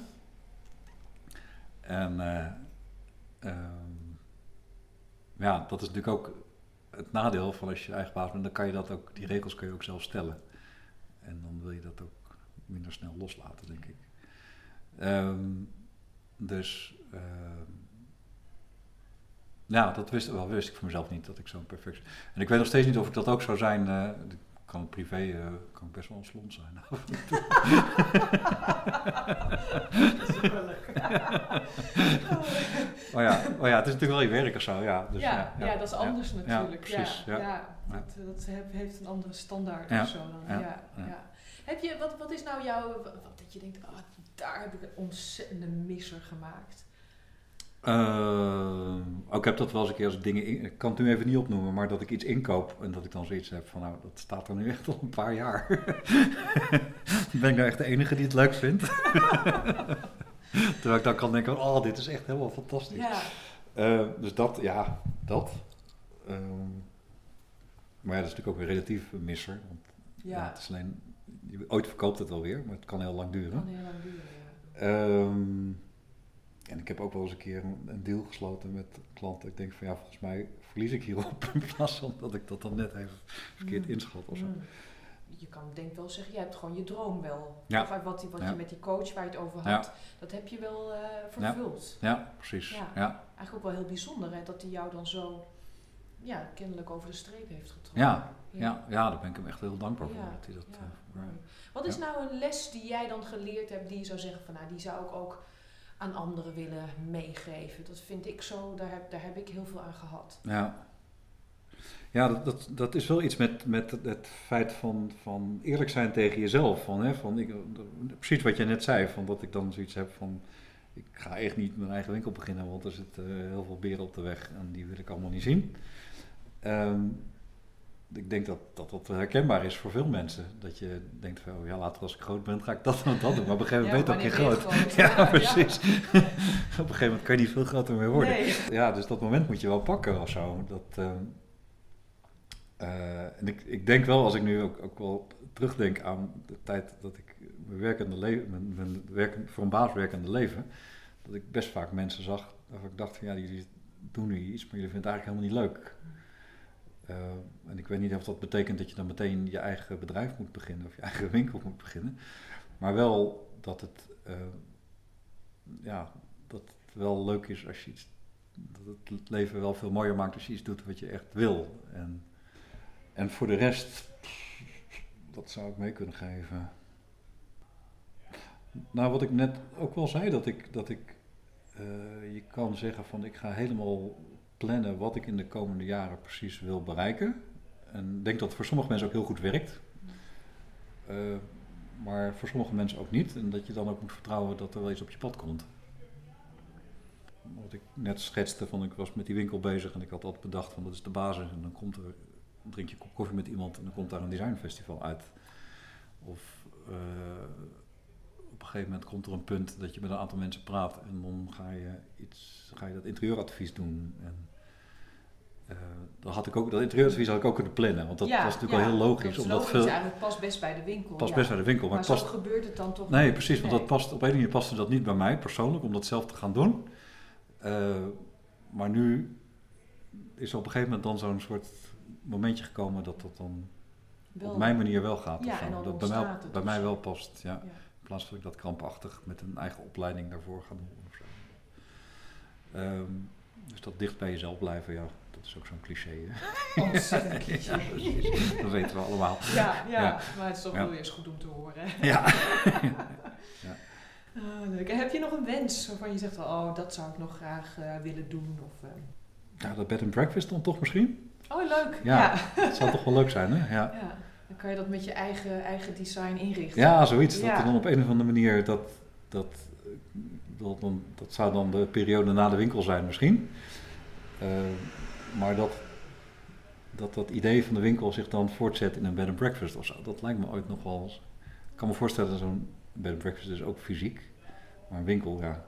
En 1.80 2.20
um, 3.40 4.18
ja, 5.36 5.58
dat 5.68 5.82
is 5.82 5.88
natuurlijk 5.88 6.18
ook 6.18 6.44
het 6.90 7.12
nadeel 7.12 7.52
van 7.52 7.68
als 7.68 7.86
je 7.86 7.92
eigen 7.92 8.12
baas 8.12 8.30
bent, 8.30 8.42
dan 8.42 8.52
kan 8.52 8.66
je 8.66 8.72
dat 8.72 8.90
ook, 8.90 9.14
die 9.14 9.26
regels 9.26 9.54
kun 9.54 9.66
je 9.66 9.72
ook 9.72 9.82
zelf 9.82 10.02
stellen. 10.02 10.42
En 11.20 11.40
dan 11.42 11.60
wil 11.60 11.70
je 11.70 11.80
dat 11.80 12.00
ook 12.02 12.36
minder 12.66 12.92
snel 12.92 13.14
loslaten, 13.16 13.66
denk 13.66 13.84
ik. 13.84 13.96
Um, 15.00 15.72
dus, 16.36 16.94
um, 17.14 17.88
ja, 19.66 19.90
dat 19.90 20.10
wist, 20.10 20.30
wel, 20.30 20.48
wist 20.48 20.68
ik 20.68 20.74
voor 20.74 20.84
mezelf 20.84 21.10
niet, 21.10 21.26
dat 21.26 21.38
ik 21.38 21.48
zo'n 21.48 21.66
perfect... 21.66 22.08
En 22.34 22.40
ik 22.40 22.48
weet 22.48 22.58
nog 22.58 22.66
steeds 22.66 22.86
niet 22.86 22.98
of 22.98 23.06
ik 23.06 23.14
dat 23.14 23.28
ook 23.28 23.42
zou 23.42 23.58
zijn, 23.58 23.86
uh, 23.86 24.10
kan 24.72 24.88
privé 24.88 25.20
uh, 25.20 25.46
kan 25.72 25.86
ik 25.86 25.92
best 25.92 26.08
wel 26.08 26.18
een 26.18 26.24
slond 26.24 26.52
zijn. 26.52 26.78
oh, 33.14 33.22
ja, 33.22 33.42
oh 33.58 33.68
ja, 33.68 33.76
het 33.76 33.86
is 33.86 33.92
natuurlijk 33.92 34.10
wel 34.10 34.20
je 34.20 34.28
werk 34.28 34.54
of 34.54 34.62
zo. 34.62 34.82
Ja, 34.82 35.08
dus, 35.10 35.20
ja, 35.20 35.54
ja, 35.58 35.66
ja, 35.66 35.76
dat 35.76 35.88
is 35.88 35.92
anders 35.92 36.30
ja, 36.30 36.36
natuurlijk. 36.36 36.86
Ja, 36.86 36.94
precies. 36.94 37.24
Ja, 37.26 37.38
ja. 37.38 37.74
Dat, 37.90 38.16
dat 38.26 38.46
heeft 38.70 39.00
een 39.00 39.06
andere 39.06 39.32
standaard 39.32 39.90
of 39.90 40.08
zo 40.08 40.18
dan. 40.18 40.58
Ja, 40.58 40.82
ja. 40.96 41.30
Heb 41.64 41.80
je, 41.80 41.96
wat, 41.98 42.18
wat 42.18 42.30
is 42.30 42.42
nou 42.42 42.64
jouw, 42.64 43.02
wat, 43.02 43.38
dat 43.38 43.52
je 43.52 43.58
denkt, 43.58 43.76
oh, 43.76 43.98
daar 44.34 44.60
heb 44.60 44.74
ik 44.74 44.82
een 44.82 44.96
ontzettende 44.96 45.66
misser 45.66 46.20
gemaakt? 46.20 46.84
Uh, 47.84 48.96
ook 49.28 49.44
heb 49.44 49.56
dat 49.56 49.72
wel 49.72 49.80
eens 49.80 49.90
een 49.90 49.96
keer 49.96 50.06
als 50.06 50.20
dingen, 50.20 50.44
in, 50.44 50.64
ik 50.64 50.78
kan 50.78 50.90
het 50.90 50.98
nu 50.98 51.10
even 51.10 51.26
niet 51.26 51.36
opnoemen, 51.36 51.74
maar 51.74 51.88
dat 51.88 52.00
ik 52.00 52.10
iets 52.10 52.24
inkoop 52.24 52.76
en 52.82 52.92
dat 52.92 53.04
ik 53.04 53.12
dan 53.12 53.26
zoiets 53.26 53.50
heb 53.50 53.68
van 53.68 53.80
nou, 53.80 53.94
dat 54.02 54.10
staat 54.14 54.48
er 54.48 54.54
nu 54.54 54.68
echt 54.68 54.88
al 54.88 54.98
een 55.02 55.08
paar 55.08 55.34
jaar. 55.34 55.66
ben 57.40 57.50
ik 57.50 57.56
nou 57.56 57.62
echt 57.62 57.78
de 57.78 57.84
enige 57.84 58.14
die 58.14 58.24
het 58.24 58.34
leuk 58.34 58.54
vindt? 58.54 58.82
Terwijl 60.80 60.96
ik 60.96 61.02
dan 61.02 61.14
kan 61.14 61.32
denken, 61.32 61.58
oh 61.58 61.82
dit 61.82 61.98
is 61.98 62.06
echt 62.06 62.26
helemaal 62.26 62.50
fantastisch. 62.50 62.98
Ja. 62.98 63.20
Uh, 63.74 64.08
dus 64.20 64.34
dat, 64.34 64.58
ja, 64.60 65.00
dat. 65.24 65.52
Um, 66.28 66.84
maar 68.00 68.16
ja, 68.16 68.22
dat 68.22 68.30
is 68.30 68.36
natuurlijk 68.36 68.48
ook 68.48 68.56
weer 68.56 68.66
relatief 68.66 69.12
een 69.12 69.24
misser. 69.24 69.60
Want 69.68 69.80
ja. 70.16 70.36
ja. 70.36 70.48
het 70.48 70.58
is 70.58 70.68
alleen, 70.68 71.02
ooit 71.68 71.86
verkoopt 71.86 72.18
het 72.18 72.30
alweer, 72.30 72.62
maar 72.66 72.76
het 72.76 72.84
kan 72.84 73.00
heel 73.00 73.12
lang 73.12 73.30
duren. 73.30 73.56
Het 73.56 73.64
kan 73.64 73.74
heel 73.74 73.84
lang 73.84 74.02
duren, 74.02 74.20
ja. 74.74 75.24
Um, 75.24 75.80
en 76.72 76.78
ik 76.78 76.88
heb 76.88 77.00
ook 77.00 77.12
wel 77.12 77.22
eens 77.22 77.30
een 77.30 77.36
keer 77.36 77.64
een 77.86 78.02
deal 78.02 78.22
gesloten 78.22 78.72
met 78.72 78.98
klanten. 79.12 79.48
Ik 79.48 79.56
denk 79.56 79.72
van 79.72 79.86
ja, 79.86 79.96
volgens 79.96 80.18
mij 80.18 80.48
verlies 80.60 80.92
ik 80.92 81.04
hierop 81.04 81.44
in 81.54 81.62
plaats 81.76 81.98
van 81.98 82.14
dat 82.18 82.34
ik 82.34 82.48
dat 82.48 82.62
dan 82.62 82.74
net 82.74 82.94
even 82.94 83.18
verkeerd 83.54 83.84
mm. 83.84 83.92
inschat 83.92 84.22
of 84.26 84.38
zo. 84.38 84.44
Mm. 84.44 84.62
Je 85.36 85.46
kan 85.48 85.70
denk 85.74 85.96
wel 85.96 86.08
zeggen, 86.08 86.32
je 86.32 86.38
hebt 86.38 86.54
gewoon 86.54 86.76
je 86.76 86.84
droom 86.84 87.20
wel. 87.20 87.64
Ja. 87.66 87.82
Of 87.82 87.88
wat, 87.88 88.24
wat 88.30 88.40
ja. 88.40 88.50
je 88.50 88.56
met 88.56 88.68
die 88.68 88.78
coach 88.78 89.14
waar 89.14 89.24
je 89.24 89.30
het 89.30 89.38
over 89.38 89.60
had, 89.60 89.84
Ja. 89.84 89.92
dat 90.18 90.32
heb 90.32 90.48
je 90.48 90.58
wel 90.58 90.92
uh, 90.92 90.98
vervuld. 91.30 91.98
Ja, 92.00 92.34
precies. 92.36 92.70
Ja. 92.94 93.24
Eigenlijk 93.36 93.54
ook 93.54 93.62
wel 93.62 93.72
heel 93.72 93.88
bijzonder 93.88 94.34
hè, 94.34 94.42
dat 94.42 94.62
hij 94.62 94.70
jou 94.70 94.90
dan 94.90 95.06
zo 95.06 95.46
ja, 96.18 96.50
kennelijk 96.54 96.90
over 96.90 97.08
de 97.08 97.16
streep 97.16 97.48
heeft 97.48 97.70
getrokken. 97.70 98.02
Ja, 98.02 98.32
ja. 98.50 98.84
ja, 98.88 99.10
daar 99.10 99.20
ben 99.20 99.30
ik 99.30 99.36
hem 99.36 99.46
echt 99.46 99.60
heel 99.60 99.76
dankbaar 99.76 100.08
voor. 100.08 100.24
Dat 100.36 100.46
hij 100.46 100.54
dat, 100.54 100.66
eh. 100.70 101.22
Wat 101.72 101.86
is 101.86 101.98
nou 101.98 102.28
een 102.28 102.38
les 102.38 102.70
die 102.70 102.86
jij 102.86 103.08
dan 103.08 103.24
geleerd 103.24 103.68
hebt 103.68 103.88
die 103.88 103.98
je 103.98 104.04
zou 104.04 104.18
zeggen 104.18 104.44
van 104.44 104.54
nou 104.54 104.66
die 104.68 104.78
zou 104.78 105.04
ik 105.04 105.12
ook 105.12 105.44
aan 106.02 106.14
anderen 106.14 106.54
willen 106.54 106.84
meegeven? 107.10 107.84
Dat 107.84 108.00
vind 108.00 108.26
ik 108.26 108.42
zo, 108.42 108.74
daar 108.76 108.90
heb, 108.90 109.10
daar 109.10 109.22
heb 109.22 109.36
ik 109.36 109.48
heel 109.48 109.66
veel 109.66 109.80
aan 109.80 109.92
gehad. 109.92 110.40
Ja, 110.42 110.86
ja 112.10 112.28
dat, 112.28 112.44
dat, 112.44 112.68
dat 112.70 112.94
is 112.94 113.06
wel 113.06 113.22
iets 113.22 113.36
met, 113.36 113.66
met 113.66 113.90
het 113.90 114.26
feit 114.26 114.72
van, 114.72 115.12
van 115.22 115.60
eerlijk 115.62 115.90
zijn 115.90 116.12
tegen 116.12 116.40
jezelf. 116.40 116.84
Van, 116.84 117.04
hè, 117.04 117.14
van 117.14 117.38
ik, 117.38 117.54
precies 118.18 118.42
wat 118.42 118.56
je 118.56 118.64
net 118.64 118.82
zei, 118.82 119.08
van 119.08 119.26
dat 119.26 119.42
ik 119.42 119.52
dan 119.52 119.72
zoiets 119.72 119.94
heb 119.94 120.10
van... 120.10 120.40
Ik 120.94 121.06
ga 121.12 121.38
echt 121.38 121.56
niet 121.56 121.76
mijn 121.76 121.90
eigen 121.90 122.12
winkel 122.12 122.32
beginnen, 122.32 122.70
want 122.70 122.84
er 122.84 122.92
zitten 122.92 123.28
uh, 123.28 123.50
heel 123.50 123.64
veel 123.64 123.78
beren 123.78 124.04
op 124.04 124.14
de 124.14 124.20
weg 124.20 124.50
en 124.58 124.68
die 124.72 124.86
wil 124.86 124.98
ik 124.98 125.10
allemaal 125.10 125.30
niet 125.30 125.42
zien. 125.42 125.76
Um, 126.66 127.22
ik 128.14 128.30
denk 128.30 128.46
dat, 128.46 128.58
dat 128.74 128.90
dat 128.90 129.08
herkenbaar 129.08 129.64
is 129.64 129.76
voor 129.76 129.90
veel 129.90 130.06
mensen. 130.06 130.44
Dat 130.58 130.78
je 130.78 131.00
denkt 131.20 131.40
van, 131.40 131.52
oh 131.52 131.66
ja, 131.66 131.78
later 131.78 132.02
als 132.02 132.14
ik 132.14 132.20
groot 132.20 132.44
ben, 132.44 132.62
ga 132.62 132.72
ik 132.72 132.84
dat 132.84 133.02
en 133.04 133.18
dat 133.20 133.36
doen. 133.36 133.44
Maar 133.44 133.54
op 133.54 133.60
een 133.60 133.66
gegeven 133.66 133.90
moment 133.90 134.06
ja, 134.06 134.14
ben 134.14 134.22
je 134.22 134.30
ook 134.30 134.36
je 134.36 134.42
groot. 134.42 134.72
Ja, 134.96 135.16
Ja, 135.16 135.24
precies. 135.24 135.76
op 135.78 135.84
een 135.84 136.86
gegeven 136.86 137.06
moment 137.06 137.22
kan 137.22 137.36
je 137.36 137.42
niet 137.42 137.50
veel 137.50 137.64
groter 137.64 137.94
meer 137.94 138.10
worden. 138.10 138.32
Nee. 138.32 138.54
Ja, 138.70 138.92
dus 138.92 139.06
dat 139.06 139.20
moment 139.20 139.48
moet 139.48 139.60
je 139.60 139.68
wel 139.68 139.80
pakken 139.80 140.20
of 140.20 140.28
zo. 140.28 140.64
Dat, 140.68 140.96
ehm, 140.96 141.24
eh, 142.76 143.40
en 143.40 143.48
ik, 143.48 143.62
ik 143.62 143.86
denk 143.86 144.04
wel, 144.04 144.24
als 144.24 144.34
ik 144.34 144.42
nu 144.42 144.60
ook, 144.60 144.82
ook 144.82 144.98
wel 144.98 145.26
terugdenk 145.52 146.00
aan 146.02 146.32
de 146.46 146.56
tijd 146.62 146.94
dat 147.00 147.16
ik 147.16 147.36
mijn 147.66 147.80
werkende 147.80 148.16
leven, 148.16 148.50
mijn, 148.50 148.74
mijn 148.74 149.02
werk, 149.10 149.38
voor 149.48 149.62
een 149.64 149.70
baas 149.70 149.92
werkende 149.92 150.30
leven, 150.30 150.66
dat 151.22 151.34
ik 151.34 151.50
best 151.50 151.68
vaak 151.68 151.92
mensen 151.92 152.22
zag 152.22 152.54
waarvan 152.66 152.90
ik 152.90 152.98
dacht 152.98 153.16
van 153.16 153.26
ja, 153.26 153.34
jullie 153.34 153.66
doen 154.10 154.26
nu 154.26 154.38
iets, 154.38 154.66
maar 154.66 154.74
jullie 154.74 154.90
vinden 154.90 155.10
het 155.10 155.20
eigenlijk 155.20 155.24
helemaal 155.48 155.64
niet 155.66 155.74
leuk. 155.74 155.94
Uh, 157.10 157.16
en 157.66 157.78
ik 157.78 157.88
weet 157.88 158.00
niet 158.00 158.14
of 158.14 158.24
dat 158.24 158.38
betekent 158.38 158.78
dat 158.78 158.90
je 158.90 158.96
dan 158.96 159.06
meteen 159.06 159.50
je 159.50 159.58
eigen 159.58 159.98
bedrijf 159.98 160.38
moet 160.38 160.52
beginnen 160.52 160.86
of 160.86 160.96
je 160.96 161.02
eigen 161.02 161.30
winkel 161.38 161.60
moet 161.64 161.76
beginnen. 161.76 162.18
Maar 162.78 162.94
wel 162.94 163.50
dat 163.60 163.80
het, 163.80 164.08
uh, 164.26 164.34
ja, 165.82 166.12
dat 166.46 166.60
het 166.60 166.94
wel 166.94 167.24
leuk 167.24 167.46
is 167.46 167.66
als 167.66 167.84
je 167.84 167.90
iets 167.90 168.08
dat 168.54 168.96
het 169.04 169.30
leven 169.30 169.60
wel 169.60 169.74
veel 169.74 169.90
mooier 169.90 170.14
maakt 170.14 170.34
als 170.34 170.46
je 170.46 170.52
iets 170.52 170.62
doet 170.62 170.84
wat 170.84 170.98
je 170.98 171.06
echt 171.06 171.32
wil. 171.32 171.80
En, 171.92 172.24
en 173.12 173.30
voor 173.30 173.46
de 173.46 173.54
rest, 173.54 174.10
wat 175.34 175.50
zou 175.50 175.70
ik 175.70 175.76
mee 175.76 175.92
kunnen 175.92 176.14
geven? 176.14 176.72
Nou, 178.90 179.12
wat 179.12 179.22
ik 179.22 179.30
net 179.30 179.60
ook 179.78 179.94
wel 179.94 180.08
zei, 180.08 180.30
dat 180.30 180.46
ik, 180.46 180.72
dat 180.72 180.88
ik 180.88 181.14
eh, 181.76 182.34
je 182.34 182.42
kan 182.50 182.76
zeggen 182.76 183.04
van 183.04 183.24
ik 183.24 183.36
ga 183.36 183.52
helemaal 183.52 184.16
plannen 184.66 184.98
wat 184.98 185.16
ik 185.16 185.26
in 185.26 185.36
de 185.36 185.46
komende 185.46 185.84
jaren 185.84 186.20
precies 186.20 186.60
wil 186.60 186.82
bereiken. 186.82 187.42
En 187.92 188.16
ik 188.18 188.24
denk 188.24 188.38
dat 188.38 188.48
het 188.48 188.56
voor 188.56 188.64
sommige 188.64 188.88
mensen 188.88 189.06
ook 189.06 189.12
heel 189.12 189.24
goed 189.24 189.40
werkt. 189.40 189.80
Eh, 191.06 191.16
maar 192.02 192.34
voor 192.34 192.48
sommige 192.48 192.74
mensen 192.74 192.98
ook 192.98 193.10
niet. 193.10 193.36
En 193.36 193.50
dat 193.50 193.66
je 193.66 193.72
dan 193.72 193.88
ook 193.88 194.00
moet 194.00 194.12
vertrouwen 194.12 194.56
dat 194.56 194.74
er 194.74 194.80
wel 194.80 194.90
iets 194.90 195.02
op 195.02 195.10
je 195.10 195.18
pad 195.18 195.36
komt. 195.36 195.64
Wat 197.62 197.72
ik 197.72 197.80
net 197.94 198.20
schetste, 198.20 198.66
van 198.66 198.82
ik 198.84 198.92
was 198.92 199.14
met 199.14 199.26
die 199.26 199.34
winkel 199.34 199.60
bezig 199.60 199.92
en 199.92 200.02
ik 200.02 200.10
had 200.10 200.24
altijd 200.24 200.42
bedacht 200.42 200.72
van 200.72 200.82
dat 200.82 200.92
is 200.92 201.02
de 201.02 201.10
basis. 201.10 201.50
En 201.50 201.62
dan 201.62 201.72
komt 201.72 201.96
er, 201.96 202.14
drink 202.62 202.88
je 202.88 202.96
kop 202.96 203.14
koffie 203.14 203.36
met 203.36 203.48
iemand 203.48 203.78
en 203.78 203.84
dan 203.84 203.92
komt 203.92 204.10
daar 204.10 204.22
een 204.22 204.30
designfestival 204.30 205.02
uit. 205.02 205.30
Of 206.24 206.66
uh, 206.88 206.94
op 208.52 208.60
een 208.60 208.66
gegeven 208.66 208.90
moment 208.90 209.04
komt 209.04 209.26
er 209.26 209.32
een 209.32 209.44
punt 209.44 209.80
dat 209.80 209.94
je 209.94 210.00
met 210.00 210.10
een 210.10 210.16
aantal 210.16 210.38
mensen 210.38 210.62
praat 210.62 211.00
en 211.02 211.22
dan 211.22 211.48
ga 211.50 211.70
je, 211.70 211.94
iets, 212.16 212.70
ga 212.74 212.86
je 212.86 212.94
dat 212.94 213.04
interieuradvies 213.04 213.74
doen. 213.74 214.14
En, 214.20 214.48
uh, 215.74 215.78
dat, 216.20 216.34
had 216.34 216.46
ik 216.46 216.56
ook, 216.56 216.70
dat 216.70 216.80
interieuradvies 216.80 217.28
had 217.28 217.36
ik 217.36 217.44
ook 217.44 217.54
kunnen 217.54 217.72
plannen, 217.72 218.06
want 218.06 218.18
dat 218.18 218.28
Ja, 218.28 218.44
was 218.44 218.54
natuurlijk 218.54 218.82
ja, 218.82 218.88
wel 218.88 218.96
heel 218.98 219.06
logisch. 219.08 219.34
Dat 219.36 219.44
omdat 219.44 219.58
logisch, 219.58 219.70
veel, 219.70 219.86
eigenlijk 219.86 220.18
past 220.18 220.40
best 220.40 220.60
bij 220.60 220.74
de 220.74 220.82
winkel. 220.82 221.14
past 221.16 221.30
ja. 221.30 221.36
best 221.36 221.48
bij 221.48 221.58
de 221.58 221.64
winkel, 221.64 221.88
maar, 221.88 221.98
Maar, 221.98 222.08
het 222.08 222.18
zo 222.18 222.24
past, 222.24 222.34
gebeurt 222.36 222.64
het 222.64 222.76
dan 222.76 222.92
toch 222.94 223.10
Nee, 223.10 223.24
niet. 223.24 223.32
precies, 223.32 223.58
want 223.60 223.70
Nee. 223.70 223.78
dat 223.80 223.88
past, 223.88 224.12
op 224.12 224.22
een 224.22 224.30
manier 224.30 224.48
paste 224.48 224.74
dat 224.74 224.88
niet 224.88 225.02
bij 225.02 225.14
mij 225.14 225.38
persoonlijk, 225.38 225.84
om 225.84 225.92
dat 225.92 226.06
zelf 226.06 226.26
te 226.26 226.34
gaan 226.34 226.52
doen. 226.52 226.86
Eh, 227.58 227.94
maar 228.70 228.88
nu 228.90 229.36
is 230.34 230.52
er 230.52 230.58
op 230.58 230.64
een 230.64 230.70
gegeven 230.70 230.94
moment 230.94 231.02
dan 231.08 231.18
zo'n 231.28 231.40
soort 231.40 231.66
momentje 232.22 232.64
gekomen 232.64 233.02
dat 233.04 233.20
dat 233.20 233.36
dan 233.36 233.68
Wel- 234.32 234.50
op 234.50 234.56
mijn 234.58 234.76
manier 234.76 235.02
wel 235.02 235.16
gaat. 235.16 235.44
Ja, 235.44 235.60
en 235.60 235.70
dan 235.70 235.84
dat 235.84 235.98
bij 235.98 236.08
mij, 236.08 236.18
het 236.18 236.52
bij 236.52 236.62
mij 236.62 236.82
wel 236.82 236.96
past, 236.96 237.40
ja. 237.42 237.62
In 237.62 238.08
plaats 238.08 238.24
van 238.24 238.36
dat 238.36 238.44
ik 238.44 238.52
dat 238.52 238.60
krampachtig 238.60 239.20
met 239.24 239.40
een 239.40 239.56
eigen 239.58 239.82
opleiding 239.84 240.30
daarvoor 240.30 240.62
ga 240.68 240.74
doen. 240.74 240.88
Of 241.08 241.14
zo. 241.16 241.24
Ehm, 242.78 243.04
dus 243.66 243.80
dat 243.80 243.98
dicht 243.98 244.18
bij 244.18 244.30
jezelf 244.30 244.58
blijven, 244.58 244.94
ja, 244.94 245.04
dat 245.42 245.50
is 245.50 245.56
ook 245.56 245.66
zo'n 245.66 245.80
cliché. 245.80 246.10
Hè? 246.28 246.82
Ontzettend 246.82 247.38
cliché. 247.44 247.80
Ja, 248.56 248.62
dat 248.62 248.70
weten 248.70 248.96
we 248.96 249.02
allemaal. 249.02 249.38
Ja, 249.54 249.74
ja, 249.90 250.02
Ja. 250.02 250.18
maar 250.38 250.46
het 250.46 250.56
is 250.56 250.62
toch 250.62 250.72
wel 250.72 250.92
eens 250.92 251.08
goed 251.10 251.28
om 251.28 251.38
te 251.38 251.46
horen. 251.46 251.82
Ja. 252.10 252.24
Ah, 254.36 254.68
leuk. 254.70 254.88
En 254.88 254.98
heb 254.98 255.12
je 255.12 255.18
nog 255.18 255.30
een 255.32 255.44
wens 255.44 255.88
waarvan 255.88 256.12
je 256.12 256.18
zegt, 256.18 256.38
oh, 256.38 256.74
dat 256.74 256.94
zou 256.94 257.10
ik 257.10 257.18
nog 257.18 257.36
graag 257.36 257.76
eh, 257.78 257.96
willen 258.02 258.28
doen? 258.28 258.58
Of, 258.62 258.82
eh, 258.82 258.88
ja, 259.58 259.74
dat 259.74 259.86
bed 259.86 260.02
and 260.02 260.10
breakfast 260.10 260.48
dan 260.48 260.60
toch 260.62 260.80
misschien? 260.80 261.30
Oh, 261.48 261.68
leuk. 261.68 262.00
Ja. 262.02 262.34
Dat 262.56 262.76
zou 262.76 262.90
toch 262.90 263.04
wel 263.04 263.14
leuk 263.14 263.30
zijn, 263.30 263.52
hè? 263.52 263.74
Ja. 263.74 263.90
Ja. 264.00 264.16
Dan 264.48 264.56
kan 264.56 264.70
je 264.70 264.76
dat 264.76 264.88
met 264.88 265.04
je 265.04 265.12
eigen, 265.12 265.64
eigen 265.64 265.94
design 265.94 266.36
inrichten. 266.36 266.80
Ja, 266.80 267.04
zoiets. 267.04 267.34
Dat 267.40 267.44
Ja. 267.44 267.62
dan 267.62 267.74
op 267.76 267.84
een 267.84 268.02
of 268.02 268.08
andere 268.08 268.32
manier, 268.32 268.64
dat, 268.64 268.80
dat, 269.28 269.54
dat, 270.56 270.80
dat 271.14 271.32
zou 271.32 271.52
dan 271.52 271.70
de 271.70 271.86
periode 271.86 272.32
na 272.32 272.48
de 272.48 272.56
winkel 272.56 272.82
zijn 272.82 273.04
misschien. 273.06 273.50
Eh, 274.38 274.48
maar 275.38 275.56
dat, 275.56 275.72
dat 276.90 277.14
dat 277.14 277.30
idee 277.30 277.64
van 277.64 277.74
de 277.74 277.80
winkel 277.80 278.12
zich 278.12 278.28
dan 278.28 278.48
voortzet 278.50 278.96
in 278.96 279.04
een 279.04 279.14
bed 279.14 279.26
and 279.28 279.36
breakfast 279.36 279.76
of 279.76 279.84
zo, 279.86 280.02
dat 280.02 280.22
lijkt 280.22 280.38
me 280.38 280.46
ooit 280.46 280.68
nog 280.68 280.82
wel... 280.82 281.02
eens- 281.02 281.22
Ik 281.70 281.76
kan 281.78 281.88
me 281.88 281.94
voorstellen 281.94 282.30
dat 282.30 282.38
zo'n 282.38 282.68
bed 282.92 283.10
and 283.12 283.20
breakfast 283.20 283.48
is 283.48 283.62
ook 283.62 283.78
fysiek. 283.78 284.30
Maar 284.90 284.98
een 284.98 285.04
winkel, 285.04 285.40
ja, 285.40 285.64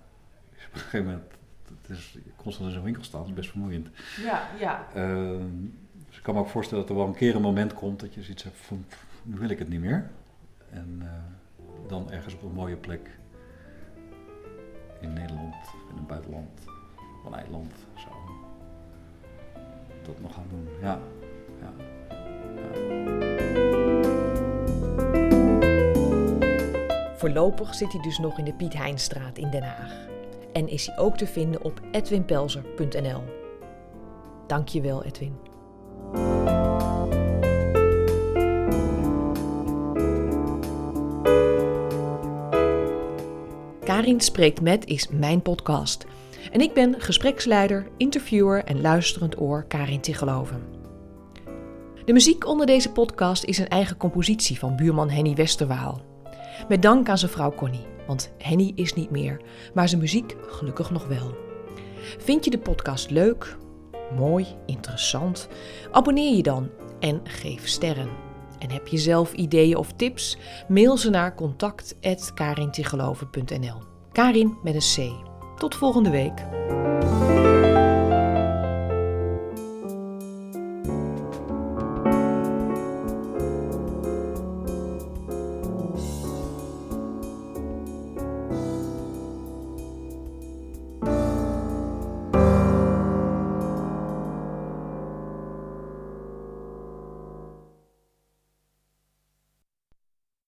is 0.56 0.66
op 0.68 0.74
een 0.74 0.80
gegeven 0.80 1.06
moment... 1.06 1.24
Het 1.82 1.96
is 1.96 2.18
constant 2.36 2.68
in 2.68 2.74
zo'n 2.74 2.84
winkel 2.84 3.02
staan, 3.04 3.20
dat 3.20 3.28
is 3.28 3.34
best 3.34 3.50
vermoeiend. 3.50 3.88
Ja, 4.22 4.48
ja. 4.58 4.86
Ehm, 4.94 5.46
dus 6.08 6.16
ik 6.16 6.22
kan 6.22 6.34
me 6.34 6.40
ook 6.40 6.48
voorstellen 6.48 6.82
dat 6.86 6.92
er 6.92 6.98
wel 6.98 7.06
een 7.08 7.14
keer 7.18 7.34
een 7.36 7.42
moment 7.42 7.74
komt 7.74 8.00
dat 8.00 8.14
je 8.14 8.22
zoiets 8.22 8.42
hebt 8.42 8.56
van, 8.56 8.84
"Pff, 8.88 9.06
nu 9.22 9.38
wil 9.38 9.48
ik 9.48 9.58
het 9.58 9.68
niet 9.68 9.80
meer. 9.80 10.10
En 10.70 10.96
eh, 11.00 11.08
dan 11.88 12.10
ergens 12.10 12.34
op 12.34 12.42
een 12.42 12.52
mooie 12.52 12.76
plek 12.76 13.18
in 15.00 15.12
Nederland, 15.12 15.54
in 15.90 15.96
het 15.96 16.06
buitenland, 16.06 16.60
op 17.24 17.32
een 17.32 17.38
eiland, 17.38 17.72
zo. 17.96 18.13
Dat 20.06 20.20
nog 20.20 20.34
gaan 20.34 20.46
doen, 20.50 20.68
ja. 20.80 20.98
ja. 21.60 21.72
Voorlopig 27.16 27.74
zit 27.74 27.92
hij 27.92 28.02
dus 28.02 28.18
nog 28.18 28.38
in 28.38 28.44
de 28.44 28.54
Piet 28.54 28.74
Heinstraat 28.74 29.38
in 29.38 29.50
Den 29.50 29.62
Haag. 29.62 30.06
En 30.52 30.68
is 30.68 30.86
hij 30.86 30.98
ook 30.98 31.16
te 31.16 31.26
vinden 31.26 31.62
op 31.62 31.80
edwinpelzer.nl. 31.90 33.22
Dankjewel 34.46 35.04
Edwin. 35.04 35.36
Karin 43.84 44.20
Spreekt 44.20 44.60
Met 44.60 44.84
is 44.86 45.08
mijn 45.08 45.42
podcast. 45.42 46.06
En 46.54 46.60
ik 46.60 46.72
ben 46.72 47.00
gespreksleider, 47.00 47.86
interviewer 47.96 48.64
en 48.64 48.80
luisterend 48.80 49.40
oor 49.40 49.64
Karin 49.64 50.00
Tigeloven. 50.00 50.62
De 52.04 52.12
muziek 52.12 52.46
onder 52.46 52.66
deze 52.66 52.92
podcast 52.92 53.44
is 53.44 53.58
een 53.58 53.68
eigen 53.68 53.96
compositie 53.96 54.58
van 54.58 54.76
buurman 54.76 55.10
Henny 55.10 55.34
Westerwaal. 55.34 56.00
Met 56.68 56.82
dank 56.82 57.08
aan 57.08 57.18
zijn 57.18 57.30
vrouw 57.30 57.54
Connie, 57.54 57.86
want 58.06 58.32
Henny 58.38 58.72
is 58.74 58.94
niet 58.94 59.10
meer, 59.10 59.40
maar 59.74 59.88
zijn 59.88 60.00
muziek 60.00 60.36
gelukkig 60.46 60.90
nog 60.90 61.06
wel. 61.06 61.34
Vind 62.18 62.44
je 62.44 62.50
de 62.50 62.58
podcast 62.58 63.10
leuk, 63.10 63.56
mooi, 64.16 64.46
interessant? 64.66 65.48
Abonneer 65.90 66.36
je 66.36 66.42
dan 66.42 66.70
en 67.00 67.20
geef 67.24 67.68
sterren. 67.68 68.08
En 68.58 68.70
heb 68.70 68.86
je 68.86 68.98
zelf 68.98 69.32
ideeën 69.32 69.76
of 69.76 69.92
tips? 69.92 70.38
Mail 70.68 70.96
ze 70.96 71.10
naar 71.10 71.34
contact.karintigeloven.nl 71.34 73.82
Karin 74.12 74.58
met 74.62 74.74
een 74.74 74.80
C. 74.80 75.23
Tot 75.58 75.74
volgende 75.74 76.10
week. 76.10 76.44